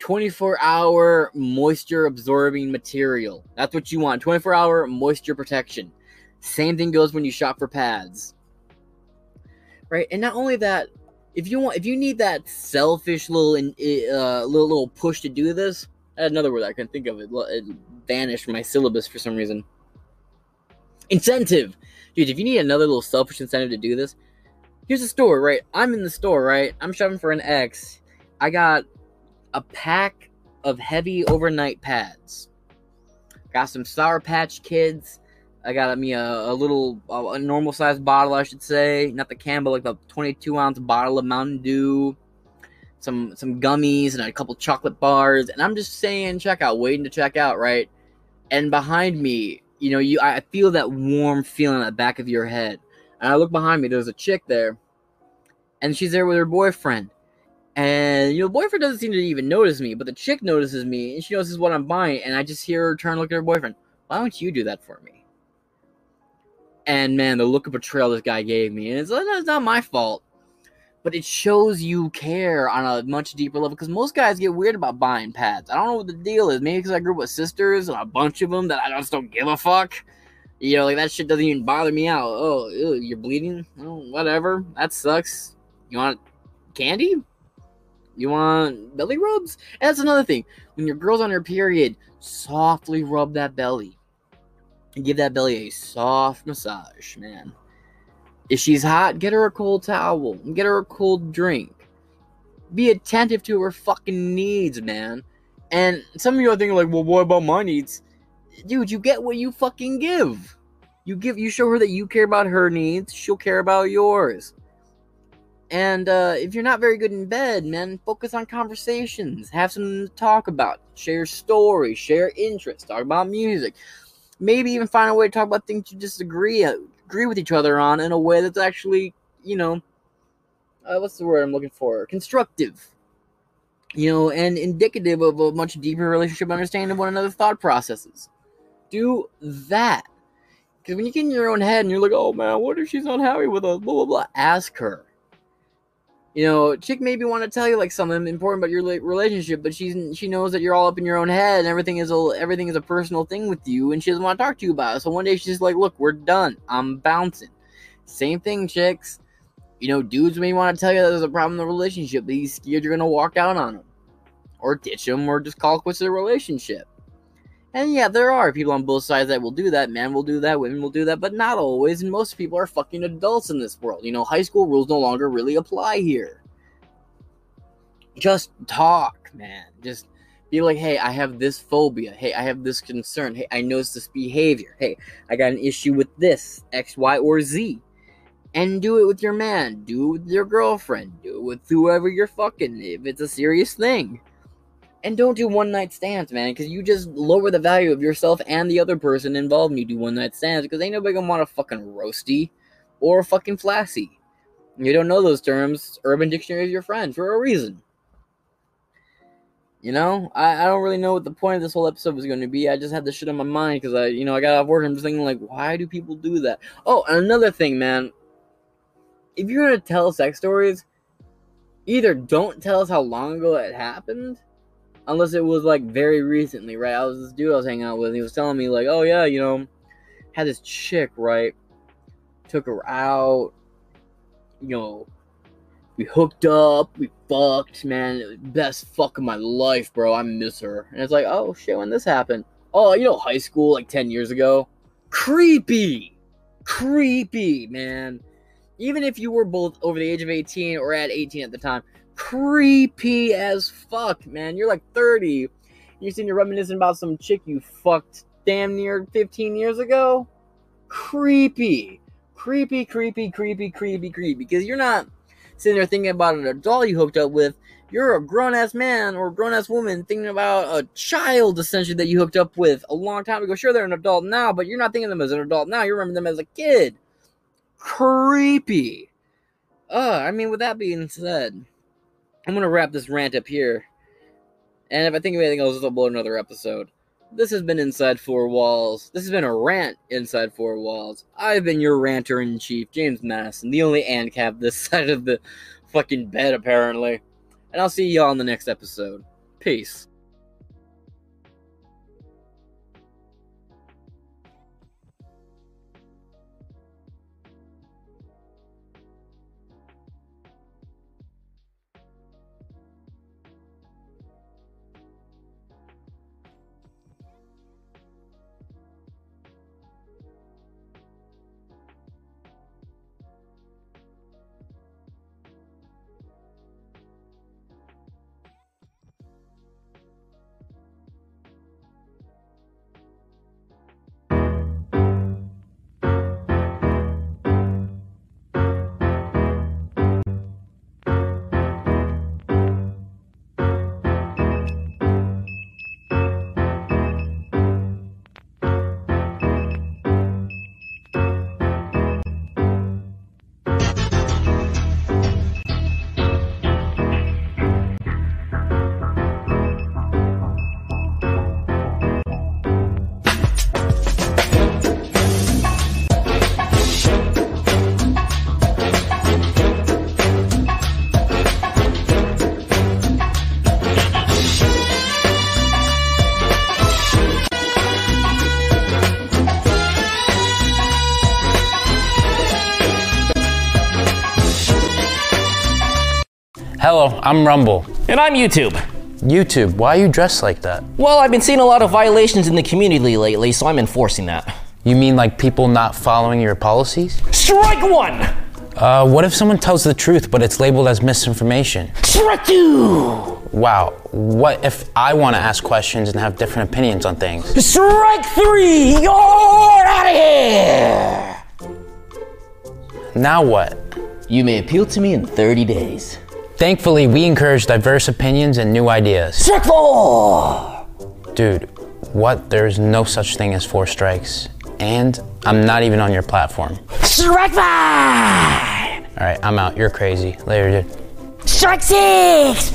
24 0.00 0.58
hour 0.60 1.30
moisture 1.32 2.06
absorbing 2.06 2.72
material. 2.72 3.44
That's 3.54 3.72
what 3.72 3.92
you 3.92 4.00
want 4.00 4.20
24 4.20 4.52
hour 4.52 4.86
moisture 4.88 5.36
protection. 5.36 5.92
Same 6.40 6.76
thing 6.76 6.90
goes 6.90 7.14
when 7.14 7.24
you 7.24 7.30
shop 7.30 7.60
for 7.60 7.68
pads. 7.68 8.34
Right? 9.88 10.08
And 10.10 10.20
not 10.20 10.34
only 10.34 10.56
that, 10.56 10.88
if 11.34 11.48
you 11.48 11.60
want 11.60 11.76
if 11.76 11.86
you 11.86 11.96
need 11.96 12.18
that 12.18 12.48
selfish 12.48 13.30
little 13.30 13.54
uh, 13.54 14.44
little 14.44 14.68
little 14.68 14.88
push 14.88 15.20
to 15.20 15.28
do 15.28 15.54
this, 15.54 15.86
another 16.16 16.52
word 16.52 16.62
I 16.62 16.72
can 16.72 16.88
think 16.88 17.06
of 17.06 17.20
it, 17.20 17.30
it 17.32 17.64
vanished 18.06 18.44
from 18.44 18.54
my 18.54 18.62
syllabus 18.62 19.06
for 19.06 19.18
some 19.18 19.36
reason. 19.36 19.64
Incentive. 21.10 21.76
Dude, 22.14 22.28
if 22.28 22.38
you 22.38 22.44
need 22.44 22.58
another 22.58 22.86
little 22.86 23.02
selfish 23.02 23.40
incentive 23.40 23.70
to 23.70 23.76
do 23.76 23.96
this, 23.96 24.16
here's 24.88 25.02
a 25.02 25.08
store, 25.08 25.40
right? 25.40 25.62
I'm 25.72 25.94
in 25.94 26.02
the 26.02 26.10
store, 26.10 26.44
right? 26.44 26.74
I'm 26.80 26.92
shopping 26.92 27.18
for 27.18 27.32
an 27.32 27.40
X. 27.40 28.00
I 28.40 28.50
got 28.50 28.84
a 29.54 29.60
pack 29.60 30.30
of 30.64 30.78
heavy 30.78 31.24
overnight 31.26 31.80
pads. 31.80 32.48
Got 33.52 33.66
some 33.66 33.84
Sour 33.84 34.20
Patch 34.20 34.62
Kids, 34.62 35.20
I 35.64 35.72
got 35.72 35.96
me 35.98 36.12
a, 36.12 36.50
a 36.50 36.54
little, 36.54 37.00
a 37.08 37.38
normal 37.38 37.72
sized 37.72 38.04
bottle, 38.04 38.34
I 38.34 38.42
should 38.42 38.62
say, 38.62 39.12
not 39.14 39.28
the 39.28 39.36
but 39.36 39.70
like 39.70 39.84
the 39.84 39.94
22 40.08 40.58
ounce 40.58 40.78
bottle 40.78 41.18
of 41.18 41.24
Mountain 41.24 41.58
Dew, 41.58 42.16
some 43.02 43.34
some 43.36 43.60
gummies, 43.60 44.14
and 44.14 44.22
a 44.22 44.32
couple 44.32 44.54
chocolate 44.54 44.98
bars. 45.00 45.48
And 45.48 45.60
I'm 45.60 45.76
just 45.76 45.98
saying, 45.98 46.38
check 46.38 46.62
out, 46.62 46.78
waiting 46.78 47.04
to 47.04 47.10
check 47.10 47.36
out, 47.36 47.58
right? 47.58 47.90
And 48.50 48.70
behind 48.70 49.20
me, 49.20 49.62
you 49.78 49.90
know, 49.90 49.98
you 49.98 50.20
I 50.20 50.40
feel 50.40 50.70
that 50.70 50.90
warm 50.90 51.42
feeling 51.44 51.80
at 51.82 51.86
the 51.86 51.92
back 51.92 52.18
of 52.18 52.28
your 52.28 52.46
head. 52.46 52.78
And 53.20 53.32
I 53.32 53.36
look 53.36 53.50
behind 53.50 53.82
me, 53.82 53.88
there's 53.88 54.08
a 54.08 54.12
chick 54.12 54.42
there, 54.46 54.78
and 55.80 55.96
she's 55.96 56.12
there 56.12 56.26
with 56.26 56.36
her 56.36 56.44
boyfriend. 56.44 57.10
And 57.74 58.34
you 58.34 58.40
know, 58.40 58.48
boyfriend 58.48 58.82
doesn't 58.82 58.98
seem 58.98 59.12
to 59.12 59.18
even 59.18 59.48
notice 59.48 59.80
me, 59.80 59.94
but 59.94 60.06
the 60.06 60.12
chick 60.12 60.42
notices 60.42 60.84
me, 60.84 61.14
and 61.14 61.24
she 61.24 61.34
notices 61.34 61.58
what 61.58 61.72
I'm 61.72 61.86
buying, 61.86 62.22
and 62.22 62.34
I 62.34 62.42
just 62.42 62.64
hear 62.64 62.84
her 62.84 62.96
turn 62.96 63.18
look 63.18 63.32
at 63.32 63.36
her 63.36 63.42
boyfriend. 63.42 63.74
Why 64.08 64.18
don't 64.18 64.40
you 64.40 64.52
do 64.52 64.64
that 64.64 64.84
for 64.84 65.00
me? 65.04 65.24
And 66.86 67.16
man, 67.16 67.38
the 67.38 67.44
look 67.44 67.66
of 67.66 67.72
betrayal 67.72 68.10
this 68.10 68.20
guy 68.20 68.42
gave 68.42 68.72
me, 68.72 68.90
and 68.90 69.00
it's, 69.00 69.10
it's 69.10 69.46
not 69.46 69.62
my 69.62 69.80
fault, 69.80 70.22
but 71.02 71.14
it 71.14 71.24
shows 71.24 71.82
you 71.82 72.10
care 72.10 72.68
on 72.68 72.84
a 72.84 73.02
much 73.02 73.32
deeper 73.32 73.58
level. 73.58 73.76
Because 73.76 73.88
most 73.88 74.14
guys 74.14 74.38
get 74.38 74.54
weird 74.54 74.74
about 74.74 74.98
buying 74.98 75.32
pads. 75.32 75.70
I 75.70 75.74
don't 75.74 75.86
know 75.86 75.94
what 75.94 76.06
the 76.06 76.12
deal 76.12 76.50
is. 76.50 76.60
Maybe 76.60 76.78
because 76.78 76.92
I 76.92 77.00
grew 77.00 77.12
up 77.12 77.18
with 77.18 77.30
sisters 77.30 77.88
and 77.88 77.98
a 78.00 78.04
bunch 78.04 78.42
of 78.42 78.50
them 78.50 78.68
that 78.68 78.82
I 78.82 78.90
just 78.90 79.12
don't 79.12 79.30
give 79.30 79.48
a 79.48 79.56
fuck. 79.56 79.94
You 80.60 80.76
know, 80.76 80.84
like 80.84 80.96
that 80.96 81.10
shit 81.10 81.26
doesn't 81.26 81.44
even 81.44 81.64
bother 81.64 81.90
me 81.90 82.06
out. 82.06 82.28
Oh, 82.28 82.68
ew, 82.68 82.94
you're 82.94 83.18
bleeding? 83.18 83.66
Oh, 83.80 84.08
whatever. 84.10 84.64
That 84.76 84.92
sucks. 84.92 85.56
You 85.90 85.98
want 85.98 86.20
candy? 86.74 87.16
You 88.16 88.28
want 88.28 88.96
belly 88.96 89.18
rubs? 89.18 89.58
And 89.80 89.88
that's 89.88 89.98
another 89.98 90.22
thing. 90.22 90.44
When 90.74 90.86
your 90.86 90.96
girl's 90.96 91.20
on 91.20 91.30
her 91.30 91.42
period, 91.42 91.96
softly 92.20 93.02
rub 93.02 93.34
that 93.34 93.56
belly. 93.56 93.98
And 94.94 95.04
give 95.04 95.16
that 95.16 95.34
belly 95.34 95.66
a 95.66 95.70
soft 95.70 96.46
massage, 96.46 97.16
man. 97.16 97.52
If 98.52 98.60
she's 98.60 98.82
hot, 98.82 99.18
get 99.18 99.32
her 99.32 99.46
a 99.46 99.50
cold 99.50 99.82
towel. 99.82 100.34
Get 100.34 100.66
her 100.66 100.76
a 100.76 100.84
cold 100.84 101.32
drink. 101.32 101.74
Be 102.74 102.90
attentive 102.90 103.42
to 103.44 103.58
her 103.62 103.72
fucking 103.72 104.34
needs, 104.34 104.82
man. 104.82 105.22
And 105.70 106.04
some 106.18 106.34
of 106.34 106.40
you 106.42 106.50
are 106.50 106.56
thinking 106.56 106.76
like, 106.76 106.90
well, 106.90 107.02
what 107.02 107.20
about 107.20 107.44
my 107.44 107.62
needs? 107.62 108.02
Dude, 108.66 108.90
you 108.90 108.98
get 108.98 109.22
what 109.22 109.38
you 109.38 109.52
fucking 109.52 110.00
give. 110.00 110.54
You 111.06 111.16
give 111.16 111.38
you 111.38 111.48
show 111.48 111.66
her 111.70 111.78
that 111.78 111.88
you 111.88 112.06
care 112.06 112.24
about 112.24 112.46
her 112.46 112.68
needs, 112.68 113.14
she'll 113.14 113.38
care 113.38 113.58
about 113.58 113.84
yours. 113.84 114.52
And 115.70 116.10
uh, 116.10 116.34
if 116.36 116.54
you're 116.54 116.62
not 116.62 116.78
very 116.78 116.98
good 116.98 117.10
in 117.10 117.24
bed, 117.24 117.64
man, 117.64 117.98
focus 118.04 118.34
on 118.34 118.44
conversations. 118.44 119.48
Have 119.48 119.72
something 119.72 120.08
to 120.08 120.14
talk 120.14 120.48
about. 120.48 120.78
Share 120.94 121.24
stories, 121.24 121.96
share 121.96 122.30
interests, 122.36 122.84
talk 122.84 123.00
about 123.00 123.30
music. 123.30 123.76
Maybe 124.40 124.72
even 124.72 124.88
find 124.88 125.10
a 125.10 125.14
way 125.14 125.28
to 125.28 125.32
talk 125.32 125.46
about 125.46 125.66
things 125.66 125.90
you 125.90 125.98
disagree 125.98 126.66
agree 127.12 127.26
with 127.26 127.38
each 127.38 127.52
other 127.52 127.78
on 127.78 128.00
in 128.00 128.10
a 128.10 128.18
way 128.18 128.40
that's 128.40 128.56
actually, 128.56 129.12
you 129.44 129.54
know, 129.54 129.82
uh, 130.86 130.98
what's 130.98 131.18
the 131.18 131.26
word 131.26 131.42
I'm 131.42 131.52
looking 131.52 131.70
for? 131.70 132.06
Constructive. 132.06 132.88
You 133.94 134.10
know, 134.10 134.30
and 134.30 134.56
indicative 134.56 135.20
of 135.20 135.38
a 135.38 135.52
much 135.52 135.74
deeper 135.74 136.08
relationship 136.08 136.50
understanding 136.50 136.90
of 136.90 136.98
one 136.98 137.08
another's 137.08 137.34
thought 137.34 137.60
processes. 137.60 138.30
Do 138.88 139.28
that. 139.42 140.04
Because 140.78 140.96
when 140.96 141.04
you 141.04 141.12
get 141.12 141.24
in 141.24 141.30
your 141.30 141.50
own 141.50 141.60
head 141.60 141.80
and 141.80 141.90
you're 141.90 142.00
like, 142.00 142.12
oh 142.14 142.32
man, 142.32 142.60
what 142.60 142.78
if 142.78 142.88
she's 142.88 143.04
unhappy 143.04 143.46
with 143.46 143.64
us? 143.66 143.78
Blah, 143.78 143.92
blah, 143.92 144.04
blah. 144.06 144.26
Ask 144.34 144.78
her 144.78 145.04
you 146.34 146.46
know, 146.46 146.74
chick 146.76 147.00
maybe 147.00 147.24
want 147.24 147.44
to 147.44 147.50
tell 147.50 147.68
you 147.68 147.76
like 147.76 147.92
something 147.92 148.26
important 148.26 148.62
about 148.62 148.70
your 148.70 148.82
relationship, 148.82 149.62
but 149.62 149.74
she's 149.74 150.16
she 150.16 150.28
knows 150.28 150.52
that 150.52 150.62
you're 150.62 150.74
all 150.74 150.86
up 150.86 150.98
in 150.98 151.04
your 151.04 151.16
own 151.18 151.28
head 151.28 151.60
and 151.60 151.68
everything 151.68 151.98
is 151.98 152.10
a 152.10 152.32
everything 152.38 152.68
is 152.68 152.76
a 152.76 152.80
personal 152.80 153.24
thing 153.24 153.48
with 153.48 153.60
you, 153.66 153.92
and 153.92 154.02
she 154.02 154.10
doesn't 154.10 154.22
want 154.22 154.38
to 154.38 154.44
talk 154.44 154.58
to 154.58 154.66
you 154.66 154.72
about 154.72 154.96
it. 154.96 155.00
So 155.00 155.10
one 155.10 155.26
day 155.26 155.36
she's 155.36 155.60
like, 155.60 155.76
"Look, 155.76 155.98
we're 155.98 156.12
done. 156.12 156.56
I'm 156.68 156.96
bouncing." 156.96 157.50
Same 158.06 158.40
thing, 158.40 158.66
chicks. 158.66 159.18
You 159.80 159.88
know, 159.88 160.02
dudes 160.02 160.38
may 160.38 160.52
want 160.52 160.76
to 160.76 160.80
tell 160.80 160.92
you 160.92 161.02
that 161.02 161.10
there's 161.10 161.22
a 161.22 161.28
problem 161.28 161.52
in 161.52 161.58
the 161.58 161.66
relationship, 161.66 162.24
but 162.24 162.34
he's 162.34 162.54
scared 162.54 162.84
you're 162.84 162.92
gonna 162.92 163.06
walk 163.06 163.36
out 163.36 163.56
on 163.56 163.74
him, 163.76 163.84
or 164.58 164.76
ditch 164.76 165.06
him, 165.08 165.28
or 165.28 165.38
just 165.40 165.58
call 165.58 165.80
quits 165.80 165.98
the 165.98 166.10
relationship. 166.10 166.88
And 167.74 167.94
yeah, 167.94 168.08
there 168.08 168.30
are 168.30 168.52
people 168.52 168.72
on 168.72 168.82
both 168.82 169.04
sides 169.04 169.28
that 169.28 169.40
will 169.40 169.50
do 169.50 169.70
that. 169.70 169.90
Men 169.90 170.12
will 170.12 170.22
do 170.22 170.40
that, 170.40 170.60
women 170.60 170.82
will 170.82 170.90
do 170.90 171.06
that, 171.06 171.20
but 171.20 171.32
not 171.32 171.56
always. 171.56 172.02
And 172.02 172.10
most 172.10 172.36
people 172.36 172.58
are 172.58 172.66
fucking 172.66 173.04
adults 173.04 173.50
in 173.50 173.58
this 173.58 173.80
world. 173.80 174.04
You 174.04 174.12
know, 174.12 174.24
high 174.24 174.42
school 174.42 174.66
rules 174.66 174.88
no 174.88 174.98
longer 174.98 175.30
really 175.30 175.56
apply 175.56 175.98
here. 175.98 176.42
Just 178.18 178.50
talk, 178.66 179.30
man. 179.32 179.64
Just 179.82 180.08
be 180.50 180.60
like, 180.60 180.76
hey, 180.76 180.98
I 180.98 181.10
have 181.12 181.38
this 181.38 181.58
phobia. 181.58 182.12
Hey, 182.12 182.34
I 182.34 182.42
have 182.42 182.62
this 182.62 182.82
concern. 182.82 183.34
Hey, 183.34 183.46
I 183.50 183.62
notice 183.62 183.94
this 183.94 184.08
behavior. 184.08 184.76
Hey, 184.78 184.98
I 185.30 185.36
got 185.36 185.52
an 185.52 185.58
issue 185.58 185.94
with 185.94 186.14
this, 186.18 186.64
X, 186.74 186.98
Y, 186.98 187.16
or 187.18 187.40
Z. 187.40 187.80
And 188.52 188.82
do 188.82 188.98
it 188.98 189.06
with 189.06 189.22
your 189.22 189.32
man. 189.32 189.82
Do 189.84 190.04
it 190.04 190.18
with 190.20 190.28
your 190.28 190.44
girlfriend. 190.44 191.22
Do 191.22 191.36
it 191.36 191.42
with 191.42 191.60
whoever 191.70 192.10
you're 192.10 192.26
fucking 192.26 192.82
if 192.82 193.06
it's 193.06 193.22
a 193.22 193.28
serious 193.28 193.72
thing 193.72 194.20
and 195.04 195.16
don't 195.16 195.36
do 195.36 195.48
one 195.48 195.70
night 195.70 195.92
stands, 195.92 196.32
man, 196.32 196.50
because 196.50 196.68
you 196.68 196.82
just 196.82 197.08
lower 197.08 197.50
the 197.50 197.58
value 197.58 197.92
of 197.92 198.00
yourself 198.00 198.40
and 198.46 198.70
the 198.70 198.80
other 198.80 198.96
person 198.96 199.36
involved 199.36 199.72
when 199.72 199.78
you 199.78 199.84
do 199.84 199.98
one 199.98 200.14
night 200.14 200.34
stands, 200.34 200.64
because 200.64 200.80
ain't 200.80 200.92
nobody 200.92 201.14
gonna 201.14 201.26
want 201.26 201.42
a 201.42 201.46
fucking 201.46 201.80
roasty 201.80 202.50
or 203.00 203.20
a 203.20 203.24
fucking 203.24 203.56
flassy. 203.56 204.10
You 204.78 204.92
don't 204.92 205.08
know 205.08 205.22
those 205.22 205.40
terms. 205.40 205.98
Urban 206.04 206.30
Dictionary 206.30 206.64
is 206.64 206.70
your 206.70 206.82
friend 206.82 207.14
for 207.14 207.34
a 207.34 207.38
reason. 207.38 207.82
You 209.82 209.90
know, 209.90 210.30
I, 210.34 210.62
I 210.62 210.66
don't 210.66 210.82
really 210.82 210.96
know 210.96 211.14
what 211.14 211.24
the 211.24 211.32
point 211.32 211.56
of 211.56 211.62
this 211.62 211.72
whole 211.72 211.88
episode 211.88 212.14
was 212.14 212.24
going 212.24 212.40
to 212.40 212.46
be. 212.46 212.68
I 212.68 212.76
just 212.76 212.94
had 212.94 213.04
this 213.04 213.16
shit 213.16 213.28
on 213.28 213.36
my 213.36 213.44
mind 213.44 213.82
because 213.82 213.94
I, 213.94 214.06
you 214.06 214.24
know, 214.24 214.34
I 214.34 214.40
got 214.40 214.54
off 214.54 214.68
work. 214.68 214.86
I'm 214.86 214.94
just 214.94 215.04
thinking 215.04 215.24
like, 215.24 215.40
why 215.40 215.76
do 215.76 215.88
people 215.88 216.14
do 216.14 216.38
that? 216.40 216.60
Oh, 216.86 217.02
and 217.08 217.24
another 217.24 217.50
thing, 217.50 217.78
man. 217.78 218.12
If 219.34 219.48
you're 219.48 219.66
gonna 219.66 219.80
tell 219.80 220.12
sex 220.12 220.38
stories, 220.38 220.84
either 221.86 222.14
don't 222.14 222.62
tell 222.62 222.80
us 222.80 222.88
how 222.88 223.00
long 223.00 223.36
ago 223.36 223.56
it 223.56 223.74
happened, 223.74 224.38
unless 225.08 225.34
it 225.34 225.44
was 225.44 225.64
like 225.64 225.82
very 225.82 226.22
recently, 226.22 226.76
right? 226.76 226.94
I 226.94 227.04
was 227.04 227.20
this 227.20 227.32
dude 227.32 227.52
I 227.52 227.56
was 227.56 227.66
hanging 227.66 227.84
out 227.84 227.98
with, 227.98 228.08
and 228.08 228.16
he 228.16 228.22
was 228.22 228.32
telling 228.32 228.56
me 228.56 228.68
like, 228.68 228.86
oh 228.86 229.02
yeah, 229.02 229.24
you 229.24 229.40
know, 229.40 229.66
had 230.32 230.46
this 230.46 230.60
chick, 230.60 231.10
right? 231.16 231.54
Took 232.48 232.66
her 232.66 232.88
out, 232.88 233.52
you 234.60 234.76
know, 234.76 235.06
we 235.96 236.04
hooked 236.04 236.44
up, 236.44 236.96
we 236.98 237.10
fucked, 237.28 237.84
man, 237.84 238.38
best 238.40 238.86
fuck 238.94 239.18
of 239.18 239.24
my 239.24 239.36
life, 239.36 239.92
bro. 239.92 240.14
I 240.14 240.22
miss 240.22 240.60
her. 240.60 240.86
And 240.92 241.02
it's 241.02 241.12
like, 241.12 241.26
oh 241.26 241.54
shit, 241.54 241.76
when 241.76 241.90
this 241.90 242.04
happened? 242.04 242.44
Oh, 242.74 242.94
you 242.94 243.04
know, 243.04 243.18
high 243.18 243.38
school, 243.38 243.72
like 243.72 243.88
ten 243.88 244.10
years 244.10 244.30
ago. 244.30 244.68
Creepy, 245.10 246.16
creepy, 246.64 247.66
man. 247.66 248.20
Even 248.78 249.04
if 249.04 249.18
you 249.18 249.30
were 249.30 249.44
both 249.44 249.78
over 249.82 249.98
the 249.98 250.08
age 250.08 250.22
of 250.22 250.30
18 250.30 250.78
or 250.78 250.94
at 250.94 251.10
18 251.10 251.44
at 251.44 251.50
the 251.50 251.58
time, 251.58 251.82
creepy 252.16 253.34
as 253.34 253.68
fuck, 253.68 254.26
man. 254.26 254.56
You're 254.56 254.68
like 254.68 254.82
30. 254.94 255.48
You're 256.00 256.10
sitting 256.10 256.26
here 256.26 256.34
reminiscing 256.34 256.76
about 256.76 256.98
some 256.98 257.16
chick 257.18 257.42
you 257.46 257.60
fucked 257.60 258.24
damn 258.44 258.76
near 258.76 259.06
15 259.12 259.56
years 259.56 259.78
ago. 259.78 260.26
Creepy. 260.88 262.00
Creepy, 262.34 262.84
creepy, 262.84 263.30
creepy, 263.30 263.70
creepy, 263.70 264.10
creepy. 264.10 264.34
Because 264.34 264.64
you're 264.64 264.76
not 264.76 265.06
sitting 265.56 265.76
there 265.76 265.86
thinking 265.86 266.10
about 266.10 266.34
an 266.34 266.46
adult 266.46 266.88
you 266.88 266.96
hooked 266.96 267.16
up 267.16 267.30
with. 267.30 267.56
You're 267.90 268.16
a 268.16 268.22
grown 268.22 268.54
ass 268.54 268.72
man 268.72 269.14
or 269.14 269.30
grown 269.30 269.52
ass 269.52 269.68
woman 269.68 270.04
thinking 270.04 270.26
about 270.26 270.76
a 270.76 270.88
child 270.94 271.58
essentially 271.58 271.94
that 271.96 272.08
you 272.08 272.18
hooked 272.18 272.36
up 272.36 272.56
with 272.56 272.84
a 272.88 272.94
long 272.94 273.22
time 273.22 273.42
ago. 273.42 273.54
Sure, 273.54 273.72
they're 273.72 273.84
an 273.84 273.92
adult 273.92 274.24
now, 274.24 274.52
but 274.52 274.66
you're 274.66 274.78
not 274.78 274.92
thinking 274.92 275.04
of 275.04 275.10
them 275.10 275.20
as 275.20 275.30
an 275.30 275.40
adult 275.40 275.68
now. 275.68 275.82
You 275.82 275.92
remember 275.92 276.14
them 276.14 276.26
as 276.26 276.38
a 276.38 276.44
kid. 276.44 276.96
Creepy. 277.76 279.10
Uh, 279.90 280.22
I 280.24 280.30
mean, 280.30 280.50
with 280.50 280.60
that 280.60 280.78
being 280.78 281.06
said, 281.08 281.66
I'm 282.46 282.54
gonna 282.54 282.68
wrap 282.68 282.92
this 282.92 283.08
rant 283.08 283.34
up 283.34 283.46
here. 283.46 283.84
And 284.90 285.06
if 285.06 285.14
I 285.14 285.20
think 285.20 285.36
of 285.36 285.42
anything 285.42 285.60
else, 285.60 285.82
I'll 285.82 285.90
blow 285.90 286.06
another 286.06 286.36
episode. 286.36 286.90
This 287.34 287.50
has 287.50 287.62
been 287.62 287.78
Inside 287.78 288.20
Four 288.20 288.48
Walls. 288.48 289.10
This 289.14 289.22
has 289.22 289.30
been 289.30 289.44
a 289.44 289.56
rant 289.56 289.96
inside 290.10 290.52
four 290.52 290.78
walls. 290.78 291.24
I've 291.36 291.64
been 291.64 291.80
your 291.80 291.98
ranter 291.98 292.42
in 292.42 292.58
chief, 292.58 292.90
James 292.90 293.22
Madison, 293.22 293.70
the 293.70 293.82
only 293.82 294.04
ANCAP 294.04 294.60
this 294.60 294.76
side 294.88 295.08
of 295.08 295.24
the 295.24 295.40
fucking 295.88 296.26
bed, 296.26 296.52
apparently. 296.52 297.22
And 297.72 297.80
I'll 297.80 297.88
see 297.88 298.06
y'all 298.06 298.32
in 298.32 298.38
the 298.38 298.44
next 298.44 298.68
episode. 298.68 299.24
Peace. 299.60 300.08
Hello, 387.02 387.18
I'm 387.24 387.44
Rumble. 387.44 387.84
And 388.06 388.20
I'm 388.20 388.34
YouTube. 388.34 388.70
YouTube, 389.22 389.74
why 389.74 389.96
are 389.96 390.00
you 390.00 390.06
dressed 390.06 390.40
like 390.40 390.62
that? 390.62 390.84
Well, 390.96 391.18
I've 391.18 391.32
been 391.32 391.40
seeing 391.40 391.58
a 391.58 391.64
lot 391.64 391.82
of 391.82 391.90
violations 391.90 392.46
in 392.46 392.54
the 392.54 392.62
community 392.62 393.16
lately, 393.16 393.50
so 393.50 393.66
I'm 393.66 393.80
enforcing 393.80 394.26
that. 394.26 394.56
You 394.84 394.94
mean 394.94 395.16
like 395.16 395.36
people 395.36 395.66
not 395.66 395.96
following 395.96 396.40
your 396.40 396.54
policies? 396.54 397.20
Strike 397.36 397.82
one! 397.82 398.20
Uh, 398.76 399.04
what 399.04 399.24
if 399.24 399.34
someone 399.34 399.58
tells 399.58 399.82
the 399.82 399.92
truth 399.92 400.30
but 400.30 400.44
it's 400.44 400.60
labeled 400.60 400.86
as 400.86 401.02
misinformation? 401.02 401.90
Strike 402.04 402.44
two! 402.44 403.40
Wow, 403.50 403.94
what 404.12 404.64
if 404.64 404.88
I 404.94 405.12
want 405.12 405.34
to 405.34 405.42
ask 405.42 405.64
questions 405.64 406.08
and 406.08 406.20
have 406.20 406.36
different 406.36 406.70
opinions 406.70 407.04
on 407.04 407.16
things? 407.16 407.66
Strike 407.66 408.24
three! 408.26 408.90
You're 409.02 409.10
out 409.10 410.06
of 410.06 410.14
here! 410.14 411.42
Now 413.16 413.42
what? 413.42 413.76
You 414.28 414.44
may 414.44 414.60
appeal 414.60 414.86
to 414.86 415.00
me 415.00 415.14
in 415.14 415.26
30 415.26 415.64
days. 415.64 416.18
Thankfully, 416.62 417.08
we 417.08 417.24
encourage 417.24 417.66
diverse 417.66 418.06
opinions 418.06 418.58
and 418.58 418.72
new 418.72 418.88
ideas. 418.88 419.34
Strike 419.34 419.64
four! 419.64 420.86
Dude, 421.34 421.64
what? 422.12 422.50
There's 422.50 422.78
no 422.78 423.02
such 423.02 423.36
thing 423.36 423.52
as 423.52 423.64
four 423.64 423.84
strikes. 423.84 424.48
And 424.78 425.18
I'm 425.44 425.66
not 425.66 425.82
even 425.82 425.98
on 425.98 426.12
your 426.12 426.22
platform. 426.22 426.78
Strike 427.00 427.50
five! 427.50 429.04
Alright, 429.18 429.40
I'm 429.42 429.58
out. 429.58 429.76
You're 429.76 429.90
crazy. 429.90 430.36
Later, 430.46 430.82
dude. 430.82 431.48
Strike 431.48 431.82
six! 431.82 432.70